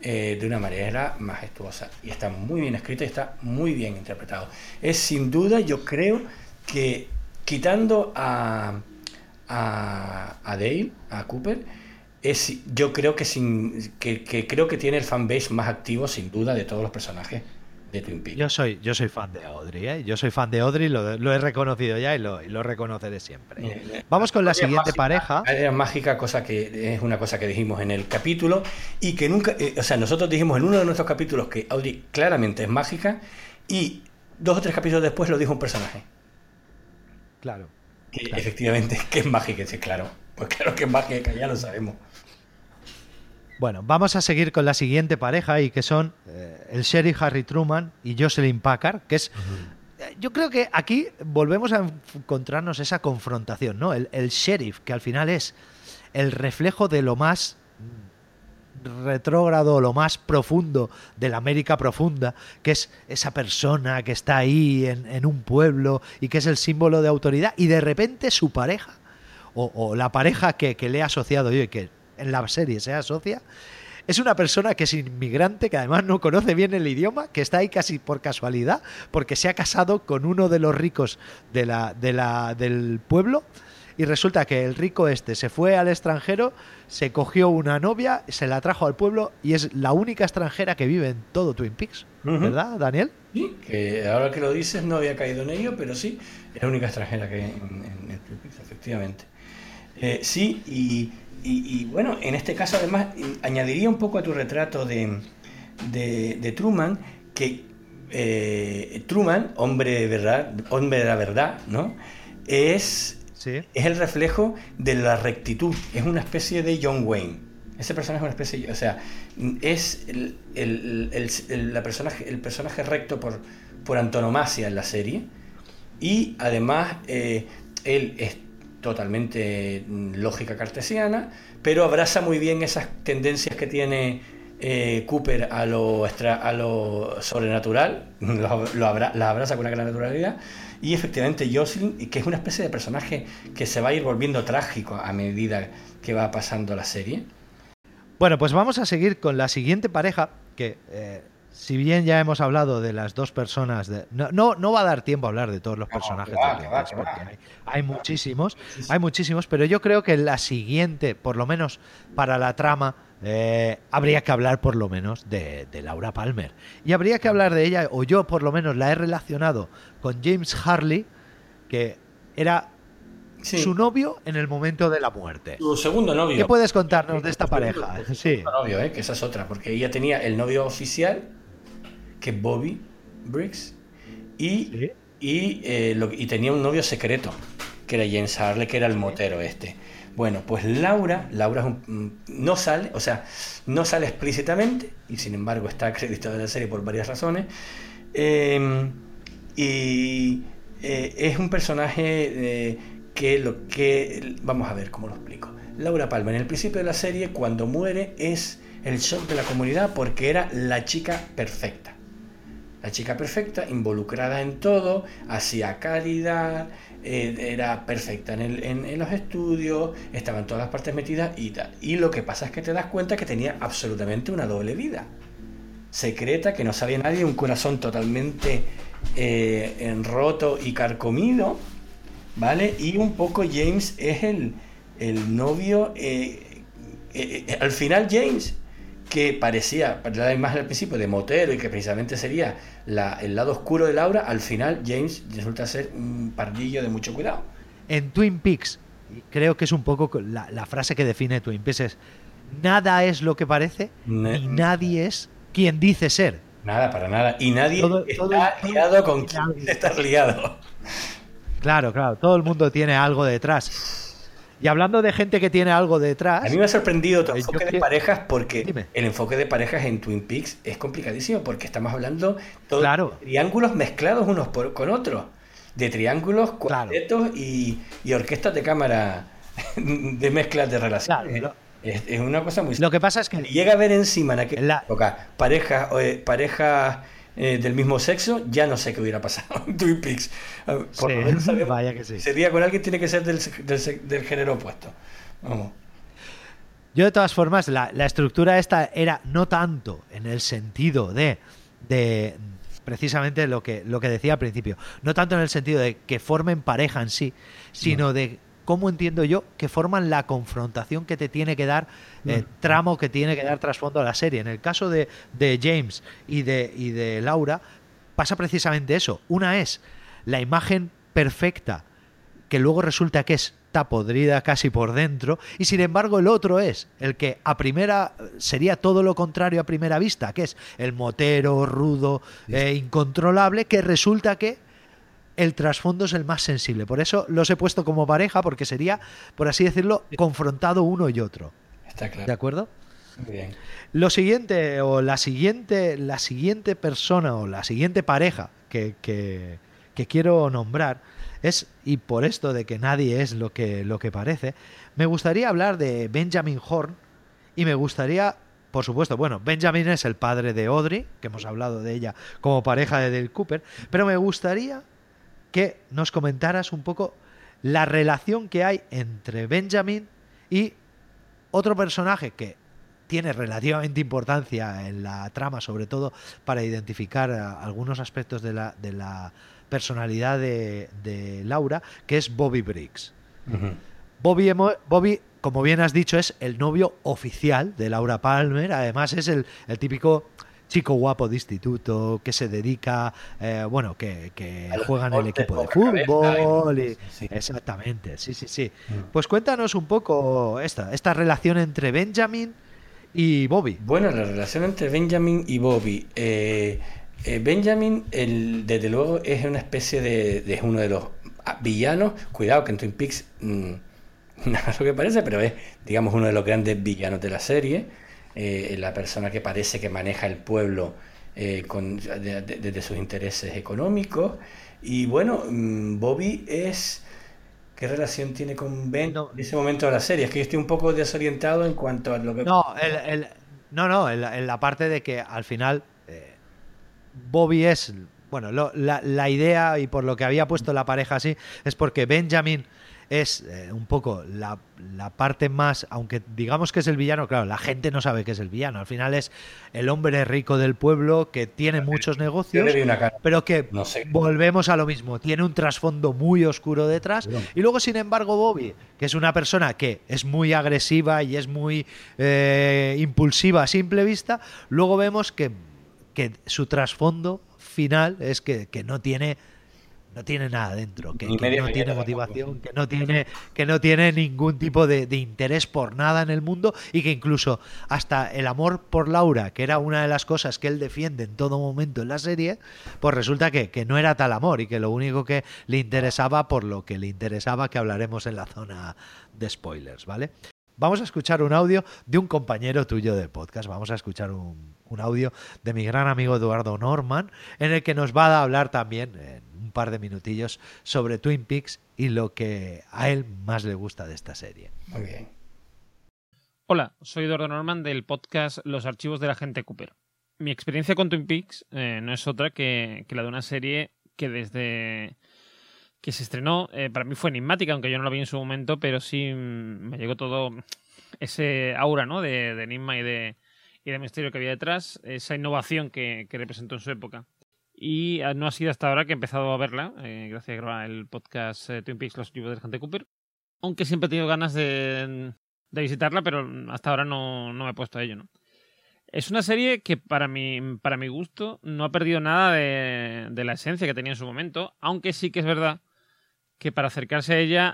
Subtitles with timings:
[0.01, 1.91] de una manera majestuosa.
[2.05, 4.49] Y está muy bien escrito y está muy bien interpretado.
[4.81, 6.23] Es sin duda, yo creo
[6.73, 7.09] que
[7.49, 8.79] quitando a,
[9.49, 11.65] a, a Dale, a Cooper,
[12.21, 16.31] es, yo creo que, sin, que, que creo que tiene el fanbase más activo, sin
[16.31, 17.41] duda, de todos los personajes
[17.91, 18.39] de Twin Peaks.
[18.39, 20.05] Yo soy, yo soy fan de Audrey, ¿eh?
[20.05, 23.19] Yo soy fan de Audrey, lo, lo he reconocido ya y lo, y lo reconoceré
[23.19, 24.05] siempre.
[24.11, 25.43] Vamos con la siguiente mágica, pareja.
[25.47, 28.63] área mágica, cosa que es una cosa que dijimos en el capítulo
[29.01, 32.05] y que nunca, eh, o sea, nosotros dijimos en uno de nuestros capítulos que Audrey
[32.11, 33.23] claramente es mágica
[33.69, 34.03] y
[34.39, 36.03] dos o tres capítulos después lo dijo un personaje.
[37.41, 37.69] Claro.
[38.11, 40.09] Que efectivamente que es mágica, sí, claro.
[40.35, 41.97] Pues claro que es mágica, ya lo sabemos.
[43.59, 47.43] Bueno, vamos a seguir con la siguiente pareja y que son eh, el sheriff Harry
[47.43, 49.33] Truman y Jocelyn Packard, que es...
[49.99, 51.85] eh, Yo creo que aquí volvemos a
[52.15, 53.95] encontrarnos esa confrontación, ¿no?
[53.95, 55.55] El, el sheriff, que al final es
[56.13, 57.57] el reflejo de lo más
[59.05, 64.87] retrógrado, lo más profundo de la América profunda, que es esa persona que está ahí
[64.87, 68.51] en, en un pueblo y que es el símbolo de autoridad, y de repente su
[68.51, 68.93] pareja,
[69.55, 72.95] o, la pareja que, que le he asociado yo y que en la serie se
[72.95, 73.43] asocia,
[74.07, 77.59] es una persona que es inmigrante, que además no conoce bien el idioma, que está
[77.59, 81.19] ahí casi por casualidad, porque se ha casado con uno de los ricos
[81.53, 83.45] de la, de la, del pueblo.
[83.99, 86.53] Y resulta que el rico este se fue al extranjero,
[86.87, 90.87] se cogió una novia, se la trajo al pueblo y es la única extranjera que
[90.87, 92.07] vive en todo Twin Peaks.
[92.23, 93.11] ¿Verdad, Daniel?
[93.35, 96.19] Sí, que ahora que lo dices no había caído en ello, pero sí,
[96.55, 97.59] es la única extranjera que hay en,
[98.25, 99.25] Twin Peaks, efectivamente.
[100.01, 104.23] Eh, sí, y, y- y, bueno, en este caso además eh, añadiría un poco a
[104.23, 105.19] tu retrato de,
[105.91, 106.99] de- de Truman
[107.35, 107.65] que
[108.11, 111.97] eh, Truman, hombre de verdad, hombre de la verdad, ¿no?
[112.47, 113.18] Es
[113.75, 115.75] Es el reflejo de la rectitud.
[115.95, 117.39] Es una especie de John Wayne.
[117.79, 118.99] Ese personaje es una especie, o sea,
[119.63, 121.11] es el, el-
[121.49, 123.41] el- la personaje, el personaje recto por,
[123.85, 125.23] por antonomasia en la serie.
[126.01, 127.47] Y además, eh,
[127.85, 128.37] él es
[128.81, 131.31] totalmente mm, lógica cartesiana,
[131.63, 134.23] pero abraza muy bien esas tendencias que tiene
[134.61, 140.37] eh, Cooper a lo, a lo sobrenatural, lo, abra- abraza con una gran naturalidad.
[140.81, 144.45] Y efectivamente Jocelyn, que es una especie de personaje que se va a ir volviendo
[144.45, 145.69] trágico a medida
[146.03, 147.25] que va pasando la serie.
[148.19, 151.23] Bueno, pues vamos a seguir con la siguiente pareja, que eh,
[151.53, 154.85] si bien ya hemos hablado de las dos personas, de, no, no, no va a
[154.85, 157.31] dar tiempo a hablar de todos los personajes va, de va, va.
[157.67, 158.57] hay muchísimos,
[158.89, 161.81] hay muchísimos, pero yo creo que la siguiente, por lo menos
[162.15, 166.53] para la trama, eh, habría que hablar por lo menos de, de Laura Palmer.
[166.85, 169.69] Y habría que hablar de ella, o yo por lo menos la he relacionado
[170.01, 171.05] con James Harley,
[171.69, 171.97] que
[172.37, 172.71] era
[173.43, 173.59] Sí.
[173.59, 175.59] su novio en el momento de la muerte.
[175.61, 176.37] Su segundo novio.
[176.37, 178.01] ¿Qué puedes contarnos de esta pareja?
[178.13, 178.43] Sí.
[178.43, 181.23] Novio, eh, que esa es otra, porque ella tenía el novio oficial,
[182.21, 182.81] que es Bobby
[183.27, 183.77] Briggs,
[184.39, 184.91] y, Sí.
[185.21, 187.31] y, eh, lo- y tenía un novio secreto,
[187.87, 189.77] que era James Harley, que era el motero este.
[190.19, 193.25] Bueno, pues Laura, Laura mm, no sale, o sea,
[193.67, 197.47] no sale explícitamente, y sin embargo está acreditada en la serie por varias razones.
[198.15, 198.91] Eh,
[199.55, 200.43] y
[200.83, 202.79] eh, es un personaje eh,
[203.15, 204.35] que lo que.
[204.43, 205.53] Vamos a ver cómo lo explico.
[205.79, 209.45] Laura Palmer, en el principio de la serie, cuando muere, es el shock de la
[209.45, 211.95] comunidad porque era la chica perfecta.
[212.83, 216.69] La chica perfecta, involucrada en todo, hacía caridad,
[217.03, 221.51] eh, era perfecta en, el- en- los estudios, estaba en todas las partes metidas y
[221.51, 221.73] tal.
[221.81, 225.07] Y lo que pasa es que te das cuenta que tenía absolutamente una doble vida.
[225.91, 228.63] Secreta, que no sabía nadie, un corazón totalmente
[229.17, 231.59] eh, enroto y carcomido,
[232.37, 232.75] ¿vale?
[232.79, 234.55] Y un poco James es el,
[235.01, 236.63] el novio, eh,
[237.61, 238.55] al final James,
[239.09, 242.57] que parecía, la imagen al principio de motero y que precisamente sería
[242.87, 247.15] la- el lado oscuro de Laura, al final James resulta ser un pardillo de mucho
[247.15, 247.43] cuidado.
[247.89, 248.79] En Twin Peaks,
[249.17, 251.99] y creo que es un poco la, la frase que define Twin Peaks es
[252.63, 256.41] nada es lo que parece, ni nadie es quien dice ser.
[256.65, 257.37] Nada, para nada.
[257.39, 260.59] Y nadie Todo- está todo- todo- liado con quien está liado.
[261.61, 264.08] Claro, claro, todo el mundo tiene algo detrás.
[264.61, 267.39] Y hablando de gente que tiene algo detrás, A mí me ha sorprendido tu Eh,
[267.39, 268.87] enfoque de parejas porque Dime.
[268.95, 272.37] el enfoque de parejas en Twin Peaks es complicadísimo porque estamos hablando
[272.69, 273.17] todo Claro.
[273.21, 275.25] de triángulos mezclados unos por- con otros.
[275.77, 276.59] De triángulos, Claro.
[276.59, 279.27] cuartetos y, y orquestas de cámara
[279.77, 281.39] de mezclas de relaciones.
[281.41, 282.75] Claro, es, es una cosa muy...
[282.77, 286.21] lo que pasa es que llega a ver encima en aquella La- época parejas eh,
[286.25, 286.99] parejas
[287.39, 290.31] eh, del mismo sexo, ya no sé qué hubiera pasado en Twin Peaks.
[290.67, 292.19] Ah, Por Sí, lo menos sabemos vaya que sí.
[292.21, 293.39] Sería con alguien tiene que ser del,
[294.09, 294.93] del género opuesto.
[295.43, 295.71] Vamos.
[296.95, 301.39] Yo de todas formas, la, la estructura esta era no tanto en el sentido de,
[301.89, 302.37] de
[302.85, 306.19] precisamente lo que, lo que decía al principio, no tanto en el sentido de que
[306.19, 307.33] formen pareja en sí,
[307.73, 311.87] sino de cómo entiendo yo que forman la confrontación que te tiene que dar,
[312.27, 314.41] eh, tramo que tiene que dar trasfondo a la serie.
[314.41, 317.63] En el caso de, de James y de, y de Laura,
[318.15, 319.23] pasa precisamente eso.
[319.27, 319.81] Una es
[320.27, 321.85] la imagen perfecta
[322.51, 326.89] que luego resulta que está podrida casi por dentro y sin embargo el otro es
[327.01, 331.65] el que a primera sería todo lo contrario a primera vista que es el motero
[331.65, 334.59] rudo eh, incontrolable que resulta que
[335.39, 339.01] el trasfondo es el más sensible por eso los he puesto como pareja porque sería
[339.35, 341.53] por así decirlo confrontado uno y otro
[341.87, 342.33] Está de claro.
[342.35, 342.69] acuerdo
[343.17, 343.57] Muy bien.
[343.93, 349.59] lo siguiente, o la siguiente, la siguiente persona o la siguiente pareja que, que-
[349.95, 351.01] que quiero nombrar
[351.43, 354.55] es, y por esto de que nadie es lo que, lo que parece,
[354.95, 356.95] me gustaría hablar de Benjamin Horn
[357.57, 358.37] y me gustaría,
[358.71, 362.63] por supuesto, bueno, Benjamin es el padre de Audrey, que hemos hablado de ella como
[362.63, 364.83] pareja de Dale Cooper, pero me gustaría
[365.53, 367.15] que nos comentaras un poco
[367.63, 370.09] la relación que hay entre Benjamin
[370.51, 370.75] y
[371.51, 372.57] otro personaje que
[373.07, 376.13] tiene relativamente importancia en la trama, sobre todo
[376.45, 379.33] para identificar a- algunos aspectos de la, de la
[379.71, 383.13] personalidad de, de Laura, que es Bobby Briggs.
[384.23, 384.53] Bobby,
[384.89, 388.73] Bobby, como bien has dicho, es el novio oficial de Laura Palmer.
[388.73, 390.29] Además, es el, el típico
[390.69, 394.31] chico guapo de instituto que se dedica, eh, bueno, que,
[394.87, 396.79] juega en el equipo de fútbol.
[396.79, 397.27] y- sí.
[397.31, 398.71] Exactamente, sí, sí, sí.
[398.89, 399.11] Mm.
[399.13, 402.53] Pues cuéntanos un poco esta, esta relación entre Benjamin
[403.15, 403.79] y Bobby.
[403.81, 406.07] Bueno, la relación entre Benjamin y Bobby.
[406.15, 406.81] eh,
[407.25, 411.09] eh, Benjamin, el, desde luego, es una especie de, de- es uno de los
[411.63, 412.13] villanos.
[412.33, 413.73] Cuidado que en Twin Peaks mm,
[414.47, 415.53] nada es lo que parece, pero es,
[415.85, 417.87] digamos, uno de los grandes villanos de la serie.
[418.39, 420.95] Eh, la persona que parece que maneja el pueblo
[421.35, 424.33] eh, con, de- sus intereses económicos.
[424.83, 427.03] Y bueno, mm, Bobby es...
[427.75, 429.31] ¿Qué relación tiene con Ben No.
[429.33, 430.25] en ese momento de la serie?
[430.27, 432.45] Es que yo estoy un poco desorientado en cuanto a lo que...
[432.45, 433.29] No, el, el-
[433.71, 436.35] no, no, en la, parte de que al final eh,
[437.31, 437.93] Bobby es,
[438.31, 441.75] bueno, lo- la, la idea y por lo que había puesto la pareja así es
[441.75, 442.65] porque Benjamin
[443.11, 444.59] es eh, un poco la,
[444.95, 448.33] la parte más, aunque digamos que es el villano, claro, la gente no sabe que
[448.33, 449.33] es el villano, al final es
[449.73, 452.69] el hombre rico del pueblo que tiene muchos negocios,
[453.23, 454.05] pero que No sé.
[454.11, 457.29] volvemos a lo mismo, tiene un trasfondo muy oscuro detrás.
[457.55, 461.49] Y luego sin embargo Bobby, que es una persona que es muy agresiva y es
[461.49, 461.87] muy
[462.19, 465.51] eh, impulsiva a simple vista, luego vemos que,
[466.13, 469.39] que su trasfondo final es que, que no tiene
[470.15, 474.59] no tiene nada dentro, que, no tiene motivación, que no tiene, que no tiene ningún
[474.59, 478.83] tipo de, de interés por nada en el mundo y que incluso hasta el amor
[478.83, 482.09] por Laura, que era una de las cosas que él defiende en todo momento en
[482.09, 482.59] la serie,
[483.01, 486.49] pues resulta que, que no era tal amor y que lo único que le interesaba
[486.49, 488.97] por lo que le interesaba, que hablaremos en la zona
[489.35, 490.31] de spoilers, ¿vale?
[490.77, 493.69] Vamos a escuchar un audio de un compañero tuyo de podcast.
[493.69, 495.33] Vamos a escuchar un, un audio
[495.65, 499.43] de mi gran amigo Eduardo Norman, en el que nos va a hablar también en
[499.69, 504.07] un par de minutillos sobre Twin Peaks y lo que a él más le gusta
[504.07, 504.71] de esta serie.
[504.87, 505.29] Muy bien.
[506.67, 509.93] Hola, soy Eduardo Norman del podcast Los Archivos de la Gente Cooper.
[510.39, 513.91] mi experiencia con Twin Peaks eh, no es otra que, que la de una serie
[514.17, 515.17] que desde
[516.01, 518.37] que se estrenó, eh, para mí fue enigmática, aunque yo no la vi en su
[518.37, 520.51] momento, pero sí me llegó todo
[521.21, 522.23] ese aura ¿no?
[522.23, 523.35] de, de enigma y de,
[523.85, 527.25] y de misterio que había detrás, esa innovación que, que representó en su época.
[527.81, 530.61] Y ah, no ha sido hasta ahora que he empezado a verla, eh, gracias a
[530.61, 533.07] grabar el podcast eh, Twin Peaks Los libros de Hunter Cooper.
[533.63, 535.33] Aunque siempre he tenido ganas de,
[535.71, 538.17] visitarla, pero hasta ahora no, no me he puesto a ello.
[538.17, 538.29] ¿no?
[539.07, 543.53] Es una serie que para mi, para mi gusto no ha perdido nada de, la
[543.53, 545.81] esencia que tenía en su momento, aunque sí que es verdad
[546.59, 547.73] que para acercarse a ella,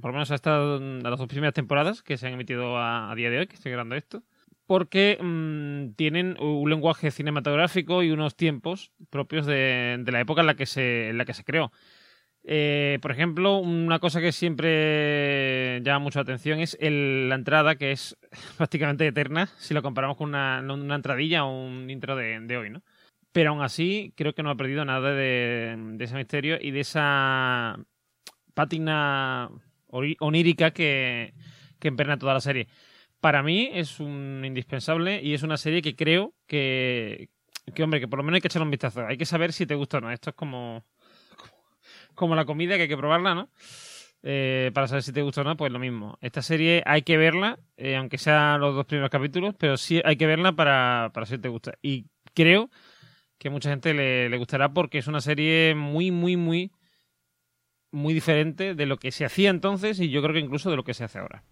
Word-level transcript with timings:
por 0.00 0.10
lo 0.10 0.12
menos 0.12 0.30
hasta 0.30 0.56
las 0.78 1.18
dos 1.18 1.26
primeras 1.26 1.54
temporadas 1.54 2.04
que 2.04 2.16
se 2.16 2.28
han 2.28 2.34
emitido 2.34 2.78
a, 2.78 3.10
a 3.10 3.14
día 3.16 3.30
de 3.30 3.38
hoy, 3.40 3.46
que 3.48 3.56
estoy 3.56 3.72
grabando 3.72 3.96
esto, 3.96 4.22
porque 4.70 5.18
mm, 5.20 5.96
tienen 5.96 6.36
un 6.40 6.70
lenguaje 6.70 7.10
cinematográfico 7.10 8.04
y 8.04 8.12
unos 8.12 8.36
tiempos 8.36 8.92
propios 9.10 9.44
de, 9.44 10.00
la 10.06 10.20
época 10.20 10.42
en 10.42 10.46
la 10.46 10.54
que 10.54 10.64
se, 10.64 11.08
en 11.08 11.18
la 11.18 11.24
que 11.24 11.34
se 11.34 11.42
creó. 11.42 11.72
Eh, 12.44 13.00
por 13.02 13.10
ejemplo, 13.10 13.58
una 13.58 13.98
cosa 13.98 14.20
que 14.20 14.30
siempre 14.30 15.80
llama 15.82 15.98
mucho 15.98 16.20
la 16.20 16.22
atención 16.22 16.60
es 16.60 16.78
la 16.80 17.34
entrada, 17.34 17.74
que 17.74 17.90
es 17.90 18.16
prácticamente 18.58 19.04
eterna 19.08 19.48
si 19.58 19.74
lo 19.74 19.82
comparamos 19.82 20.16
con 20.16 20.28
una, 20.28 20.60
una 20.60 20.94
entradilla 20.94 21.44
o 21.44 21.66
un 21.66 21.90
intro 21.90 22.14
de, 22.14 22.56
hoy, 22.56 22.70
¿no? 22.70 22.84
Pero 23.32 23.50
aún 23.50 23.62
así, 23.62 24.14
creo 24.16 24.36
que 24.36 24.44
no 24.44 24.50
ha 24.50 24.56
perdido 24.56 24.84
nada 24.84 25.12
de, 25.12 25.96
ese 25.98 26.14
misterio 26.14 26.58
y 26.60 26.70
de 26.70 26.78
esa 26.78 27.76
pátina 28.54 29.50
onírica 29.88 30.70
que 30.70 31.34
emperna 31.80 32.20
toda 32.20 32.34
la 32.34 32.40
serie. 32.40 32.68
Para 33.20 33.42
mí 33.42 33.70
es 33.72 34.00
un 34.00 34.42
indispensable 34.44 35.20
y 35.22 35.34
es 35.34 35.42
una 35.42 35.58
serie 35.58 35.82
que 35.82 35.94
creo 35.94 36.34
que, 36.46 37.28
que 37.74 37.82
hombre, 37.82 38.00
que 38.00 38.08
por 38.08 38.18
lo 38.18 38.22
menos 38.24 38.36
hay 38.36 38.40
que 38.40 38.48
echarle 38.48 38.64
un 38.64 38.70
vistazo. 38.70 39.06
Hay 39.06 39.18
que 39.18 39.26
saber 39.26 39.52
si 39.52 39.66
te 39.66 39.74
gusta 39.74 39.98
o 39.98 40.00
no. 40.00 40.10
Esto 40.10 40.30
es 40.30 40.36
como, 40.36 40.84
como 42.14 42.34
la 42.34 42.46
comida 42.46 42.76
que 42.76 42.82
hay 42.82 42.88
que 42.88 42.96
probarla, 42.96 43.34
¿no? 43.34 43.50
Eh, 44.22 44.70
para 44.74 44.86
saber 44.86 45.02
si 45.02 45.12
te 45.12 45.22
gusta 45.22 45.42
o 45.42 45.44
no, 45.44 45.56
pues 45.56 45.72
lo 45.72 45.78
mismo. 45.78 46.18
Esta 46.20 46.42
serie 46.42 46.82
hay 46.86 47.02
que 47.02 47.16
verla, 47.16 47.58
eh, 47.76 47.96
aunque 47.96 48.18
sean 48.18 48.60
los 48.60 48.74
dos 48.74 48.86
primeros 48.86 49.10
capítulos, 49.10 49.54
pero 49.58 49.76
sí 49.76 50.00
hay 50.04 50.16
que 50.16 50.26
verla 50.26 50.52
para, 50.52 51.10
para 51.14 51.26
si 51.26 51.38
te 51.38 51.48
gusta. 51.48 51.74
Y 51.82 52.06
creo 52.34 52.70
que 53.38 53.50
mucha 53.50 53.70
gente 53.70 53.94
le, 53.94 54.28
le 54.28 54.36
gustará 54.36 54.72
porque 54.72 54.98
es 54.98 55.06
una 55.06 55.20
serie 55.20 55.74
muy, 55.74 56.10
muy, 56.10 56.36
muy, 56.36 56.70
muy 57.90 58.14
diferente 58.14 58.74
de 58.74 58.86
lo 58.86 58.98
que 58.98 59.12
se 59.12 59.24
hacía 59.24 59.50
entonces 59.50 59.98
y 60.00 60.10
yo 60.10 60.22
creo 60.22 60.34
que 60.34 60.40
incluso 60.40 60.70
de 60.70 60.76
lo 60.76 60.84
que 60.84 60.94
se 60.94 61.04
hace 61.04 61.18
ahora. 61.18 61.42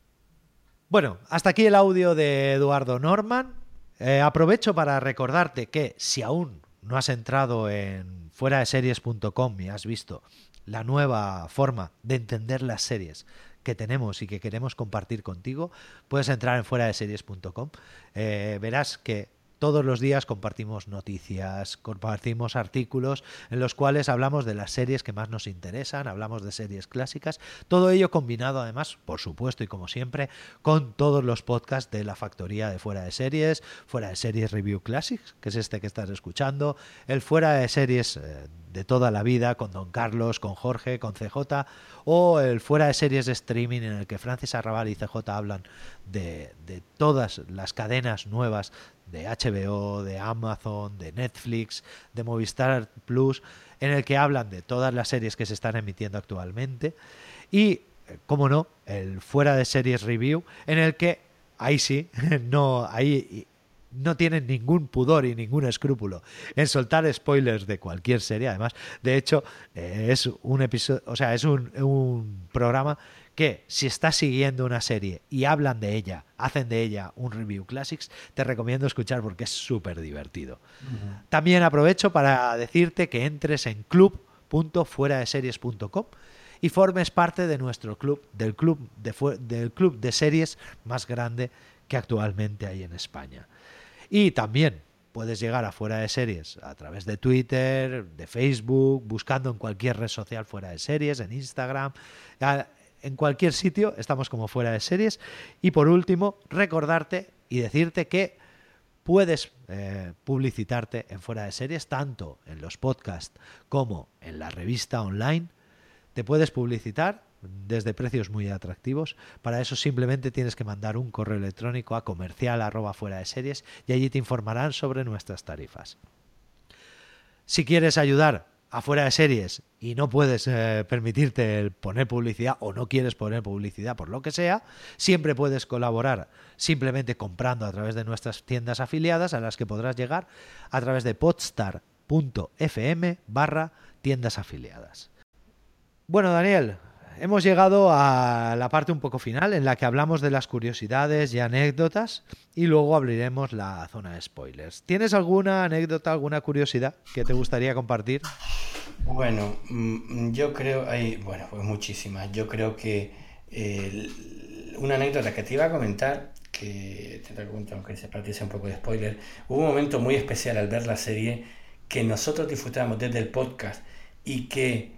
Bueno, 0.91 1.19
hasta 1.29 1.51
aquí 1.51 1.67
el 1.67 1.75
audio 1.75 2.15
de 2.15 2.55
Eduardo 2.55 2.99
Norman. 2.99 3.55
Eh, 3.99 4.23
aprovecho 4.23 4.75
para 4.75 4.99
recordarte 5.01 5.67
que 5.67 5.95
si 5.99 6.23
aún 6.23 6.63
no 6.81 6.97
has 6.97 7.11
entrado 7.11 7.69
en 7.69 8.31
fuera 8.33 8.61
de 8.61 8.67
series.com 8.67 9.61
y 9.61 9.69
has 9.69 9.85
visto 9.85 10.23
la 10.65 10.85
nueva 10.85 11.47
forma 11.51 11.93
de 12.03 12.15
entender 12.15 12.63
las 12.63 12.81
series 12.81 13.27
que 13.63 13.75
tenemos 13.75 14.23
y 14.23 14.27
que 14.27 14.41
queremos 14.41 14.75
compartir 14.75 15.23
contigo, 15.23 15.71
puedes 16.09 16.31
entrar 16.31 16.57
en 16.57 16.65
fuera 16.65 16.87
de 16.87 16.95
series.com. 16.95 17.69
Eh, 18.15 18.59
verás 18.59 18.97
que 18.97 19.29
todos 19.59 19.85
los 19.85 20.01
días 20.01 20.27
compartimos 20.27 20.89
noticias, 20.89 21.77
compartimos 21.77 22.57
artículos 22.57 23.25
en 23.51 23.61
los 23.61 23.75
cuales 23.75 24.09
hablamos 24.09 24.45
de 24.45 24.55
las 24.55 24.71
series 24.71 25.03
que 25.03 25.13
más 25.13 25.31
nos 25.31 25.47
interesan, 25.47 26.09
hablamos 26.09 26.43
de 26.43 26.53
series 26.53 26.87
clásicas, 26.87 27.41
todo 27.69 27.91
ello 27.91 28.11
combinado 28.11 28.61
además, 28.61 28.99
por 29.05 29.21
supuesto 29.21 29.65
y 29.65 29.67
como 29.67 29.89
siempre, 29.89 30.29
con 30.63 30.93
todos 30.93 31.25
los 31.25 31.43
podcasts 31.43 31.91
de 31.91 32.05
la 32.05 32.17
factoría 32.17 32.71
de 32.71 32.79
Fuera 32.79 33.03
de 33.03 33.11
Series, 33.11 33.63
Fuera 33.87 34.09
de 34.09 34.17
Series 34.17 34.53
Review 34.53 34.81
Classics, 34.81 35.35
que 35.41 35.49
es 35.49 35.57
este 35.57 35.81
que 35.81 35.87
estás 35.87 36.11
escuchando, 36.11 36.77
el 37.07 37.21
Fuera 37.21 37.55
de 37.55 37.69
Series 37.69 38.17
eh, 38.17 38.49
de 38.73 38.85
toda 38.85 39.11
la 39.11 39.23
vida 39.23 39.57
con 39.57 39.71
Don 39.71 39.91
Carlos, 39.91 40.41
con 40.41 40.55
Jorge, 40.55 40.99
con 40.99 41.15
CJ, 41.15 41.67
o 42.05 42.41
el 42.41 42.61
Fuera 42.61 42.87
de 42.87 42.95
Series 42.95 43.27
de 43.27 43.33
streaming 43.33 43.83
en 43.83 43.93
el 43.93 44.07
que 44.07 44.19
Francis 44.19 44.55
Arrabal 44.55 44.89
y 44.89 44.95
CJ 44.95 45.29
hablan 45.29 45.63
de, 46.07 46.55
de 46.67 46.83
todas 46.97 47.43
las 47.49 47.73
cadenas 47.73 48.27
nuevas 48.27 48.73
de 49.11 49.27
HBO, 49.27 50.03
de 50.03 50.19
Amazon, 50.19 50.99
de 50.99 51.13
Netflix, 51.13 51.85
de 52.13 52.25
Movistar 52.25 52.89
Plus, 53.05 53.43
en 53.81 53.93
el 53.93 54.05
que 54.05 54.17
hablan 54.17 54.51
de 54.51 54.63
todas 54.63 54.93
las 54.93 55.09
series 55.09 55.37
que 55.37 55.47
se 55.47 55.55
están 55.55 55.77
emitiendo 55.77 56.19
actualmente. 56.19 56.95
Y, 57.51 57.71
eh, 57.71 57.83
como 58.27 58.49
no, 58.49 58.67
el 58.87 59.21
Fuera 59.21 59.57
de 59.57 59.65
Series 59.65 60.03
Review, 60.03 60.45
en 60.67 60.79
el 60.79 60.97
que 60.97 61.21
ahí 61.59 61.79
sí, 61.79 62.11
no, 62.51 62.87
ahí 62.87 63.47
no 63.91 64.17
tienen 64.17 64.47
ningún 64.47 64.89
pudor 64.89 65.25
y 65.25 65.35
ningún 65.35 65.65
escrúpulo 65.65 66.23
en 66.55 66.67
soltar 66.67 67.13
spoilers 67.13 67.67
de 67.67 67.79
cualquier 67.79 68.21
serie. 68.21 68.49
Además, 68.49 68.75
de 69.03 69.17
hecho, 69.17 69.45
eh, 69.75 70.09
es 70.11 70.29
un 70.43 70.63
episodio, 70.63 71.03
o 71.07 71.17
sea, 71.17 71.35
es 71.35 71.45
un, 71.45 71.73
un 71.83 72.49
programa 72.53 72.99
que 73.39 73.65
si 73.69 73.87
estás 73.87 74.17
siguiendo 74.17 74.67
una 74.67 74.81
serie 74.81 75.23
y 75.31 75.45
hablan 75.45 75.79
de 75.79 75.95
ella, 75.95 76.25
hacen 76.39 76.69
de 76.69 76.83
ella 76.83 77.13
un 77.15 77.31
review 77.31 77.67
classics, 77.67 78.11
te 78.35 78.43
recomiendo 78.43 78.85
escuchar 78.85 79.23
porque 79.23 79.45
es 79.45 79.51
súper 79.51 80.01
divertido. 80.01 80.59
También 81.29 81.63
aprovecho 81.63 82.11
para 82.11 82.57
decirte 82.57 83.09
que 83.09 83.27
entres 83.27 83.69
en 83.69 83.85
club.fueradeseries.com 83.85 86.07
y 86.61 86.69
formes 86.69 87.13
parte 87.13 87.47
de 87.47 87.59
nuestro 87.59 87.97
club, 87.97 88.27
del 88.33 88.57
club 88.57 88.91
de, 88.97 89.15
del 89.39 89.71
club 89.71 90.01
de 90.01 90.11
series 90.11 90.59
más 90.85 91.07
grande 91.07 91.53
que 91.87 91.97
actualmente 91.97 92.67
hay 92.67 92.83
en 92.83 92.93
España. 92.93 93.47
Y 94.11 94.33
también 94.33 94.83
puedes 95.13 95.39
llegar 95.39 95.65
a 95.65 95.71
Fuera 95.71 95.99
de 95.99 96.09
Series 96.09 96.59
a 96.61 96.75
través 96.75 97.05
de 97.05 97.17
Twitter, 97.17 98.05
de 98.05 98.27
Facebook, 98.27 99.05
buscando 99.07 99.51
en 99.51 99.59
cualquier 99.59 99.97
red 99.97 100.09
social 100.09 100.45
Fuera 100.45 100.71
de 100.71 100.81
Series, 100.81 101.21
en 101.21 101.31
Instagram, 101.31 101.93
en 103.03 103.17
cualquier 103.17 103.53
sitio 103.53 103.95
estamos 103.97 104.29
como 104.29 104.49
Fuera 104.49 104.73
de 104.73 104.81
Series. 104.81 105.21
Y 105.63 105.71
por 105.71 105.89
último, 105.89 106.39
recordarte 106.49 107.31
y 107.49 107.61
decirte 107.61 108.09
que 108.09 108.39
puedes 109.05 109.53
eh, 109.69 110.13
publicitarte 110.25 111.07
en 111.09 111.21
Fuera 111.21 111.45
de 111.45 111.53
Series, 111.53 111.87
tanto 111.87 112.39
en 112.47 112.61
los 112.61 112.77
podcasts 112.77 113.39
como 113.69 114.09
en 114.21 114.39
la 114.39 114.51
revista 114.51 115.03
online. 115.03 115.49
Te 116.13 116.25
puedes 116.25 116.51
publicitar 116.51 117.23
desde 117.43 117.95
precios 117.95 118.31
muy 118.31 118.49
atractivos. 118.49 119.17
Para 119.43 119.61
eso 119.61 119.77
simplemente 119.77 120.31
tienes 120.31 120.57
que 120.57 120.65
mandar 120.65 120.97
un 120.97 121.11
correo 121.11 121.39
electrónico 121.39 121.95
a 121.95 122.05
comercial 122.05 122.61
arroba 122.61 122.95
fuera 122.95 123.19
de 123.19 123.25
series 123.25 123.65
y 123.87 123.93
allí 123.93 124.11
te 124.11 124.19
informarán 124.19 124.73
sobre 124.73 125.05
nuestras 125.05 125.45
tarifas. 125.45 125.99
Si 127.47 127.65
quieres 127.65 127.97
ayudar 127.97 128.48
a 128.71 128.83
fuera 128.83 129.05
de 129.05 129.11
series 129.11 129.63
y 129.81 129.95
no 129.95 130.09
puedes 130.09 130.47
eh, 130.47 130.85
permitirte 130.89 131.71
poner 131.71 132.07
publicidad 132.07 132.57
o 132.61 132.73
no 132.73 132.89
quieres 132.89 133.15
poner 133.15 133.43
publicidad 133.43 133.97
por 133.97 134.09
lo 134.09 134.23
que 134.23 134.31
sea, 134.31 134.63
siempre 134.97 135.35
puedes 135.35 135.67
colaborar 135.67 136.29
simplemente 136.57 137.17
comprando 137.17 137.67
a 137.67 137.73
través 137.73 137.95
de 137.95 138.05
nuestras 138.05 138.43
tiendas 138.43 138.81
afiliadas 138.81 139.35
a 139.35 139.41
las 139.41 139.57
que 139.57 139.67
podrás 139.67 139.97
llegar 139.97 140.29
a 140.71 140.81
través 140.81 141.05
de 141.05 141.15
podstar.fm 141.15 143.19
barra 143.27 143.73
tiendas 144.03 144.39
afiliadas. 144.39 145.11
Bueno, 146.07 146.33
Daniel, 146.33 146.77
hemos 147.21 147.43
llegado 147.43 147.91
a 147.91 148.57
la 148.57 148.69
parte 148.69 148.93
un 148.93 149.01
poco 149.01 149.19
final 149.19 149.55
en 149.55 149.65
la 149.65 149.77
que 149.77 149.85
hablamos 149.85 150.21
de 150.21 150.31
las 150.31 150.47
curiosidades 150.47 151.33
y 151.35 151.41
anécdotas 151.41 152.25
y 152.55 152.67
luego 152.67 152.97
abriremos 152.97 153.53
la 153.53 153.89
zona 153.91 154.15
de 154.15 154.21
spoilers. 154.21 154.83
¿Tienes 154.83 155.15
alguna 155.15 155.65
anécdota, 155.65 156.13
alguna 156.13 156.41
curiosidad 156.41 156.95
que 157.15 157.25
te 157.25 157.33
gustaría 157.33 157.75
compartir? 157.75 158.23
Bueno, 159.05 159.57
mm, 159.69 160.33
yo 160.33 160.53
creo, 160.53 160.89
hay, 160.89 161.17
bueno, 161.17 161.47
pues 161.51 161.63
muchísimas. 161.65 162.31
Yo 162.33 162.47
creo 162.47 162.77
que 162.77 163.13
eh, 163.51 164.09
una 164.79 164.97
anécdota 164.97 165.35
que 165.35 165.43
te 165.43 165.55
iba 165.55 165.65
a 165.65 165.71
comentar, 165.71 166.33
que 166.53 167.23
te 167.27 167.35
la 167.35 167.49
cuento, 167.49 167.75
aunque 167.75 167.97
se 167.97 168.09
partiese 168.09 168.45
un 168.45 168.51
poco 168.51 168.67
de 168.67 168.75
spoiler, 168.75 169.19
hubo 169.49 169.61
un 169.61 169.67
momento 169.67 170.01
muy 170.01 170.15
especial 170.15 170.57
al 170.57 170.69
ver 170.69 170.87
la 170.87 170.97
serie 170.97 171.45
que 171.89 172.05
nosotros 172.05 172.49
disfrutábamos 172.49 172.99
desde 172.99 173.19
el 173.19 173.29
podcast 173.29 173.83
y 174.25 174.49
que 174.49 174.93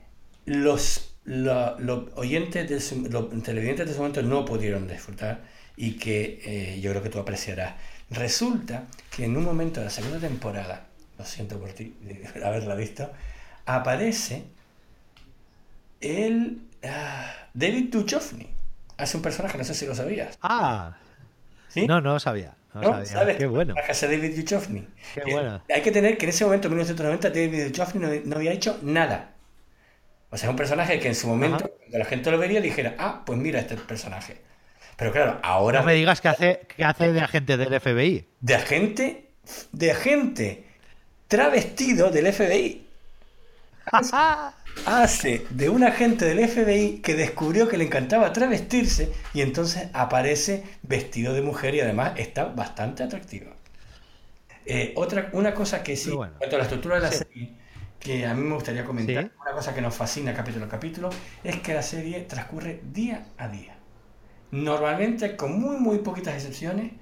los, 0.44 1.09
lo- 1.24 1.78
los 1.78 2.04
oyentes, 2.16 2.68
de 2.68 3.10
los 3.10 3.42
televidentes 3.42 3.86
de 3.86 3.92
ese 3.92 4.00
momento 4.00 4.22
no 4.22 4.44
pudieron 4.44 4.88
disfrutar 4.88 5.40
y 5.76 5.92
que 5.98 6.40
eh, 6.44 6.80
yo 6.80 6.90
creo 6.90 7.02
que 7.02 7.10
tú 7.10 7.18
apreciarás. 7.18 7.74
Resulta 8.10 8.86
que 9.14 9.24
en 9.24 9.36
un 9.36 9.44
momento 9.44 9.80
de 9.80 9.86
la 9.86 9.90
segunda 9.90 10.18
temporada, 10.18 10.86
lo 11.18 11.24
siento 11.24 11.58
por 11.58 11.72
ti 11.72 11.94
de 12.02 12.26
haberla 12.44 12.74
visto, 12.74 13.10
aparece 13.66 14.44
el 16.00 16.60
ah, 16.84 17.32
David 17.54 17.90
Duchovny. 17.92 18.48
Hace 18.96 19.16
un 19.16 19.22
personaje, 19.22 19.56
no 19.56 19.64
sé 19.64 19.74
si 19.74 19.86
lo 19.86 19.94
sabías. 19.94 20.38
Ah, 20.42 20.96
¿Sí? 21.68 21.86
No, 21.86 22.00
no 22.00 22.14
lo 22.14 22.20
sabía. 22.20 22.54
No, 22.74 22.82
¿No? 22.82 22.88
sabía. 22.92 23.06
¿Sabes? 23.06 23.36
Qué 23.38 23.46
bueno. 23.46 23.74
Casa 23.86 24.06
David 24.06 24.36
Duchovny. 24.36 24.86
Qué 25.14 25.22
Que 25.22 25.32
bueno. 25.32 25.62
Hay 25.74 25.82
que 25.82 25.90
tener 25.90 26.18
que 26.18 26.26
en 26.26 26.30
ese 26.30 26.44
momento, 26.44 26.68
en 26.68 26.74
1990, 26.74 27.30
David 27.30 27.66
Duchovny 27.68 28.00
no, 28.00 28.08
no 28.26 28.36
había 28.36 28.52
hecho 28.52 28.78
nada. 28.82 29.32
O 30.30 30.36
sea, 30.36 30.48
es 30.48 30.50
un 30.50 30.56
personaje 30.56 30.98
que 31.00 31.08
en 31.08 31.14
su 31.14 31.26
momento, 31.28 31.64
Ajá. 31.64 31.68
cuando 31.80 31.98
la 31.98 32.04
gente 32.04 32.30
lo 32.30 32.38
vería, 32.38 32.60
dijera, 32.60 32.94
ah, 32.98 33.22
pues 33.26 33.38
mira 33.38 33.60
este 33.60 33.76
personaje. 33.76 34.36
Pero 34.96 35.12
claro, 35.12 35.38
ahora 35.42 35.80
No 35.80 35.86
me 35.86 35.94
digas 35.94 36.20
que 36.20 36.28
hace, 36.28 36.60
que 36.76 36.84
hace 36.84 37.12
de 37.12 37.20
agente 37.20 37.56
del 37.56 37.80
FBI. 37.80 38.26
de 38.40 38.54
agente, 38.54 39.30
de 39.72 39.90
agente 39.90 40.64
travestido 41.28 42.10
del 42.10 42.32
FBI. 42.32 42.86
Hace 44.86 45.44
de 45.50 45.68
un 45.68 45.82
agente 45.82 46.24
del 46.24 46.46
FBI 46.48 47.00
que 47.02 47.14
descubrió 47.14 47.66
que 47.68 47.76
le 47.76 47.84
encantaba 47.84 48.32
travestirse 48.32 49.12
y 49.34 49.40
entonces 49.40 49.88
aparece 49.92 50.62
vestido 50.82 51.34
de 51.34 51.42
mujer 51.42 51.74
y 51.74 51.80
además 51.80 52.12
está 52.16 52.44
bastante 52.44 53.02
atractivo. 53.02 53.50
Eh, 54.64 54.92
otra, 54.96 55.30
una 55.32 55.54
cosa 55.54 55.82
que 55.82 55.96
sí, 55.96 56.10
bueno. 56.10 56.32
en 56.34 56.38
cuanto 56.38 56.56
a 56.56 56.58
la 56.58 56.64
estructura 56.64 56.94
de 56.96 57.00
la 57.00 57.10
Sí. 57.10 57.18
serie, 57.18 57.50
que 58.00 58.26
a 58.26 58.34
mí 58.34 58.42
me 58.42 58.54
gustaría 58.54 58.84
comentar, 58.84 59.24
Sí. 59.24 59.30
una 59.42 59.52
cosa 59.52 59.74
que 59.74 59.82
nos 59.82 59.94
fascina 59.94 60.34
capítulo 60.34 60.64
a 60.66 60.68
capítulo, 60.68 61.10
es 61.44 61.56
que 61.60 61.74
la 61.74 61.82
serie 61.82 62.22
transcurre 62.22 62.80
día 62.92 63.26
a 63.38 63.48
día. 63.48 63.76
Normalmente, 64.50 65.36
con 65.36 65.60
muy, 65.60 65.76
muy 65.76 65.98
poquitas 65.98 66.34
excepciones, 66.34 66.92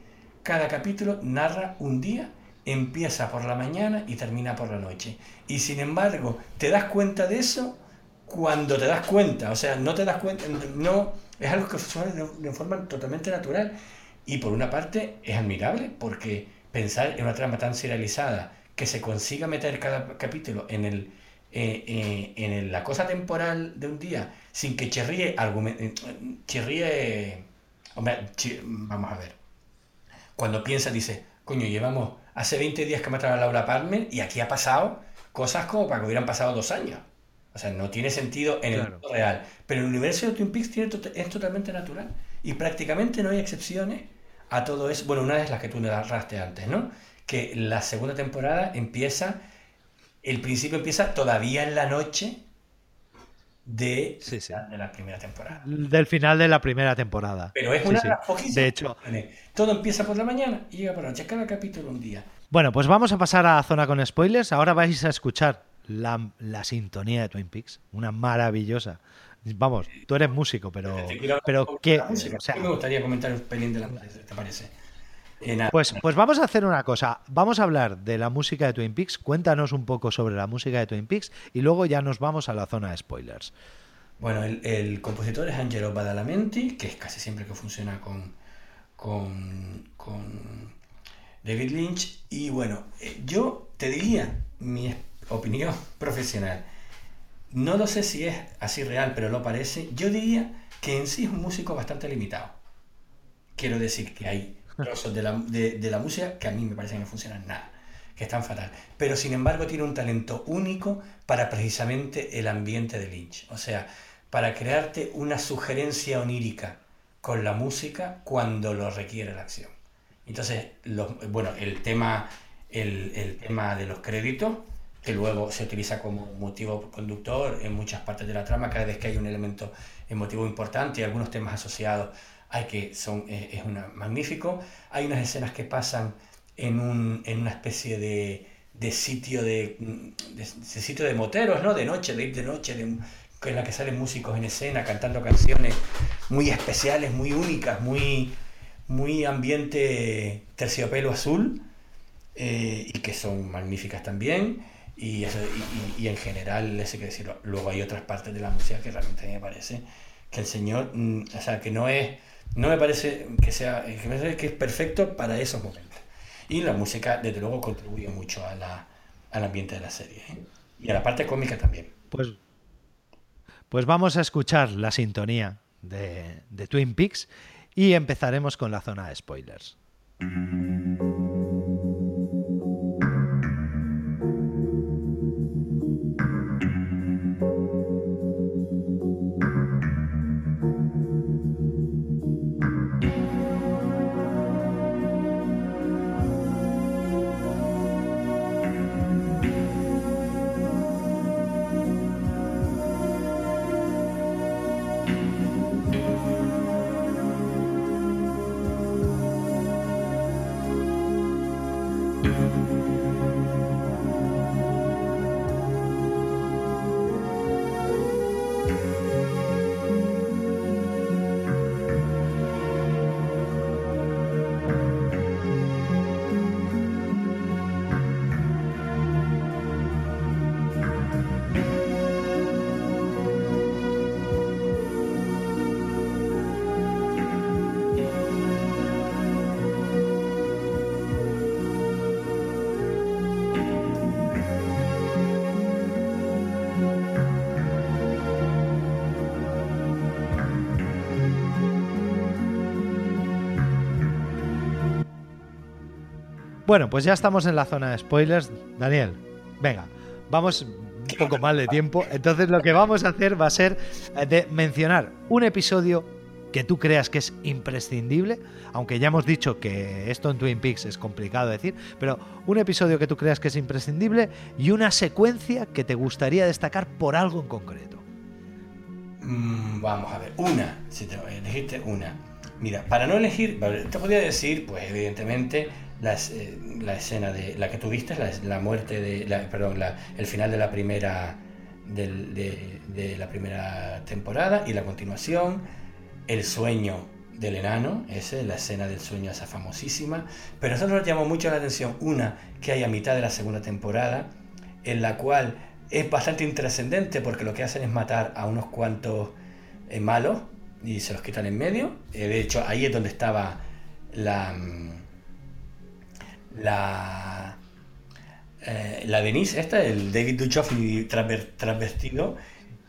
cada 0.43 0.69
capítulo 0.69 1.19
narra 1.23 1.77
un 1.79 2.01
día, 2.01 2.31
empieza 2.65 3.31
por 3.31 3.45
la 3.45 3.55
mañana 3.55 4.05
y 4.07 4.17
termina 4.17 4.55
por 4.57 4.71
la 4.71 4.79
noche. 4.79 5.17
Y 5.47 5.59
sin 5.61 5.81
embargo, 5.81 6.39
te 6.59 6.69
das 6.71 6.85
cuenta 6.85 7.27
de 7.27 7.39
eso 7.39 7.79
cuando 8.27 8.77
te 8.77 8.87
das 8.87 9.07
cuenta. 9.07 9.51
O 9.51 9.57
sea, 9.57 9.77
no 9.77 9.95
te 9.95 10.05
das 10.05 10.19
cuenta, 10.19 10.45
no, 10.75 11.13
es 11.41 11.51
algo 11.51 11.69
que 11.69 11.79
sucede 11.79 12.13
de, 12.13 12.29
de 12.41 12.53
forma 12.53 12.87
totalmente 12.89 13.31
natural. 13.31 13.73
Y 14.27 14.39
por 14.39 14.53
una 14.53 14.69
parte 14.69 15.17
es 15.23 15.37
admirable 15.39 15.91
porque 15.99 16.49
pensar 16.73 17.15
en 17.17 17.23
una 17.25 17.35
trama 17.35 17.57
tan 17.57 17.75
serializada 17.75 18.53
que 18.79 18.87
se 18.87 19.01
consiga 19.09 19.47
meter 19.55 19.75
cada 19.81 19.99
capítulo 20.25 20.67
en 20.71 20.85
el 20.91 20.99
eh, 21.53 21.85
eh, 21.97 22.35
en 22.45 22.53
el- 22.59 22.73
la 22.73 22.85
cosa 22.85 23.07
temporal 23.07 23.61
de 23.81 23.87
un 23.93 23.99
día 23.99 24.23
sin 24.53 24.77
que 24.77 24.91
chirríe 24.91 25.35
eh, 25.37 25.95
chirríe 26.47 27.45
hombre, 27.97 28.15
vamos 28.63 29.13
a 29.13 29.19
ver. 29.19 29.33
Cuando 30.37 30.63
piensa 30.65 30.91
dice 30.91 31.25
coño 31.45 31.67
llevamos 31.67 32.15
hace 32.35 32.59
20 32.59 32.85
días 32.85 33.01
que 33.03 33.11
mataron 33.11 33.39
a 33.39 33.41
Laura 33.41 33.65
Palmer 33.67 34.09
y 34.11 34.21
aquí 34.21 34.41
ha 34.41 34.49
pasado 34.49 35.03
cosas 35.33 35.67
como 35.67 35.89
para 35.89 36.01
que 36.01 36.07
hubieran 36.07 36.27
pasado 36.27 36.55
dos 36.55 36.71
años 36.71 36.99
o 37.55 37.59
sea 37.59 37.71
no 37.71 37.91
tiene 37.91 38.11
sentido 38.11 38.61
en 38.63 38.75
el 38.75 38.83
mundo 38.83 39.09
real. 39.13 39.45
Pero 39.67 39.81
el 39.81 39.87
universo 39.89 40.27
de 40.27 40.33
Twin 40.33 40.53
Peaks 40.53 40.71
tiene 40.71 40.89
to- 40.91 41.11
es 41.15 41.29
totalmente 41.31 41.73
natural. 41.73 42.15
Y 42.43 42.55
prácticamente 42.55 43.23
no 43.23 43.31
hay 43.31 43.39
excepciones 43.41 44.03
a 44.51 44.65
todo 44.65 44.91
eso. 44.91 45.05
Bueno 45.07 45.23
una 45.23 45.43
es 45.43 45.51
la 45.51 45.59
que 45.59 45.69
tú 45.69 45.81
narraste 45.81 46.39
antes 46.39 46.67
no 46.69 46.91
que 47.29 47.53
la 47.55 47.81
segunda 47.83 48.15
temporada 48.17 48.73
empieza 48.75 49.37
el 50.23 50.41
principio 50.41 50.79
empieza 50.79 51.15
todavía 51.15 51.63
en 51.63 51.75
la 51.75 51.87
noche 51.87 52.39
de, 53.65 54.19
Sí, 54.21 54.41
sí. 54.41 54.53
la, 54.53 54.65
de 54.65 54.79
la 54.79 54.91
primera 54.91 55.19
temporada. 55.19 55.63
Del 55.65 56.07
final 56.07 56.39
de 56.39 56.49
la 56.49 56.61
primera 56.61 56.97
temporada. 56.97 57.51
Pero 57.55 57.73
es 57.73 57.85
una 57.85 58.01
sí. 58.01 58.09
de 58.09 58.15
las 58.15 58.27
poquísimas 58.27 58.55
De 58.55 58.67
hecho, 58.67 58.93
opciones. 58.93 59.27
Todo 59.55 59.73
empieza 59.73 60.05
por 60.05 60.17
la 60.17 60.25
mañana 60.25 60.63
y 60.71 60.79
llega 60.79 60.95
por 60.95 61.03
la 61.05 61.11
noche. 61.11 61.27
Cada 61.27 61.47
capítulo 61.47 61.91
un 61.91 62.01
día. 62.01 62.25
Bueno, 62.51 62.73
pues 62.73 62.87
vamos 62.87 63.13
a 63.13 63.19
pasar 63.19 63.47
a 63.47 63.63
zona 63.63 63.87
con 63.87 64.05
spoilers. 64.05 64.53
Ahora 64.53 64.73
vais 64.73 65.05
a 65.05 65.11
escuchar 65.11 65.65
la, 65.87 66.31
la 66.39 66.65
sintonía 66.65 67.23
de 67.23 67.29
Twin 67.29 67.49
Peaks, 67.49 67.81
una 67.93 68.11
maravillosa. 68.11 69.01
Vamos, 69.45 69.87
tú 70.07 70.15
eres 70.15 70.29
músico, 70.29 70.73
pero, 70.73 70.97
pero 71.45 71.63
o 71.63 72.17
sea, 72.17 72.55
Sí 72.55 72.61
me 72.61 72.69
gustaría 72.69 73.01
comentar 73.01 73.33
un 73.33 73.41
pelín 73.41 73.73
de 73.73 73.81
la 73.81 73.89
¿te 73.89 74.35
parece? 74.35 74.69
Pues, 75.71 75.95
pues 76.03 76.15
vamos 76.17 76.39
a 76.39 76.45
hacer 76.45 76.65
una 76.65 76.83
cosa. 76.83 77.21
Vamos 77.29 77.61
a 77.61 77.65
hablar 77.65 77.99
de 77.99 78.19
la 78.19 78.31
música 78.31 78.67
de 78.67 78.73
Twin 78.73 78.95
Peaks. 78.95 79.19
Cuéntanos 79.19 79.73
un 79.73 79.85
poco 79.85 80.11
sobre 80.11 80.35
la 80.35 80.47
música 80.47 80.79
de 80.79 80.87
Twin 80.87 81.07
Peaks 81.07 81.33
y 81.55 81.61
luego 81.61 81.87
ya 81.87 82.03
nos 82.03 82.19
vamos 82.19 82.49
a 82.49 82.55
la 82.55 82.67
zona 82.67 82.91
de 82.91 82.97
spoilers. 82.97 83.53
Bueno, 84.19 84.43
el, 84.43 84.61
el 84.65 85.01
compositor 85.01 85.49
es 85.49 85.55
Angelo 85.55 85.93
Badalamenti, 85.93 86.77
que 86.77 86.89
es 86.89 86.97
casi 86.97 87.21
siempre 87.21 87.47
que 87.47 87.55
funciona 87.55 88.01
con, 88.01 88.35
con, 88.97 89.89
con 89.97 90.73
David 91.45 91.71
Lynch. 91.71 92.25
Y 92.29 92.51
bueno, 92.51 92.85
eh, 93.01 93.23
yo 93.25 93.71
te 93.77 93.91
diría 93.91 94.41
mi 94.59 94.95
opinión 95.29 95.75
profesional. 95.99 96.65
No 97.53 97.77
lo 97.77 97.87
sé 97.87 98.03
si 98.03 98.27
es 98.27 98.37
así 98.61 98.83
real, 98.83 99.13
pero 99.15 99.29
lo 99.29 99.43
parece. 99.43 99.89
Yo 99.95 100.11
diría 100.11 100.67
que 100.81 100.99
en 100.99 101.07
sí 101.07 101.25
es 101.25 101.31
un 101.31 101.41
músico 101.41 101.75
bastante 101.77 102.09
limitado. 102.09 102.51
Quiero 103.57 103.79
decir 103.79 104.15
que 104.15 104.29
hay 104.29 104.58
trozos 104.85 105.15
de 105.15 105.23
la, 105.23 105.33
de, 105.33 105.91
la 105.91 105.99
música 105.99 106.39
que 106.39 106.49
a 106.49 106.51
mí 106.51 106.65
me 106.65 106.75
parece 106.75 106.95
que 106.95 107.01
no 107.01 107.07
funcionan 107.07 107.47
nada, 107.47 107.71
que 108.15 108.25
están 108.25 108.45
fatal. 108.45 108.71
Pero 108.97 109.17
sin 109.17 109.33
embargo 109.33 109.67
tiene 109.67 109.85
un 109.85 109.95
talento 109.95 110.45
único 110.47 111.03
para 111.27 111.51
precisamente 111.51 112.39
el 112.39 112.47
ambiente 112.47 112.99
de 112.99 113.09
Lynch. 113.09 113.47
O 113.51 113.59
sea, 113.59 113.89
para 114.31 114.55
crearte 114.55 115.11
una 115.15 115.39
sugerencia 115.39 116.21
onírica 116.21 116.77
con 117.21 117.45
la 117.45 117.53
música 117.53 118.21
cuando 118.25 118.75
lo 118.75 118.91
requiere 118.91 119.35
la 119.35 119.43
acción. 119.43 119.71
Entonces, 120.27 120.67
bueno, 121.29 121.51
el 121.59 121.83
tema, 121.83 122.29
el, 122.71 123.13
el 123.17 123.39
tema 123.39 123.75
de 123.75 123.87
los 123.87 123.99
créditos, 123.99 124.59
que 125.03 125.13
luego 125.13 125.51
se 125.51 125.65
utiliza 125.65 126.01
como 126.01 126.27
motivo 126.39 126.91
conductor 126.91 127.59
en 127.63 127.73
muchas 127.73 128.03
partes 128.03 128.27
de 128.27 128.35
la 128.35 128.45
trama, 128.45 128.69
cada 128.69 128.85
vez 128.85 128.99
que 128.99 129.09
hay 129.09 129.17
un 129.17 129.27
elemento 129.27 129.73
emotivo 130.09 130.47
importante 130.47 131.01
y 131.01 131.05
algunos 131.05 131.31
temas 131.31 131.55
asociados 131.55 132.11
hay 132.51 132.65
que 132.67 132.95
son 132.95 133.25
eh, 133.29 133.51
es 133.53 133.65
una, 133.65 133.89
magnífico. 133.95 134.61
Hay 134.91 135.07
unas 135.07 135.21
escenas 135.23 135.53
que 135.53 135.65
pasan 135.65 136.15
en, 136.57 136.81
un, 136.81 137.23
en 137.27 137.41
una 137.41 137.51
especie 137.51 137.99
de, 137.99 138.47
de 138.75 138.93
sitio 138.93 139.43
de, 139.43 139.77
de, 139.79 140.15
de 140.37 140.45
sitio 140.81 141.05
de 141.05 141.15
moteros, 141.15 141.63
¿no? 141.63 141.75
De 141.75 141.85
noche, 141.85 142.15
de 142.15 142.25
ir 142.25 142.35
de 142.35 142.43
noche, 142.43 142.75
de, 142.75 142.83
en 142.83 143.55
la 143.55 143.65
que 143.65 143.73
salen 143.73 143.99
músicos 143.99 144.37
en 144.37 144.45
escena 144.45 144.85
cantando 144.85 145.23
canciones 145.23 145.75
muy 146.29 146.51
especiales, 146.51 147.13
muy 147.13 147.33
únicas, 147.33 147.81
muy, 147.81 148.33
muy 148.89 149.25
ambiente 149.25 150.45
terciopelo 150.57 151.11
azul 151.11 151.63
eh, 152.35 152.87
y 152.89 152.99
que 153.01 153.15
son 153.15 153.51
magníficas 153.51 154.03
también. 154.03 154.65
Y, 154.97 155.25
eso- 155.25 155.39
y- 155.99 156.03
y- 156.05 156.09
en 156.09 156.17
general, 156.17 156.79
ese 156.81 156.99
que 156.99 157.07
decirlo. 157.07 157.39
Luego 157.45 157.71
hay 157.71 157.83
otras 157.83 158.03
partes 158.03 158.35
de 158.35 158.41
la 158.41 158.51
música 158.51 158.81
que 158.81 158.91
realmente 158.91 159.27
me 159.29 159.39
parece 159.41 159.83
que 160.31 160.41
el 160.41 160.47
señor, 160.47 160.91
mm, 160.95 161.25
o 161.37 161.41
sea, 161.41 161.61
que 161.61 161.71
no 161.71 161.89
es, 161.89 162.19
no 162.55 162.69
me 162.69 162.77
parece 162.77 163.29
que 163.43 163.53
sea, 163.53 163.85
que 163.85 164.09
me 164.09 164.17
parece 164.17 164.37
que 164.37 164.47
es 164.47 164.53
perfecto 164.53 165.17
para 165.17 165.41
esos 165.41 165.63
momentos. 165.63 165.99
Y 166.49 166.63
la 166.63 166.73
música, 166.73 167.19
desde 167.19 167.41
luego, 167.41 167.61
contribuye 167.61 168.09
mucho 168.09 168.45
a 168.47 168.55
la, 168.55 168.87
al 169.31 169.45
ambiente 169.45 169.75
de 169.75 169.81
la 169.81 169.91
serie. 169.91 170.23
¿eh? 170.29 170.39
Y 170.81 170.91
a 170.91 170.95
la 170.95 171.03
parte 171.03 171.27
cómica 171.27 171.59
también. 171.59 171.93
Pues, 172.09 172.29
pues 173.69 173.85
vamos 173.85 174.17
a 174.17 174.23
escuchar 174.23 174.71
la 174.71 174.91
sintonía 174.91 175.59
de, 175.83 176.43
de 176.51 176.67
Twin 176.67 176.95
Peaks 176.95 177.29
y 177.75 177.93
empezaremos 177.93 178.57
con 178.57 178.71
la 178.71 178.81
zona 178.81 179.09
de 179.09 179.15
spoilers. 179.15 179.77
Bueno, 256.69 256.91
pues 256.91 257.03
ya 257.03 257.15
estamos 257.15 257.47
en 257.47 257.57
la 257.57 257.65
zona 257.65 257.93
de 257.93 257.97
spoilers. 257.97 258.51
Daniel, 258.79 259.15
venga, 259.59 259.87
vamos 260.31 260.61
un 260.61 261.17
poco 261.19 261.39
mal 261.39 261.57
de 261.57 261.67
tiempo. 261.67 262.05
Entonces 262.11 262.51
lo 262.51 262.61
que 262.61 262.75
vamos 262.75 263.05
a 263.05 263.09
hacer 263.09 263.41
va 263.41 263.47
a 263.47 263.51
ser 263.51 263.79
eh, 264.15 264.27
de 264.27 264.47
mencionar 264.51 265.11
un 265.31 265.45
episodio 265.45 266.05
que 266.53 266.65
tú 266.65 266.79
creas 266.79 267.09
que 267.09 267.17
es 267.17 267.33
imprescindible, 267.43 268.39
aunque 268.75 268.99
ya 268.99 269.07
hemos 269.09 269.25
dicho 269.25 269.59
que 269.61 270.11
esto 270.11 270.31
en 270.31 270.37
Twin 270.37 270.61
Peaks 270.61 270.85
es 270.85 270.99
complicado 270.99 271.49
decir, 271.49 271.75
pero 271.99 272.19
un 272.47 272.59
episodio 272.59 272.99
que 272.99 273.07
tú 273.07 273.17
creas 273.17 273.41
que 273.41 273.49
es 273.49 273.57
imprescindible 273.57 274.29
y 274.59 274.71
una 274.71 274.91
secuencia 274.91 275.65
que 275.65 275.85
te 275.85 275.95
gustaría 275.95 276.45
destacar 276.45 276.87
por 276.87 277.17
algo 277.17 277.41
en 277.41 277.49
concreto. 277.49 277.99
Mm, 279.23 279.81
vamos 279.81 280.13
a 280.13 280.19
ver, 280.19 280.35
una, 280.37 280.85
si 280.91 281.07
te 281.07 281.15
elegiste 281.15 281.81
una. 281.81 282.15
Mira, 282.61 282.85
para 282.85 283.07
no 283.07 283.15
elegir, 283.15 283.59
te 283.91 283.99
podría 283.99 284.19
decir, 284.19 284.67
pues 284.67 284.85
evidentemente, 284.91 285.71
la, 286.01 286.15
eh, 286.15 286.59
la 286.81 286.95
escena 286.95 287.33
de 287.33 287.57
la 287.59 287.71
que 287.71 287.79
tuviste, 287.79 288.15
la, 288.17 288.31
la 288.45 288.61
muerte 288.61 289.01
de, 289.01 289.27
la, 289.27 289.49
perdón, 289.49 289.81
el 290.17 290.27
final 290.27 290.51
de 290.51 290.57
la 290.57 290.71
primera 290.71 291.37
de, 291.89 293.17
la 293.19 293.29
primera 293.29 294.05
temporada 294.05 294.65
y 294.67 294.73
la 294.73 294.85
continuación, 294.85 295.63
el 296.27 296.45
sueño 296.45 297.07
del 297.39 297.57
enano, 297.57 298.05
ese, 298.09 298.43
la 298.43 298.57
escena 298.57 298.87
del 298.87 299.01
sueño 299.01 299.31
esa 299.31 299.47
famosísima, 299.47 300.27
pero 300.61 300.75
eso 300.75 300.87
nos 300.89 301.07
llamó 301.07 301.25
mucho 301.25 301.51
la 301.51 301.57
atención, 301.57 301.97
una 302.01 302.37
que 302.61 302.73
hay 302.73 302.83
a 302.83 302.89
mitad 302.89 303.15
de 303.15 303.21
la 303.21 303.31
segunda 303.31 303.63
temporada, 303.63 304.27
en 304.85 305.03
la 305.03 305.17
cual 305.17 305.57
es 305.91 306.11
bastante 306.11 306.45
intrascendente 306.45 307.21
porque 307.21 307.45
lo 307.45 307.55
que 307.55 307.63
hacen 307.63 307.83
es 307.83 307.89
matar 307.89 308.33
a 308.37 308.47
unos 308.47 308.67
cuantos 308.67 309.31
eh, 309.89 310.01
malos 310.01 310.39
y 310.85 311.01
se 311.01 311.13
los 311.13 311.23
quitan 311.23 311.47
en 311.47 311.57
medio. 311.57 311.97
Eh, 312.13 312.29
de 312.29 312.41
hecho, 312.41 312.65
ahí 312.67 312.85
es 312.85 312.93
donde 312.93 313.09
estaba 313.09 313.61
la. 314.13 314.55
La. 316.61 317.57
eh, 318.63 319.03
la 319.07 319.21
Denise, 319.23 319.61
esta, 319.61 319.83
el 319.83 320.13
David 320.13 320.41
Duchovny 320.43 321.07
transver- 321.09 321.57
transvestido, 321.57 322.37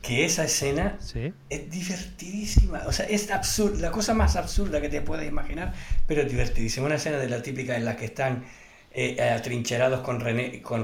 que 0.01 0.25
esa 0.25 0.45
escena 0.45 0.97
Sí. 0.99 1.33
es 1.49 1.69
divertidísima. 1.69 2.83
O 2.87 2.91
sea, 2.91 3.05
es 3.05 3.29
absurda, 3.31 3.79
la 3.79 3.91
cosa 3.91 4.13
más 4.13 4.35
absurda 4.35 4.81
que 4.81 4.89
te 4.89 5.01
puedes 5.01 5.27
imaginar, 5.29 5.73
pero 6.07 6.21
es 6.23 6.29
divertidísima. 6.29 6.85
Una 6.87 6.95
escena 6.95 7.17
de 7.17 7.29
la 7.29 7.41
típica 7.41 7.75
en 7.75 7.85
la 7.85 7.95
que 7.95 8.05
están 8.05 8.45
eh, 8.91 9.21
atrincherados 9.21 10.01
con 10.01 10.19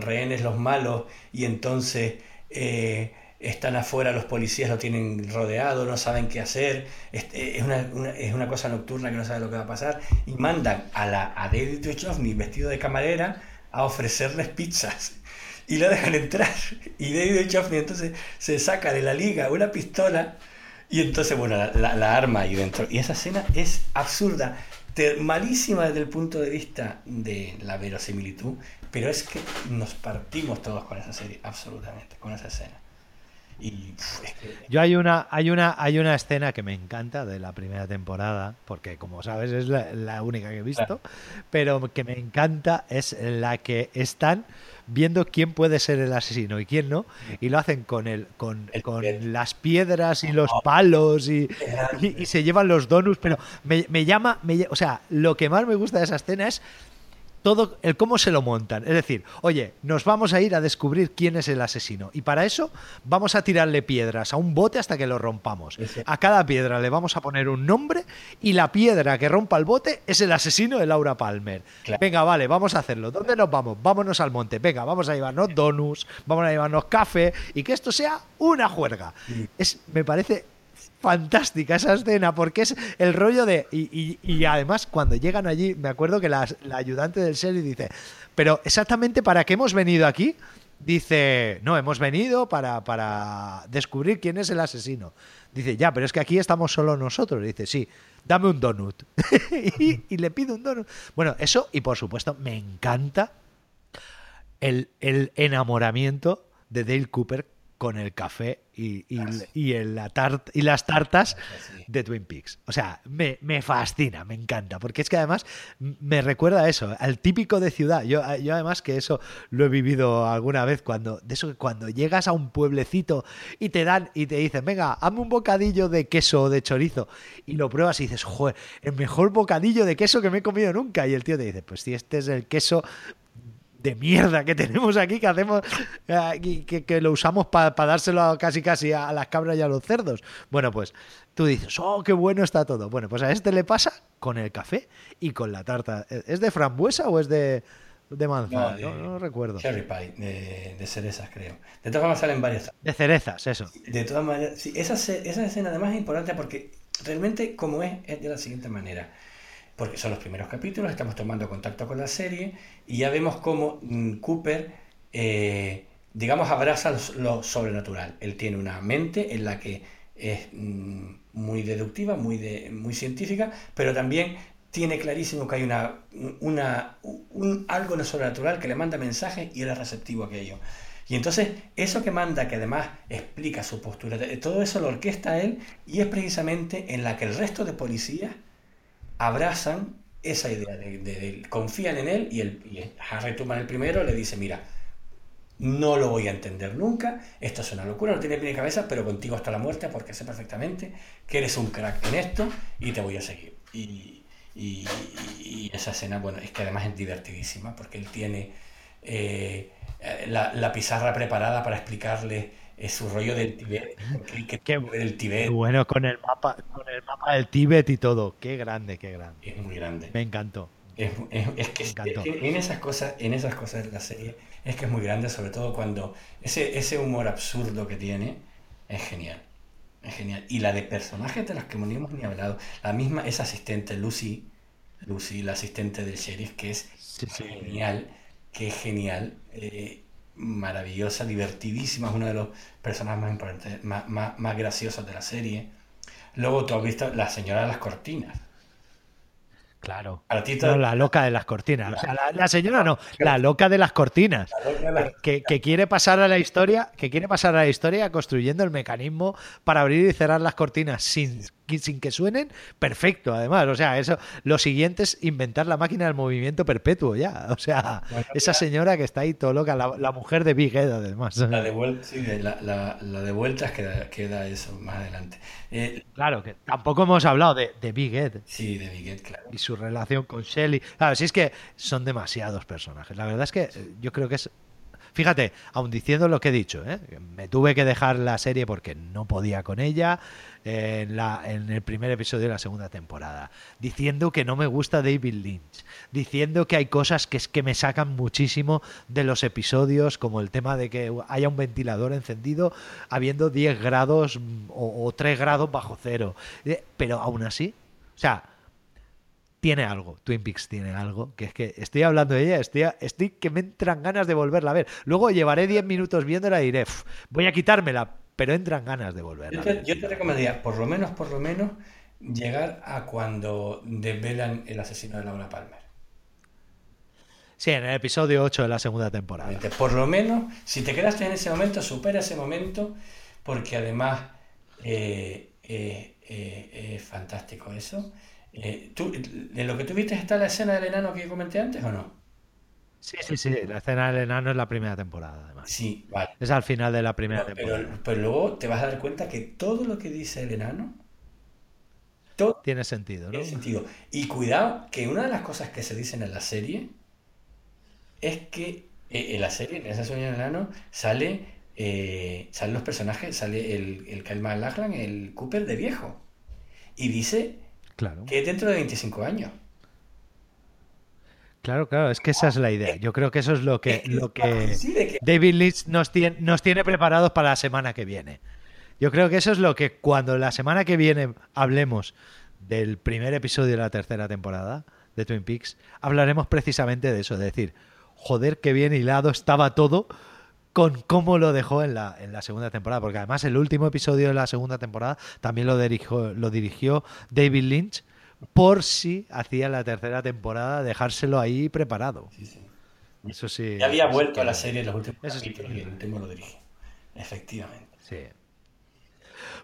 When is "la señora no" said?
252.31-252.97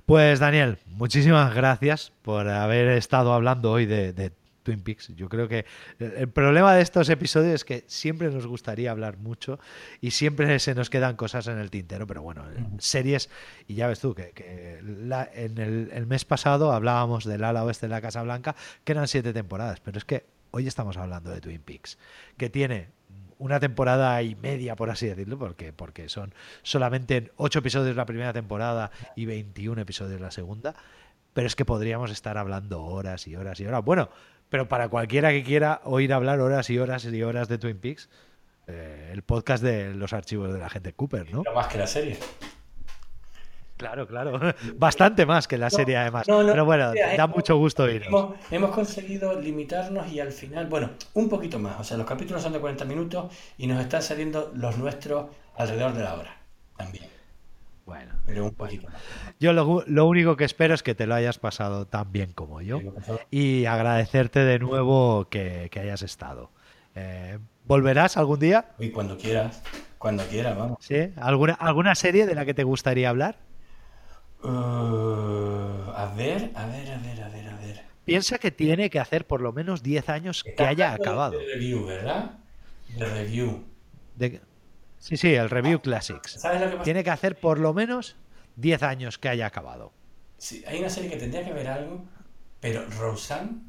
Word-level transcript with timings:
Pues 0.05 0.39
Daniel, 0.39 0.77
muchísimas 0.85 1.53
gracias 1.53 2.13
por 2.21 2.47
haber 2.47 2.87
estado 2.87 3.33
hablando 3.33 3.69
hoy 3.69 3.85
de, 3.85 4.13
de 4.13 4.31
Twin 4.63 4.81
Peaks. 4.81 5.09
Yo 5.15 5.27
creo 5.29 5.47
que 5.47 5.65
el 5.99 6.11
el 6.13 6.29
problema 6.29 6.73
de 6.75 6.81
estos 6.81 7.09
episodios 7.09 7.53
es 7.55 7.65
que 7.65 7.83
siempre 7.87 8.29
nos 8.29 8.45
gustaría 8.47 8.91
hablar 8.91 9.17
mucho 9.17 9.59
y 10.01 10.11
siempre 10.11 10.59
se 10.59 10.75
nos 10.75 10.89
quedan 10.89 11.15
cosas 11.15 11.47
en 11.47 11.57
el 11.57 11.69
tintero, 11.71 12.05
pero 12.07 12.21
bueno, 12.21 12.43
series, 12.79 13.29
y 13.67 13.75
ya 13.75 13.87
ves 13.87 13.99
tú 13.99 14.13
que, 14.13 14.31
que 14.31 14.79
la- 14.83 15.29
en 15.33 15.57
el, 15.57 15.89
el 15.93 16.05
mes 16.07 16.25
pasado 16.25 16.71
hablábamos 16.71 17.25
del 17.25 17.43
ala 17.43 17.63
oeste 17.63 17.87
de 17.87 17.91
la 17.91 18.01
Casa 18.01 18.21
Blanca, 18.23 18.55
que 18.83 18.91
eran 18.91 19.07
siete 19.07 19.33
temporadas, 19.33 19.79
pero 19.79 19.97
es 19.97 20.05
que 20.05 20.25
hoy 20.51 20.67
estamos 20.67 20.97
hablando 20.97 21.31
de 21.31 21.41
Twin 21.41 21.61
Peaks, 21.61 21.97
que 22.37 22.49
tiene 22.49 22.89
una 23.39 23.59
temporada 23.59 24.21
y 24.21 24.35
media, 24.35 24.75
por 24.75 24.91
así 24.91 25.07
decirlo, 25.07 25.39
porque, 25.39 25.73
porque 25.73 26.09
son 26.09 26.31
solamente 26.61 27.31
8 27.37 27.59
episodios 27.59 27.95
la 27.95 28.05
primera 28.05 28.33
temporada 28.33 28.91
y 29.15 29.25
21 29.25 29.81
episodios 29.81 30.21
la 30.21 30.29
segunda. 30.29 30.75
Pero 31.33 31.47
es 31.47 31.55
que 31.55 31.65
podríamos 31.65 32.11
estar 32.11 32.37
hablando 32.37 32.83
horas 32.83 33.25
y 33.27 33.35
horas 33.35 33.59
y 33.59 33.65
horas. 33.65 33.83
Bueno, 33.83 34.09
pero 34.51 34.67
para 34.67 34.89
cualquiera 34.89 35.29
que 35.31 35.43
quiera 35.43 35.79
oír 35.85 36.11
hablar 36.11 36.41
horas 36.41 36.69
y 36.69 36.77
horas 36.77 37.05
y 37.05 37.23
horas 37.23 37.47
de 37.47 37.57
Twin 37.57 37.79
Peaks, 37.79 38.09
eh, 38.67 39.09
el 39.13 39.23
podcast 39.23 39.63
de 39.63 39.95
los 39.95 40.11
archivos 40.11 40.51
de 40.51 40.59
la 40.59 40.69
gente 40.69 40.91
Cooper, 40.91 41.31
¿no? 41.33 41.43
Más 41.55 41.67
que 41.67 41.77
la 41.77 41.87
serie. 41.87 42.17
Claro, 43.77 44.05
claro. 44.07 44.39
Bastante 44.75 45.25
más 45.25 45.47
que 45.47 45.57
la 45.57 45.69
serie, 45.69 45.95
además. 45.95 46.27
no, 46.27 46.43
no, 46.43 46.51
pero 46.51 46.65
bueno, 46.65 46.91
mira, 46.91 47.07
da 47.15 47.23
hemos- 47.23 47.37
mucho 47.37 47.55
gusto. 47.55 47.87
Hemos, 47.87 48.35
hemos 48.51 48.71
conseguido 48.71 49.39
limitarnos 49.39 50.11
y 50.11 50.19
al 50.19 50.33
final, 50.33 50.67
bueno, 50.67 50.89
un 51.13 51.29
poquito 51.29 51.57
más. 51.57 51.79
O 51.79 51.83
sea, 51.85 51.95
los 51.95 52.05
capítulos 52.05 52.43
son 52.43 52.51
de 52.51 52.59
40 52.59 52.83
minutos 52.83 53.33
y 53.57 53.67
nos 53.67 53.79
están 53.79 54.01
saliendo 54.01 54.51
los 54.53 54.77
nuestros 54.77 55.27
alrededor 55.55 55.93
de 55.93 56.03
la 56.03 56.13
hora 56.15 56.37
también. 56.75 57.05
Bueno, 57.85 58.13
Pero 58.25 58.45
un 58.45 58.53
poquito 58.53 58.87
más. 58.89 59.01
yo 59.39 59.53
lo, 59.53 59.83
lo 59.87 60.05
único 60.07 60.37
que 60.37 60.45
espero 60.45 60.73
es 60.73 60.83
que 60.83 60.95
te 60.95 61.07
lo 61.07 61.15
hayas 61.15 61.39
pasado 61.39 61.87
tan 61.87 62.11
bien 62.11 62.31
como 62.33 62.61
yo. 62.61 62.79
Y 63.31 63.65
agradecerte 63.65 64.39
de 64.45 64.59
nuevo 64.59 65.27
que, 65.29 65.67
que 65.71 65.79
hayas 65.79 66.01
estado. 66.03 66.51
Eh, 66.95 67.39
¿Volverás 67.65 68.17
algún 68.17 68.39
día? 68.39 68.69
Y 68.79 68.89
cuando 68.91 69.17
quieras, 69.17 69.61
cuando 69.97 70.23
quieras, 70.25 70.57
vamos. 70.57 70.77
¿Sí? 70.81 71.11
¿Alguna, 71.17 71.53
¿Alguna 71.53 71.95
serie 71.95 72.25
de 72.25 72.35
la 72.35 72.45
que 72.45 72.53
te 72.53 72.63
gustaría 72.63 73.09
hablar? 73.09 73.37
Uh, 74.43 75.91
a 75.95 76.11
ver, 76.15 76.51
a 76.55 76.65
ver, 76.65 76.91
a 76.91 76.97
ver, 76.97 77.23
a 77.23 77.29
ver, 77.29 77.47
a 77.49 77.57
ver. 77.57 77.81
Piensa 78.05 78.37
que 78.39 78.51
tiene 78.51 78.89
que 78.89 78.99
hacer 78.99 79.25
por 79.27 79.41
lo 79.41 79.53
menos 79.53 79.83
10 79.83 80.09
años 80.09 80.43
que 80.43 80.63
haya 80.65 80.93
acabado. 80.93 81.37
De 81.37 81.45
review, 81.53 81.85
¿verdad? 81.85 82.31
De 82.97 83.05
review. 83.05 83.63
De- 84.15 84.41
Sí, 85.01 85.17
sí, 85.17 85.33
el 85.33 85.49
Review 85.49 85.81
Classics. 85.81 86.39
¿Sabes 86.39 86.61
lo 86.61 86.67
que 86.67 86.73
pasa? 86.73 86.83
Tiene 86.83 87.03
que 87.03 87.09
hacer 87.09 87.39
por 87.39 87.59
lo 87.59 87.73
menos 87.73 88.15
10 88.55 88.83
años 88.83 89.17
que 89.17 89.29
haya 89.29 89.47
acabado. 89.47 89.91
Sí, 90.37 90.63
hay 90.67 90.79
una 90.79 90.89
serie 90.89 91.09
que 91.09 91.17
tendría 91.17 91.43
que 91.43 91.53
ver 91.53 91.67
algo, 91.67 92.05
pero 92.59 92.85
Roseanne 92.97 93.61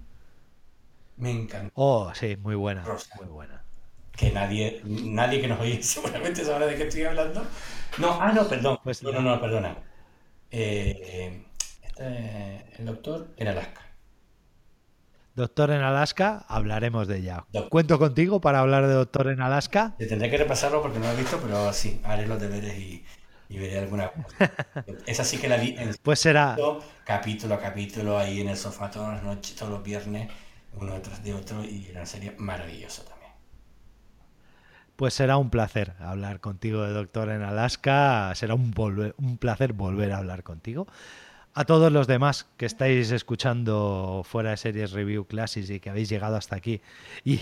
me 1.16 1.30
encanta. 1.30 1.72
Oh, 1.74 2.12
sí, 2.14 2.36
muy 2.36 2.54
buena. 2.54 2.84
Muy 3.16 3.26
buena. 3.26 3.64
Que 4.12 4.30
nadie, 4.30 4.82
nadie 4.84 5.40
que 5.40 5.48
nos 5.48 5.59
oye 5.59 5.82
seguramente 5.82 6.44
sabrá 6.44 6.66
de 6.66 6.76
qué 6.76 6.84
estoy 6.84 7.04
hablando. 7.04 7.46
No, 7.96 8.20
ah, 8.20 8.30
no, 8.32 8.46
perdón. 8.46 8.78
Pues 8.84 9.02
no, 9.02 9.10
no. 9.10 9.22
no, 9.22 9.34
no, 9.34 9.40
perdona. 9.40 9.76
Eh, 10.50 11.42
este, 11.82 12.66
el 12.78 12.86
doctor 12.86 13.28
en 13.36 13.48
Alaska. 13.48 13.80
Doctor 15.34 15.70
en 15.70 15.82
Alaska, 15.82 16.44
hablaremos 16.48 17.06
de 17.09 17.18
ella. 17.18 17.44
Doc- 17.52 17.68
Cuento 17.68 17.98
contigo 17.98 18.40
para 18.40 18.60
hablar 18.60 18.86
de 18.86 18.94
Doctor 18.94 19.28
en 19.28 19.40
Alaska. 19.40 19.96
Te 19.96 20.06
tendré 20.06 20.30
que 20.30 20.36
repasarlo 20.38 20.82
porque 20.82 20.98
no 20.98 21.06
lo 21.06 21.12
he 21.12 21.16
visto, 21.16 21.40
pero 21.40 21.72
sí, 21.72 22.00
haré 22.04 22.26
los 22.26 22.40
deberes 22.40 22.76
y, 22.78 23.04
y 23.48 23.59
veré 23.59 23.78
alguna 23.78 24.10
cosa. 24.10 24.36
Esa 25.06 25.24
sí 25.24 25.38
que 25.38 25.48
la 25.48 25.56
vi 25.56 25.74
en 25.78 25.94
Pues 26.02 26.20
será, 26.20 26.60
capítulo 27.04 27.54
a 27.54 27.60
capítulo 27.60 28.18
ahí 28.18 28.40
en 28.40 28.48
el 28.48 28.56
sofá 28.56 28.90
todas 28.90 29.14
las 29.14 29.22
noches, 29.24 29.56
todos 29.56 29.72
los 29.72 29.82
viernes, 29.82 30.30
uno 30.74 30.94
detrás 30.94 31.22
de 31.24 31.34
otro, 31.34 31.64
y 31.64 31.86
era 31.90 32.00
una 32.00 32.06
serie 32.06 32.34
maravillosa 32.38 33.04
también. 33.04 33.32
pues 34.96 35.14
será 35.14 35.36
un 35.36 35.50
placer 35.50 35.94
hablar 36.00 36.40
contigo 36.40 36.82
de 36.82 36.92
Doctor 36.92 37.30
en 37.30 37.42
Alaska. 37.42 38.32
Será 38.34 38.54
un, 38.54 38.72
volver- 38.72 39.14
un 39.18 39.38
placer 39.38 39.72
volver 39.72 40.12
a 40.12 40.18
hablar 40.18 40.42
contigo. 40.42 40.86
A 41.54 41.64
todos 41.64 41.92
los 41.92 42.06
demás 42.06 42.46
que 42.56 42.64
estáis 42.64 43.10
escuchando 43.10 44.22
fuera 44.24 44.50
de 44.50 44.56
series 44.56 44.92
Review 44.92 45.26
Classics 45.26 45.68
y 45.70 45.80
que 45.80 45.90
habéis 45.90 46.08
llegado 46.08 46.36
hasta 46.36 46.56
aquí 46.56 46.80
y 47.24 47.40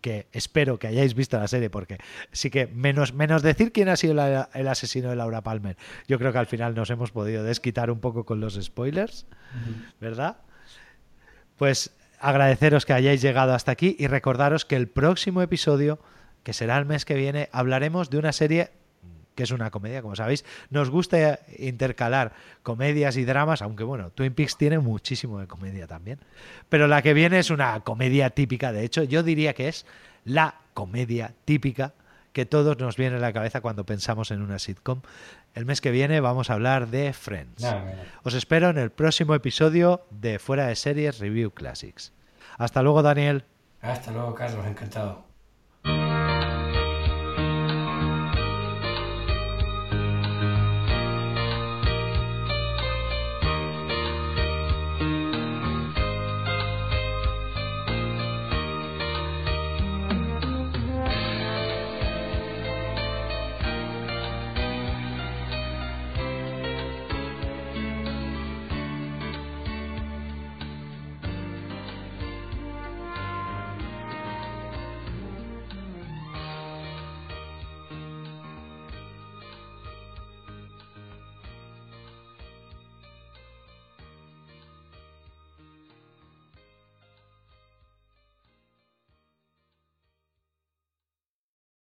que 0.00 0.26
espero 0.32 0.78
que 0.78 0.86
hayáis 0.86 1.12
visto 1.14 1.38
la 1.38 1.46
serie 1.46 1.68
porque 1.68 1.98
sí 2.32 2.48
que 2.48 2.66
menos, 2.68 3.12
menos 3.12 3.42
decir 3.42 3.70
quién 3.70 3.90
ha 3.90 3.96
sido 3.96 4.14
la- 4.14 4.48
el 4.54 4.66
asesino 4.66 5.10
de 5.10 5.16
Laura 5.16 5.42
Palmer, 5.42 5.76
yo 6.08 6.18
creo 6.18 6.32
que 6.32 6.38
al 6.38 6.46
final 6.46 6.74
nos 6.74 6.88
hemos 6.88 7.10
podido 7.10 7.44
desquitar 7.44 7.90
un 7.90 8.00
poco 8.00 8.24
con 8.24 8.40
los 8.40 8.54
spoilers, 8.54 9.26
¿verdad? 10.00 10.38
Pues 11.58 11.90
agradeceros 12.18 12.86
que 12.86 12.94
hayáis 12.94 13.20
llegado 13.20 13.52
hasta 13.52 13.72
aquí 13.72 13.94
y 13.98 14.06
recordaros 14.06 14.64
que 14.64 14.76
el 14.76 14.88
próximo 14.88 15.42
episodio, 15.42 15.98
que 16.44 16.54
será 16.54 16.78
el 16.78 16.86
mes 16.86 17.04
que 17.04 17.14
viene, 17.14 17.50
hablaremos 17.52 18.08
de 18.08 18.16
una 18.16 18.32
serie 18.32 18.70
que 19.34 19.44
es 19.44 19.50
una 19.50 19.70
comedia, 19.70 20.02
como 20.02 20.16
sabéis. 20.16 20.44
Nos 20.70 20.90
gusta 20.90 21.40
intercalar 21.58 22.32
comedias 22.62 23.16
y 23.16 23.24
dramas, 23.24 23.62
aunque 23.62 23.84
bueno, 23.84 24.10
Twin 24.10 24.34
Peaks 24.34 24.56
tiene 24.56 24.78
muchísimo 24.78 25.40
de 25.40 25.46
comedia 25.46 25.86
también. 25.86 26.18
Pero 26.68 26.88
la 26.88 27.02
que 27.02 27.14
viene 27.14 27.38
es 27.38 27.50
una 27.50 27.80
comedia 27.80 28.30
típica, 28.30 28.72
de 28.72 28.84
hecho, 28.84 29.02
yo 29.02 29.22
diría 29.22 29.54
que 29.54 29.68
es 29.68 29.86
la 30.24 30.54
comedia 30.74 31.34
típica 31.44 31.94
que 32.32 32.46
todos 32.46 32.78
nos 32.78 32.96
viene 32.96 33.16
a 33.16 33.20
la 33.20 33.32
cabeza 33.32 33.60
cuando 33.60 33.84
pensamos 33.84 34.30
en 34.30 34.42
una 34.42 34.58
sitcom. 34.58 35.02
El 35.54 35.66
mes 35.66 35.80
que 35.80 35.90
viene 35.90 36.20
vamos 36.20 36.50
a 36.50 36.54
hablar 36.54 36.88
de 36.88 37.12
Friends. 37.12 37.66
Os 38.22 38.34
espero 38.34 38.70
en 38.70 38.78
el 38.78 38.90
próximo 38.90 39.34
episodio 39.34 40.02
de 40.10 40.38
Fuera 40.38 40.68
de 40.68 40.76
Series 40.76 41.18
Review 41.18 41.50
Classics. 41.50 42.12
Hasta 42.56 42.82
luego, 42.82 43.02
Daniel. 43.02 43.44
Hasta 43.80 44.12
luego, 44.12 44.34
Carlos, 44.34 44.66
encantado. 44.66 45.29